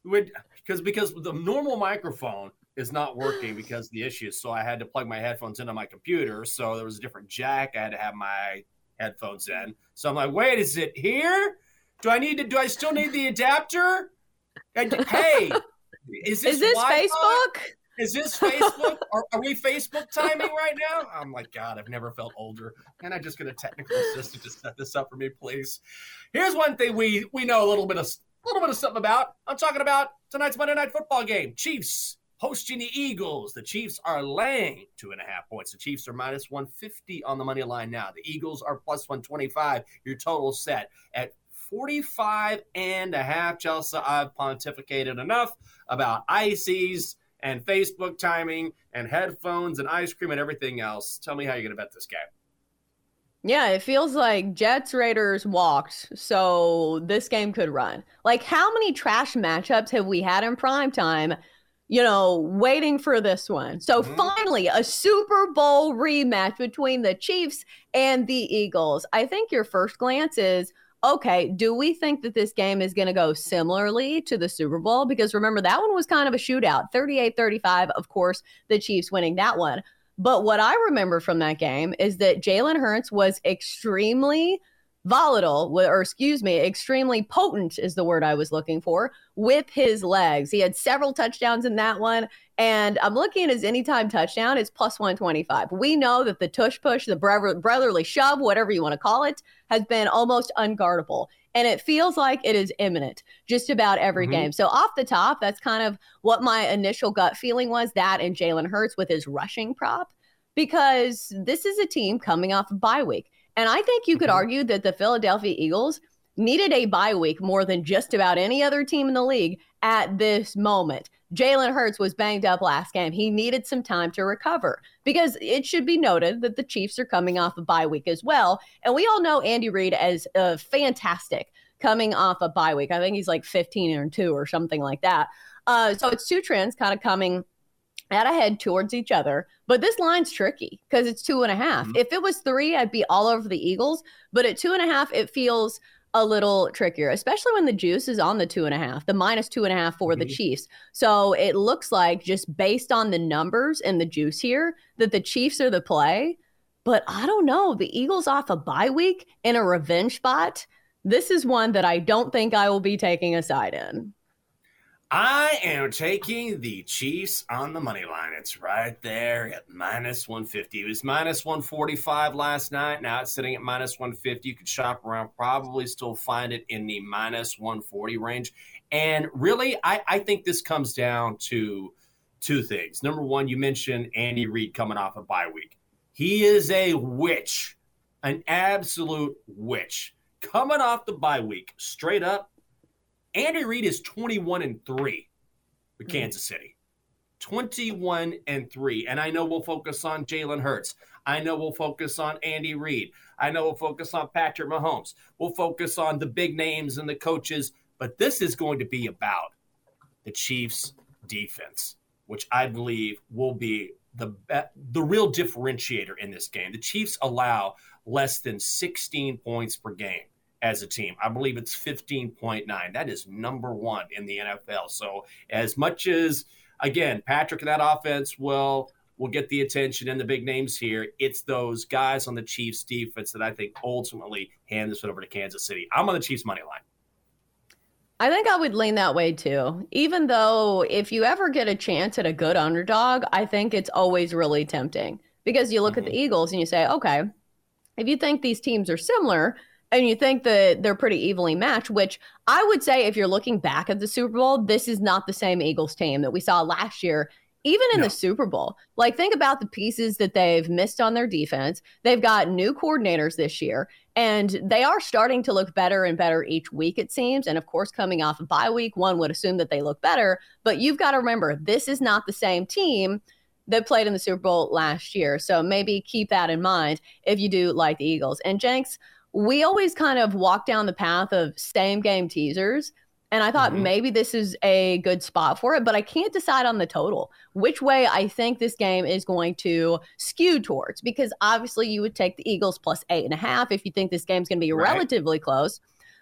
would 0.05 0.31
because 0.67 0.81
because 0.81 1.13
the 1.13 1.33
normal 1.33 1.77
microphone 1.77 2.51
is 2.75 2.91
not 2.91 3.17
working 3.17 3.55
because 3.55 3.87
of 3.87 3.91
the 3.91 4.03
issues. 4.03 4.41
So 4.41 4.51
I 4.51 4.63
had 4.63 4.79
to 4.79 4.85
plug 4.85 5.07
my 5.07 5.17
headphones 5.17 5.59
into 5.59 5.73
my 5.73 5.85
computer. 5.85 6.45
So 6.45 6.75
there 6.75 6.85
was 6.85 6.97
a 6.97 7.01
different 7.01 7.27
jack. 7.27 7.73
I 7.75 7.81
had 7.81 7.91
to 7.91 7.97
have 7.97 8.13
my 8.13 8.63
headphones 8.99 9.47
in. 9.47 9.73
So 9.95 10.09
I'm 10.09 10.15
like, 10.15 10.31
wait, 10.31 10.59
is 10.59 10.77
it 10.77 10.95
here? 10.95 11.55
Do 12.01 12.09
I 12.09 12.19
need 12.19 12.37
to? 12.37 12.43
Do 12.43 12.57
I 12.57 12.67
still 12.67 12.91
need 12.91 13.13
the 13.13 13.27
adapter? 13.27 14.11
And, 14.75 14.93
hey, 15.07 15.51
is 16.25 16.41
this 16.41 16.55
Is 16.55 16.59
this 16.59 16.77
Facebook? 16.77 17.61
Is 17.99 18.13
this 18.13 18.37
Facebook? 18.37 18.97
are, 19.13 19.25
are 19.33 19.39
we 19.39 19.55
Facebook 19.55 20.11
timing 20.11 20.53
right 20.55 20.75
now? 20.91 21.07
I'm 21.11 21.31
like, 21.31 21.51
God, 21.51 21.79
I've 21.79 21.89
never 21.89 22.11
felt 22.11 22.33
older. 22.37 22.73
Can 22.99 23.11
I 23.11 23.17
just 23.17 23.39
get 23.39 23.47
a 23.47 23.53
technical 23.53 23.97
assistant 23.97 24.43
to 24.43 24.51
set 24.51 24.77
this 24.77 24.95
up 24.95 25.09
for 25.09 25.15
me, 25.15 25.29
please? 25.29 25.79
Here's 26.33 26.53
one 26.53 26.75
thing 26.75 26.95
we 26.95 27.25
we 27.33 27.45
know 27.45 27.65
a 27.65 27.67
little 27.67 27.87
bit 27.87 27.97
of 27.97 28.07
a 28.43 28.47
little 28.47 28.61
bit 28.61 28.69
of 28.69 28.77
something 28.77 28.97
about. 28.97 29.35
I'm 29.45 29.57
talking 29.57 29.81
about 29.81 30.09
tonight's 30.31 30.57
Monday 30.57 30.75
Night 30.75 30.91
Football 30.91 31.23
game. 31.23 31.53
Chiefs 31.55 32.17
hosting 32.37 32.79
the 32.79 32.89
Eagles. 32.93 33.53
The 33.53 33.61
Chiefs 33.61 33.99
are 34.05 34.23
laying 34.23 34.85
two 34.97 35.11
and 35.11 35.21
a 35.21 35.23
half 35.23 35.49
points. 35.49 35.71
The 35.71 35.77
Chiefs 35.77 36.07
are 36.07 36.13
minus 36.13 36.49
150 36.49 37.23
on 37.23 37.37
the 37.37 37.43
money 37.43 37.63
line 37.63 37.91
now. 37.91 38.09
The 38.15 38.29
Eagles 38.29 38.61
are 38.61 38.77
plus 38.77 39.09
125. 39.09 39.83
Your 40.05 40.15
total 40.15 40.53
set 40.53 40.89
at 41.13 41.33
45 41.51 42.61
and 42.75 43.13
a 43.13 43.23
half. 43.23 43.59
Chelsea, 43.59 43.97
I've 43.97 44.35
pontificated 44.35 45.19
enough 45.19 45.55
about 45.87 46.23
ICEEs 46.29 47.15
and 47.41 47.65
Facebook 47.65 48.17
timing 48.17 48.71
and 48.93 49.07
headphones 49.07 49.79
and 49.79 49.87
ice 49.87 50.13
cream 50.13 50.31
and 50.31 50.39
everything 50.39 50.79
else. 50.79 51.19
Tell 51.19 51.35
me 51.35 51.45
how 51.45 51.53
you're 51.53 51.63
going 51.63 51.71
to 51.71 51.75
bet 51.75 51.93
this 51.93 52.05
game. 52.05 52.19
Yeah, 53.43 53.69
it 53.69 53.81
feels 53.81 54.15
like 54.15 54.53
Jets 54.53 54.93
Raiders 54.93 55.45
walked, 55.45 56.11
so 56.15 56.99
this 57.05 57.29
game 57.29 57.53
could 57.53 57.69
run. 57.69 58.03
Like, 58.25 58.43
how 58.43 58.73
many 58.73 58.93
trash 58.93 59.33
matchups 59.33 59.89
have 59.91 60.05
we 60.05 60.21
had 60.21 60.43
in 60.43 60.55
prime 60.55 60.91
time? 60.91 61.35
You 61.87 62.03
know, 62.03 62.39
waiting 62.39 62.99
for 62.99 63.21
this 63.21 63.49
one. 63.49 63.79
So 63.79 64.01
mm-hmm. 64.01 64.15
finally, 64.15 64.67
a 64.67 64.83
Super 64.83 65.51
Bowl 65.53 65.93
rematch 65.93 66.57
between 66.57 67.03
the 67.03 67.13
Chiefs 67.13 67.63
and 67.93 68.27
the 68.27 68.53
Eagles. 68.53 69.05
I 69.13 69.25
think 69.25 69.51
your 69.51 69.63
first 69.63 69.97
glance 69.97 70.37
is 70.37 70.73
okay, 71.03 71.49
do 71.55 71.73
we 71.73 71.93
think 71.93 72.21
that 72.23 72.33
this 72.33 72.51
game 72.51 72.81
is 72.81 72.93
going 72.93 73.07
to 73.07 73.13
go 73.13 73.31
similarly 73.31 74.21
to 74.23 74.37
the 74.37 74.49
Super 74.49 74.79
Bowl? 74.79 75.05
Because 75.05 75.33
remember, 75.33 75.61
that 75.61 75.79
one 75.79 75.93
was 75.93 76.05
kind 76.05 76.27
of 76.27 76.33
a 76.33 76.37
shootout 76.37 76.91
38 76.91 77.37
35. 77.37 77.89
Of 77.91 78.09
course, 78.09 78.43
the 78.67 78.79
Chiefs 78.79 79.11
winning 79.11 79.35
that 79.35 79.57
one. 79.57 79.83
But 80.17 80.43
what 80.43 80.59
I 80.59 80.73
remember 80.85 81.19
from 81.19 81.39
that 81.39 81.59
game 81.59 81.93
is 81.99 82.17
that 82.17 82.41
Jalen 82.41 82.79
Hurts 82.79 83.11
was 83.11 83.39
extremely 83.45 84.61
volatile, 85.07 85.71
or 85.73 86.01
excuse 86.01 86.43
me, 86.43 86.59
extremely 86.59 87.23
potent 87.23 87.79
is 87.79 87.95
the 87.95 88.03
word 88.03 88.23
I 88.23 88.33
was 88.33 88.51
looking 88.51 88.81
for 88.81 89.11
with 89.35 89.69
his 89.69 90.03
legs. 90.03 90.51
He 90.51 90.59
had 90.59 90.75
several 90.75 91.13
touchdowns 91.13 91.65
in 91.65 91.75
that 91.77 91.99
one. 91.99 92.27
And 92.57 92.99
I'm 92.99 93.13
looking 93.13 93.45
at 93.45 93.49
his 93.49 93.63
anytime 93.63 94.09
touchdown, 94.09 94.57
it's 94.57 94.69
plus 94.69 94.99
125. 94.99 95.71
We 95.71 95.95
know 95.95 96.23
that 96.23 96.39
the 96.39 96.47
tush 96.47 96.81
push, 96.81 97.05
the 97.05 97.15
brotherly 97.15 98.03
shove, 98.03 98.39
whatever 98.39 98.71
you 98.71 98.81
want 98.81 98.93
to 98.93 98.97
call 98.97 99.23
it, 99.23 99.41
has 99.69 99.83
been 99.85 100.07
almost 100.07 100.51
unguardable. 100.57 101.27
And 101.55 101.67
it 101.67 101.81
feels 101.81 102.17
like 102.17 102.41
it 102.43 102.55
is 102.55 102.73
imminent 102.77 103.23
just 103.47 103.69
about 103.69 103.99
every 103.99 104.25
mm-hmm. 104.25 104.31
game. 104.31 104.51
So, 104.51 104.67
off 104.67 104.91
the 104.95 105.03
top, 105.03 105.39
that's 105.39 105.59
kind 105.59 105.83
of 105.83 105.97
what 106.21 106.43
my 106.43 106.67
initial 106.67 107.11
gut 107.11 107.37
feeling 107.37 107.69
was 107.69 107.91
that 107.93 108.21
and 108.21 108.35
Jalen 108.35 108.69
Hurts 108.69 108.97
with 108.97 109.09
his 109.09 109.27
rushing 109.27 109.73
prop, 109.73 110.11
because 110.55 111.33
this 111.35 111.65
is 111.65 111.79
a 111.79 111.87
team 111.87 112.19
coming 112.19 112.53
off 112.53 112.69
a 112.69 112.73
of 112.73 112.79
bye 112.79 113.03
week. 113.03 113.31
And 113.57 113.67
I 113.67 113.81
think 113.81 114.07
you 114.07 114.17
could 114.17 114.29
mm-hmm. 114.29 114.37
argue 114.37 114.63
that 114.65 114.83
the 114.83 114.93
Philadelphia 114.93 115.55
Eagles 115.57 115.99
needed 116.37 116.71
a 116.71 116.85
bye 116.85 117.15
week 117.15 117.41
more 117.41 117.65
than 117.65 117.83
just 117.83 118.13
about 118.13 118.37
any 118.37 118.61
other 118.63 118.85
team 118.85 119.07
in 119.07 119.15
the 119.15 119.23
league 119.23 119.59
at 119.81 120.17
this 120.17 120.55
moment. 120.55 121.09
Jalen 121.33 121.73
Hurts 121.73 121.99
was 121.99 122.13
banged 122.13 122.45
up 122.45 122.61
last 122.61 122.93
game. 122.93 123.11
He 123.11 123.29
needed 123.29 123.67
some 123.67 123.83
time 123.83 124.11
to 124.11 124.23
recover 124.23 124.81
because 125.03 125.37
it 125.41 125.65
should 125.65 125.85
be 125.85 125.97
noted 125.97 126.41
that 126.41 126.55
the 126.55 126.63
Chiefs 126.63 126.97
are 126.99 127.05
coming 127.05 127.37
off 127.37 127.57
a 127.57 127.61
bye 127.61 127.87
week 127.87 128.07
as 128.07 128.23
well. 128.23 128.61
And 128.83 128.95
we 128.95 129.05
all 129.07 129.21
know 129.21 129.41
Andy 129.41 129.69
Reid 129.69 129.93
as 129.93 130.25
uh, 130.35 130.55
fantastic 130.55 131.47
coming 131.81 132.13
off 132.13 132.37
a 132.41 132.49
bye 132.49 132.75
week. 132.75 132.91
I 132.91 132.99
think 132.99 133.15
he's 133.15 133.27
like 133.27 133.43
15 133.43 133.97
and 133.97 134.13
2 134.13 134.33
or 134.33 134.45
something 134.45 134.81
like 134.81 135.01
that. 135.01 135.27
Uh, 135.65 135.95
so 135.95 136.07
it's 136.07 136.27
two 136.27 136.41
trends 136.41 136.75
kind 136.75 136.93
of 136.93 137.01
coming 137.01 137.43
at 138.11 138.27
a 138.27 138.33
head 138.33 138.59
towards 138.59 138.93
each 138.93 139.11
other. 139.11 139.47
But 139.67 139.81
this 139.81 139.99
line's 139.99 140.31
tricky 140.31 140.79
because 140.89 141.07
it's 141.07 141.21
two 141.21 141.43
and 141.43 141.51
a 141.51 141.55
half. 141.55 141.87
Mm-hmm. 141.87 141.97
If 141.97 142.13
it 142.13 142.21
was 142.21 142.39
three, 142.39 142.75
I'd 142.75 142.91
be 142.91 143.05
all 143.09 143.27
over 143.27 143.47
the 143.47 143.69
Eagles. 143.69 144.03
But 144.33 144.45
at 144.45 144.57
two 144.57 144.73
and 144.73 144.81
a 144.81 144.93
half, 144.93 145.11
it 145.13 145.29
feels 145.29 145.79
a 146.13 146.25
little 146.25 146.69
trickier, 146.73 147.09
especially 147.09 147.53
when 147.53 147.65
the 147.65 147.73
juice 147.73 148.07
is 148.07 148.19
on 148.19 148.37
the 148.37 148.47
two 148.47 148.65
and 148.65 148.73
a 148.73 148.77
half, 148.77 149.05
the 149.05 149.13
minus 149.13 149.49
two 149.49 149.65
and 149.65 149.73
a 149.73 149.75
half 149.75 149.97
for 149.97 150.11
mm-hmm. 150.11 150.19
the 150.19 150.25
Chiefs. 150.25 150.67
So 150.93 151.33
it 151.33 151.55
looks 151.55 151.91
like 151.91 152.23
just 152.23 152.55
based 152.55 152.91
on 152.91 153.11
the 153.11 153.19
numbers 153.19 153.81
and 153.81 153.99
the 153.99 154.05
juice 154.05 154.39
here 154.39 154.75
that 154.97 155.11
the 155.11 155.19
Chiefs 155.19 155.61
are 155.61 155.69
the 155.69 155.81
play. 155.81 156.37
But 156.85 157.03
I 157.07 157.25
don't 157.25 157.45
know. 157.45 157.75
The 157.75 157.97
Eagles 157.97 158.27
off 158.27 158.49
a 158.49 158.55
bye 158.55 158.89
week 158.89 159.27
in 159.43 159.57
a 159.57 159.63
revenge 159.63 160.15
spot. 160.15 160.65
This 161.03 161.29
is 161.31 161.45
one 161.45 161.73
that 161.73 161.85
I 161.85 161.99
don't 161.99 162.31
think 162.31 162.53
I 162.53 162.69
will 162.69 162.79
be 162.79 162.97
taking 162.97 163.35
a 163.35 163.43
side 163.43 163.73
in. 163.73 164.13
I 165.09 165.59
am 165.63 165.89
taking 165.89 166.59
the 166.59 166.83
Chiefs 166.83 167.45
on 167.49 167.71
the 167.71 167.79
money 167.79 168.03
line. 168.03 168.33
It's 168.37 168.59
right 168.61 169.01
there 169.01 169.53
at 169.53 169.69
minus 169.69 170.27
150. 170.27 170.81
It 170.81 170.85
was 170.85 171.01
minus 171.01 171.45
145 171.45 172.35
last 172.35 172.73
night. 172.73 173.01
Now 173.01 173.21
it's 173.21 173.31
sitting 173.31 173.55
at 173.55 173.61
minus 173.61 173.97
150. 173.97 174.49
You 174.49 174.53
could 174.53 174.67
shop 174.67 175.05
around, 175.05 175.29
probably 175.37 175.87
still 175.87 176.13
find 176.13 176.51
it 176.51 176.65
in 176.67 176.87
the 176.87 176.99
minus 176.99 177.57
140 177.57 178.17
range. 178.17 178.51
And 178.91 179.27
really, 179.33 179.77
I, 179.81 180.01
I 180.09 180.19
think 180.19 180.43
this 180.43 180.61
comes 180.61 180.93
down 180.93 181.37
to 181.37 181.93
two 182.41 182.61
things. 182.61 183.01
Number 183.01 183.21
one, 183.21 183.47
you 183.47 183.55
mentioned 183.55 184.11
Andy 184.13 184.45
Reid 184.45 184.73
coming 184.73 184.97
off 184.97 185.15
a 185.15 185.23
bye 185.23 185.49
week. 185.53 185.77
He 186.11 186.43
is 186.43 186.69
a 186.69 186.95
witch, 186.95 187.77
an 188.23 188.43
absolute 188.45 189.37
witch. 189.47 190.15
Coming 190.41 190.81
off 190.81 191.05
the 191.05 191.13
bye 191.13 191.39
week, 191.39 191.73
straight 191.77 192.23
up, 192.23 192.51
Andy 193.35 193.63
Reid 193.63 193.85
is 193.85 194.01
21 194.01 194.61
and 194.61 194.85
3 194.85 195.27
with 195.97 196.07
hmm. 196.07 196.11
Kansas 196.11 196.43
City. 196.43 196.75
21 197.39 198.33
and 198.47 198.71
3. 198.71 199.07
And 199.07 199.19
I 199.19 199.29
know 199.29 199.45
we'll 199.45 199.61
focus 199.61 200.03
on 200.03 200.25
Jalen 200.25 200.61
Hurts. 200.61 200.95
I 201.25 201.39
know 201.39 201.55
we'll 201.55 201.73
focus 201.73 202.19
on 202.19 202.39
Andy 202.41 202.73
Reid. 202.73 203.11
I 203.37 203.51
know 203.51 203.63
we'll 203.63 203.75
focus 203.75 204.13
on 204.13 204.29
Patrick 204.33 204.69
Mahomes. 204.69 205.13
We'll 205.37 205.53
focus 205.53 205.97
on 205.97 206.19
the 206.19 206.25
big 206.25 206.55
names 206.55 206.97
and 206.97 207.07
the 207.07 207.15
coaches. 207.15 207.73
But 207.99 208.17
this 208.17 208.41
is 208.41 208.55
going 208.55 208.79
to 208.79 208.85
be 208.85 209.07
about 209.07 209.51
the 210.23 210.31
Chiefs' 210.31 210.93
defense, 211.27 211.97
which 212.25 212.47
I 212.51 212.67
believe 212.67 213.19
will 213.29 213.53
be 213.53 213.91
the 214.15 214.33
the 214.91 215.03
real 215.03 215.31
differentiator 215.31 216.17
in 216.19 216.31
this 216.31 216.47
game. 216.47 216.71
The 216.71 216.79
Chiefs 216.79 217.17
allow 217.21 217.75
less 218.05 218.39
than 218.39 218.59
16 218.59 219.37
points 219.37 219.75
per 219.75 219.93
game 219.93 220.25
as 220.61 220.81
a 220.81 220.87
team. 220.87 221.15
I 221.23 221.29
believe 221.29 221.57
it's 221.57 221.75
15.9. 221.75 222.65
That 222.93 223.09
is 223.09 223.27
number 223.27 223.73
one 223.73 224.05
in 224.11 224.25
the 224.25 224.39
NFL. 224.39 224.89
So 224.89 225.25
as 225.49 225.77
much 225.77 226.07
as 226.07 226.45
again, 226.79 227.21
Patrick 227.25 227.61
and 227.61 227.67
that 227.67 227.79
offense 227.81 228.37
will 228.37 228.91
will 229.17 229.27
get 229.27 229.49
the 229.49 229.61
attention 229.61 230.09
and 230.09 230.19
the 230.19 230.25
big 230.25 230.45
names 230.45 230.77
here. 230.77 231.07
It's 231.17 231.41
those 231.41 231.85
guys 231.85 232.27
on 232.27 232.35
the 232.35 232.43
Chiefs 232.43 232.83
defense 232.83 233.31
that 233.31 233.41
I 233.41 233.51
think 233.51 233.73
ultimately 233.83 234.51
hand 234.65 234.91
this 234.91 235.01
one 235.01 235.09
over 235.09 235.21
to 235.21 235.27
Kansas 235.27 235.65
City. 235.65 235.87
I'm 235.91 236.07
on 236.07 236.13
the 236.13 236.21
Chiefs 236.21 236.45
money 236.45 236.61
line. 236.61 236.81
I 238.19 238.29
think 238.29 238.47
I 238.47 238.57
would 238.57 238.73
lean 238.73 238.95
that 238.95 239.13
way 239.13 239.31
too. 239.31 239.87
Even 239.91 240.27
though 240.27 240.85
if 240.89 241.11
you 241.11 241.23
ever 241.23 241.49
get 241.49 241.67
a 241.67 241.75
chance 241.75 242.17
at 242.17 242.25
a 242.25 242.33
good 242.33 242.55
underdog, 242.55 243.23
I 243.31 243.45
think 243.45 243.73
it's 243.73 243.91
always 243.91 244.33
really 244.33 244.65
tempting 244.65 245.19
because 245.45 245.71
you 245.71 245.81
look 245.81 245.93
mm-hmm. 245.93 245.99
at 245.99 246.05
the 246.05 246.11
mm-hmm. 246.11 246.19
Eagles 246.19 246.51
and 246.51 246.59
you 246.59 246.65
say, 246.65 246.87
okay, 246.87 247.23
if 247.97 248.07
you 248.07 248.17
think 248.17 248.41
these 248.41 248.59
teams 248.59 248.89
are 248.89 248.97
similar, 248.97 249.55
and 249.91 250.07
you 250.07 250.15
think 250.15 250.43
that 250.43 250.83
they're 250.83 250.95
pretty 250.95 251.19
evenly 251.27 251.55
matched, 251.55 251.89
which 251.89 252.19
I 252.47 252.63
would 252.63 252.83
say 252.83 253.05
if 253.05 253.15
you're 253.15 253.27
looking 253.27 253.59
back 253.59 253.89
at 253.89 253.99
the 253.99 254.07
Super 254.07 254.37
Bowl, 254.37 254.59
this 254.59 254.87
is 254.87 254.99
not 254.99 255.27
the 255.27 255.33
same 255.33 255.61
Eagles 255.61 255.95
team 255.95 256.21
that 256.21 256.31
we 256.31 256.39
saw 256.39 256.61
last 256.61 257.03
year, 257.03 257.29
even 257.63 257.87
in 257.93 258.01
no. 258.01 258.05
the 258.05 258.09
Super 258.09 258.45
Bowl. 258.45 258.77
Like, 258.97 259.15
think 259.15 259.33
about 259.33 259.59
the 259.59 259.67
pieces 259.67 260.17
that 260.17 260.33
they've 260.33 260.69
missed 260.69 260.99
on 260.99 261.13
their 261.13 261.27
defense. 261.27 261.81
They've 262.03 262.21
got 262.21 262.49
new 262.49 262.73
coordinators 262.73 263.37
this 263.37 263.61
year, 263.61 263.87
and 264.15 264.59
they 264.63 264.83
are 264.83 264.99
starting 264.99 265.41
to 265.43 265.53
look 265.53 265.73
better 265.73 266.03
and 266.03 266.17
better 266.17 266.43
each 266.43 266.71
week, 266.71 266.97
it 266.97 267.11
seems. 267.11 267.47
And 267.47 267.57
of 267.57 267.65
course, 267.65 267.91
coming 267.91 268.21
off 268.21 268.39
a 268.39 268.43
of 268.43 268.49
bye 268.49 268.69
week, 268.69 268.97
one 268.97 269.17
would 269.19 269.31
assume 269.31 269.57
that 269.57 269.69
they 269.69 269.81
look 269.81 270.01
better. 270.01 270.39
But 270.63 270.79
you've 270.79 270.97
got 270.97 271.11
to 271.11 271.17
remember, 271.17 271.55
this 271.55 271.87
is 271.87 272.01
not 272.01 272.25
the 272.25 272.33
same 272.33 272.65
team 272.65 273.21
that 273.67 273.87
played 273.87 274.07
in 274.07 274.13
the 274.13 274.19
Super 274.19 274.41
Bowl 274.41 274.69
last 274.71 275.13
year. 275.13 275.39
So 275.39 275.61
maybe 275.61 276.01
keep 276.01 276.29
that 276.29 276.49
in 276.49 276.61
mind 276.61 277.01
if 277.23 277.39
you 277.39 277.49
do 277.49 277.73
like 277.73 277.97
the 277.97 278.05
Eagles. 278.05 278.39
And 278.45 278.59
Jenks, 278.59 278.97
we 279.37 279.61
always 279.61 279.93
kind 279.93 280.17
of 280.17 280.33
walk 280.33 280.65
down 280.65 280.87
the 280.87 280.93
path 280.93 281.31
of 281.31 281.53
same 281.59 282.01
game 282.01 282.27
teasers. 282.27 282.91
And 283.31 283.43
I 283.43 283.51
thought 283.51 283.71
mm-hmm. 283.71 283.83
maybe 283.83 284.09
this 284.09 284.33
is 284.33 284.57
a 284.63 284.97
good 284.99 285.21
spot 285.21 285.59
for 285.59 285.75
it, 285.75 285.83
but 285.83 285.93
I 285.93 286.01
can't 286.01 286.33
decide 286.33 286.65
on 286.65 286.79
the 286.79 286.87
total, 286.87 287.31
which 287.53 287.79
way 287.79 288.07
I 288.07 288.29
think 288.29 288.57
this 288.57 288.73
game 288.73 289.05
is 289.05 289.25
going 289.25 289.53
to 289.55 289.99
skew 290.17 290.59
towards. 290.59 291.01
Because 291.01 291.31
obviously, 291.41 291.87
you 291.87 292.01
would 292.01 292.15
take 292.15 292.35
the 292.37 292.49
Eagles 292.49 292.79
plus 292.79 293.03
eight 293.11 293.25
and 293.25 293.33
a 293.33 293.37
half 293.37 293.71
if 293.71 293.85
you 293.85 293.91
think 293.91 294.09
this 294.09 294.25
game's 294.25 294.49
going 294.49 294.59
to 294.59 294.65
be 294.65 294.71
right. 294.71 294.91
relatively 294.91 295.37
close, 295.37 295.81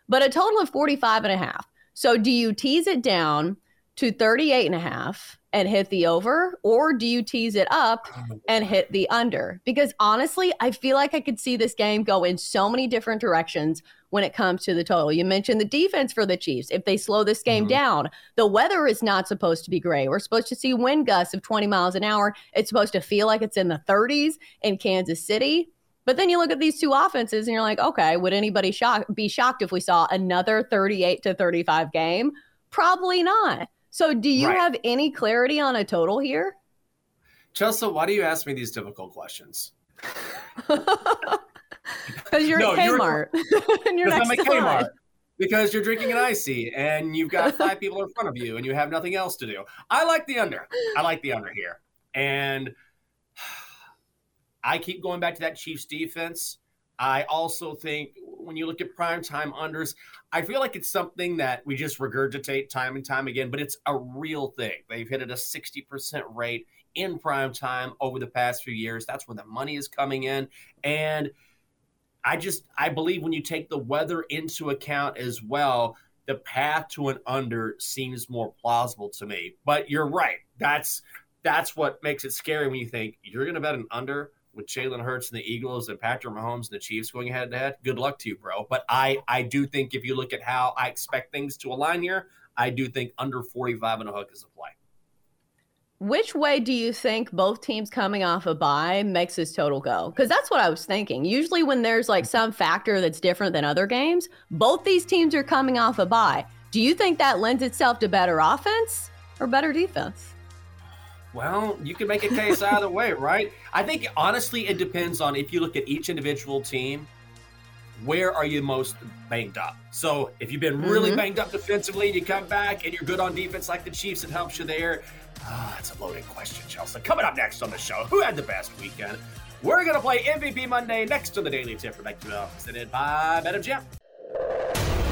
but 0.09 0.25
a 0.25 0.29
total 0.29 0.59
of 0.59 0.69
45 0.69 1.23
and 1.23 1.31
a 1.31 1.37
half. 1.37 1.69
So, 1.93 2.17
do 2.17 2.31
you 2.31 2.51
tease 2.51 2.85
it 2.87 3.01
down 3.01 3.55
to 3.95 4.11
38 4.11 4.65
and 4.65 4.75
a 4.75 4.79
half 4.79 5.39
and 5.55 5.69
hit 5.69 5.89
the 5.89 6.05
over 6.05 6.59
or 6.63 6.91
do 6.91 7.07
you 7.07 7.23
tease 7.23 7.55
it 7.55 7.67
up 7.71 8.07
and 8.49 8.65
hit 8.65 8.91
the 8.91 9.09
under? 9.09 9.61
Because 9.63 9.93
honestly 10.01 10.53
i 10.59 10.69
feel 10.69 10.97
like 10.97 11.13
i 11.13 11.21
could 11.21 11.39
see 11.39 11.55
this 11.55 11.73
game 11.73 12.03
go 12.03 12.25
in 12.25 12.37
so 12.37 12.69
many 12.69 12.87
different 12.87 13.21
directions 13.21 13.81
when 14.09 14.23
it 14.23 14.33
comes 14.33 14.63
to 14.63 14.73
the 14.73 14.83
total. 14.83 15.11
You 15.11 15.25
mentioned 15.25 15.59
the 15.59 15.65
defense 15.65 16.13
for 16.13 16.25
the 16.25 16.37
chiefs. 16.37 16.69
If 16.71 16.85
they 16.85 16.97
slow 16.97 17.23
this 17.23 17.41
game 17.41 17.63
mm-hmm. 17.63 17.69
down 17.69 18.09
the 18.35 18.45
weather 18.45 18.85
is 18.85 19.01
not 19.01 19.29
supposed 19.29 19.63
to 19.63 19.69
be 19.69 19.79
great. 19.79 20.09
We're 20.09 20.19
supposed 20.19 20.47
to 20.47 20.55
see 20.55 20.73
wind 20.73 21.07
gusts 21.07 21.33
of 21.33 21.41
20 21.41 21.67
miles 21.67 21.95
an 21.95 22.03
hour. 22.03 22.35
It's 22.53 22.69
supposed 22.69 22.93
to 22.93 23.01
feel 23.01 23.25
like 23.25 23.41
it's 23.41 23.57
in 23.57 23.69
the 23.69 23.81
30s 23.87 24.33
in 24.61 24.77
kansas 24.77 25.25
city. 25.25 25.69
But 26.05 26.17
then 26.17 26.29
you 26.29 26.37
look 26.37 26.51
at 26.51 26.59
these 26.59 26.81
two 26.81 26.91
offenses 26.91 27.47
and 27.47 27.53
you're 27.53 27.61
like 27.61 27.79
okay 27.79 28.17
would 28.17 28.33
anybody 28.33 28.71
shock, 28.71 29.05
be 29.13 29.29
shocked 29.29 29.61
if 29.61 29.71
we 29.71 29.79
saw 29.79 30.05
another 30.11 30.67
38 30.69 31.23
to 31.23 31.33
35 31.33 31.93
game? 31.93 32.31
Probably 32.71 33.23
not 33.23 33.69
so, 33.95 34.13
do 34.13 34.29
you 34.29 34.49
right. 34.49 34.57
have 34.57 34.75
any 34.83 35.09
clarity 35.09 35.61
on 35.61 35.77
a 35.77 35.85
total 35.85 36.19
here? 36.19 36.57
Chelsea, 37.53 37.85
why 37.85 38.05
do 38.05 38.11
you 38.11 38.23
ask 38.23 38.45
me 38.45 38.53
these 38.53 38.71
difficult 38.71 39.13
questions? 39.13 39.71
Because 42.07 42.49
you're 42.49 42.59
no, 42.59 42.73
at 42.73 42.79
Kmart. 42.79 43.27
You're, 43.33 43.61
and 43.87 43.97
you're 43.97 44.09
next 44.09 44.29
I'm 44.29 44.39
at 44.39 44.45
Kmart. 44.45 44.89
because 45.37 45.73
you're 45.73 45.83
drinking 45.83 46.11
an 46.11 46.17
ICEE 46.17 46.73
and 46.75 47.15
you've 47.15 47.29
got 47.29 47.53
five 47.57 47.79
people 47.79 48.03
in 48.03 48.09
front 48.09 48.27
of 48.27 48.35
you 48.35 48.57
and 48.57 48.65
you 48.65 48.73
have 48.73 48.89
nothing 48.89 49.15
else 49.15 49.37
to 49.37 49.45
do. 49.45 49.63
I 49.89 50.03
like 50.03 50.27
the 50.27 50.39
under. 50.39 50.67
I 50.97 51.01
like 51.01 51.21
the 51.21 51.31
under 51.31 51.53
here. 51.53 51.79
And 52.13 52.73
I 54.63 54.77
keep 54.77 55.01
going 55.01 55.21
back 55.21 55.35
to 55.35 55.41
that 55.41 55.55
Chiefs 55.55 55.85
defense. 55.85 56.57
I 56.99 57.23
also 57.23 57.75
think 57.75 58.11
when 58.23 58.55
you 58.55 58.67
look 58.67 58.81
at 58.81 58.95
primetime 58.95 59.53
unders, 59.53 59.95
I 60.31 60.41
feel 60.41 60.59
like 60.59 60.75
it's 60.75 60.89
something 60.89 61.37
that 61.37 61.65
we 61.65 61.75
just 61.75 61.99
regurgitate 61.99 62.69
time 62.69 62.95
and 62.95 63.05
time 63.05 63.27
again, 63.27 63.49
but 63.49 63.59
it's 63.59 63.77
a 63.85 63.97
real 63.97 64.49
thing. 64.49 64.83
They've 64.89 65.07
hit 65.07 65.21
at 65.21 65.31
a 65.31 65.35
60% 65.35 66.23
rate 66.33 66.67
in 66.93 67.19
primetime 67.19 67.93
over 67.99 68.19
the 68.19 68.27
past 68.27 68.63
few 68.63 68.73
years. 68.73 69.05
That's 69.05 69.27
where 69.27 69.35
the 69.35 69.45
money 69.45 69.75
is 69.75 69.87
coming 69.87 70.23
in. 70.23 70.47
And 70.83 71.31
I 72.23 72.37
just 72.37 72.65
I 72.77 72.89
believe 72.89 73.21
when 73.21 73.33
you 73.33 73.41
take 73.41 73.69
the 73.69 73.77
weather 73.77 74.21
into 74.29 74.71
account 74.71 75.17
as 75.17 75.43
well, 75.43 75.95
the 76.25 76.35
path 76.35 76.87
to 76.89 77.09
an 77.09 77.19
under 77.27 77.75
seems 77.79 78.29
more 78.29 78.53
plausible 78.59 79.09
to 79.09 79.25
me. 79.25 79.55
But 79.63 79.89
you're 79.89 80.09
right. 80.09 80.37
That's 80.57 81.03
that's 81.43 81.75
what 81.75 82.01
makes 82.01 82.25
it 82.25 82.33
scary 82.33 82.67
when 82.67 82.79
you 82.79 82.87
think 82.87 83.19
you're 83.21 83.45
going 83.45 83.55
to 83.55 83.61
bet 83.61 83.75
an 83.75 83.85
under 83.91 84.31
with 84.55 84.67
Jalen 84.67 85.03
Hurts 85.03 85.29
and 85.29 85.37
the 85.37 85.43
Eagles 85.43 85.89
and 85.89 85.99
Patrick 85.99 86.33
Mahomes 86.33 86.69
and 86.69 86.71
the 86.71 86.79
Chiefs 86.79 87.11
going 87.11 87.31
head 87.31 87.51
to 87.51 87.57
head. 87.57 87.75
Good 87.83 87.99
luck 87.99 88.17
to 88.19 88.29
you, 88.29 88.37
bro. 88.37 88.65
But 88.69 88.85
I 88.89 89.17
I 89.27 89.41
do 89.41 89.67
think 89.67 89.93
if 89.93 90.05
you 90.05 90.15
look 90.15 90.33
at 90.33 90.41
how 90.41 90.73
I 90.77 90.87
expect 90.87 91.31
things 91.31 91.57
to 91.57 91.71
align 91.71 92.01
here, 92.01 92.27
I 92.57 92.69
do 92.69 92.87
think 92.87 93.11
under 93.17 93.43
45 93.43 94.01
and 94.01 94.09
a 94.09 94.13
hook 94.13 94.29
is 94.31 94.43
a 94.43 94.47
play. 94.57 94.69
Which 95.99 96.35
way 96.35 96.59
do 96.59 96.73
you 96.73 96.91
think 96.91 97.31
both 97.31 97.61
teams 97.61 97.89
coming 97.89 98.23
off 98.23 98.45
a 98.45 98.53
bye 98.53 99.03
makes 99.03 99.37
this 99.37 99.53
total 99.53 99.79
go? 99.79 100.11
Because 100.11 100.27
that's 100.27 100.51
what 100.51 100.59
I 100.59 100.69
was 100.69 100.85
thinking. 100.85 101.23
Usually, 101.23 101.63
when 101.63 101.81
there's 101.81 102.09
like 102.09 102.25
some 102.25 102.51
factor 102.51 102.99
that's 102.99 103.21
different 103.21 103.53
than 103.53 103.63
other 103.63 103.87
games, 103.87 104.27
both 104.51 104.83
these 104.83 105.05
teams 105.05 105.33
are 105.33 105.43
coming 105.43 105.79
off 105.79 105.97
a 105.97 106.05
bye. 106.05 106.45
Do 106.71 106.81
you 106.81 106.93
think 106.95 107.17
that 107.19 107.39
lends 107.39 107.63
itself 107.63 107.99
to 107.99 108.09
better 108.09 108.39
offense 108.39 109.09
or 109.39 109.47
better 109.47 109.71
defense? 109.71 110.34
Well, 111.35 111.77
you 111.83 111.93
can 111.93 112.07
make 112.07 112.23
a 112.23 112.29
case 112.29 112.61
either 112.61 112.87
way, 112.87 113.11
right? 113.11 113.51
I 113.73 113.83
think 113.83 114.07
honestly, 114.15 114.69
it 114.69 114.77
depends 114.77 115.19
on 115.19 115.35
if 115.35 115.51
you 115.51 115.59
look 115.59 115.75
at 115.75 115.85
each 115.85 116.09
individual 116.09 116.61
team, 116.61 117.05
where 118.05 118.33
are 118.33 118.45
you 118.45 118.61
most 118.61 118.95
banged 119.29 119.57
up? 119.57 119.75
So 119.91 120.31
if 120.39 120.49
you've 120.49 120.61
been 120.61 120.81
really 120.81 121.09
mm-hmm. 121.09 121.17
banged 121.17 121.39
up 121.39 121.51
defensively 121.51 122.07
and 122.07 122.15
you 122.15 122.23
come 122.23 122.47
back 122.47 122.85
and 122.85 122.93
you're 122.93 123.03
good 123.03 123.19
on 123.19 123.35
defense 123.35 123.67
like 123.67 123.83
the 123.83 123.91
Chiefs, 123.91 124.23
it 124.23 124.29
helps 124.29 124.57
you 124.57 124.63
there. 124.63 125.03
Ah, 125.43 125.75
it's 125.77 125.93
a 125.93 126.01
loaded 126.01 126.25
question, 126.29 126.63
Chelsea. 126.69 127.01
Coming 127.01 127.25
up 127.25 127.35
next 127.35 127.61
on 127.61 127.69
the 127.69 127.77
show, 127.77 128.05
who 128.05 128.21
had 128.21 128.37
the 128.37 128.41
best 128.41 128.71
weekend? 128.79 129.17
We're 129.61 129.83
going 129.83 129.95
to 129.95 130.01
play 130.01 130.19
MVP 130.19 130.69
Monday 130.69 131.05
next 131.05 131.31
to 131.31 131.41
the 131.41 131.49
Daily 131.49 131.75
Tip 131.75 131.95
for 131.95 132.03
BetQL, 132.03 132.49
presented 132.53 132.89
by 132.91 133.41
BetMGM. 133.43 134.94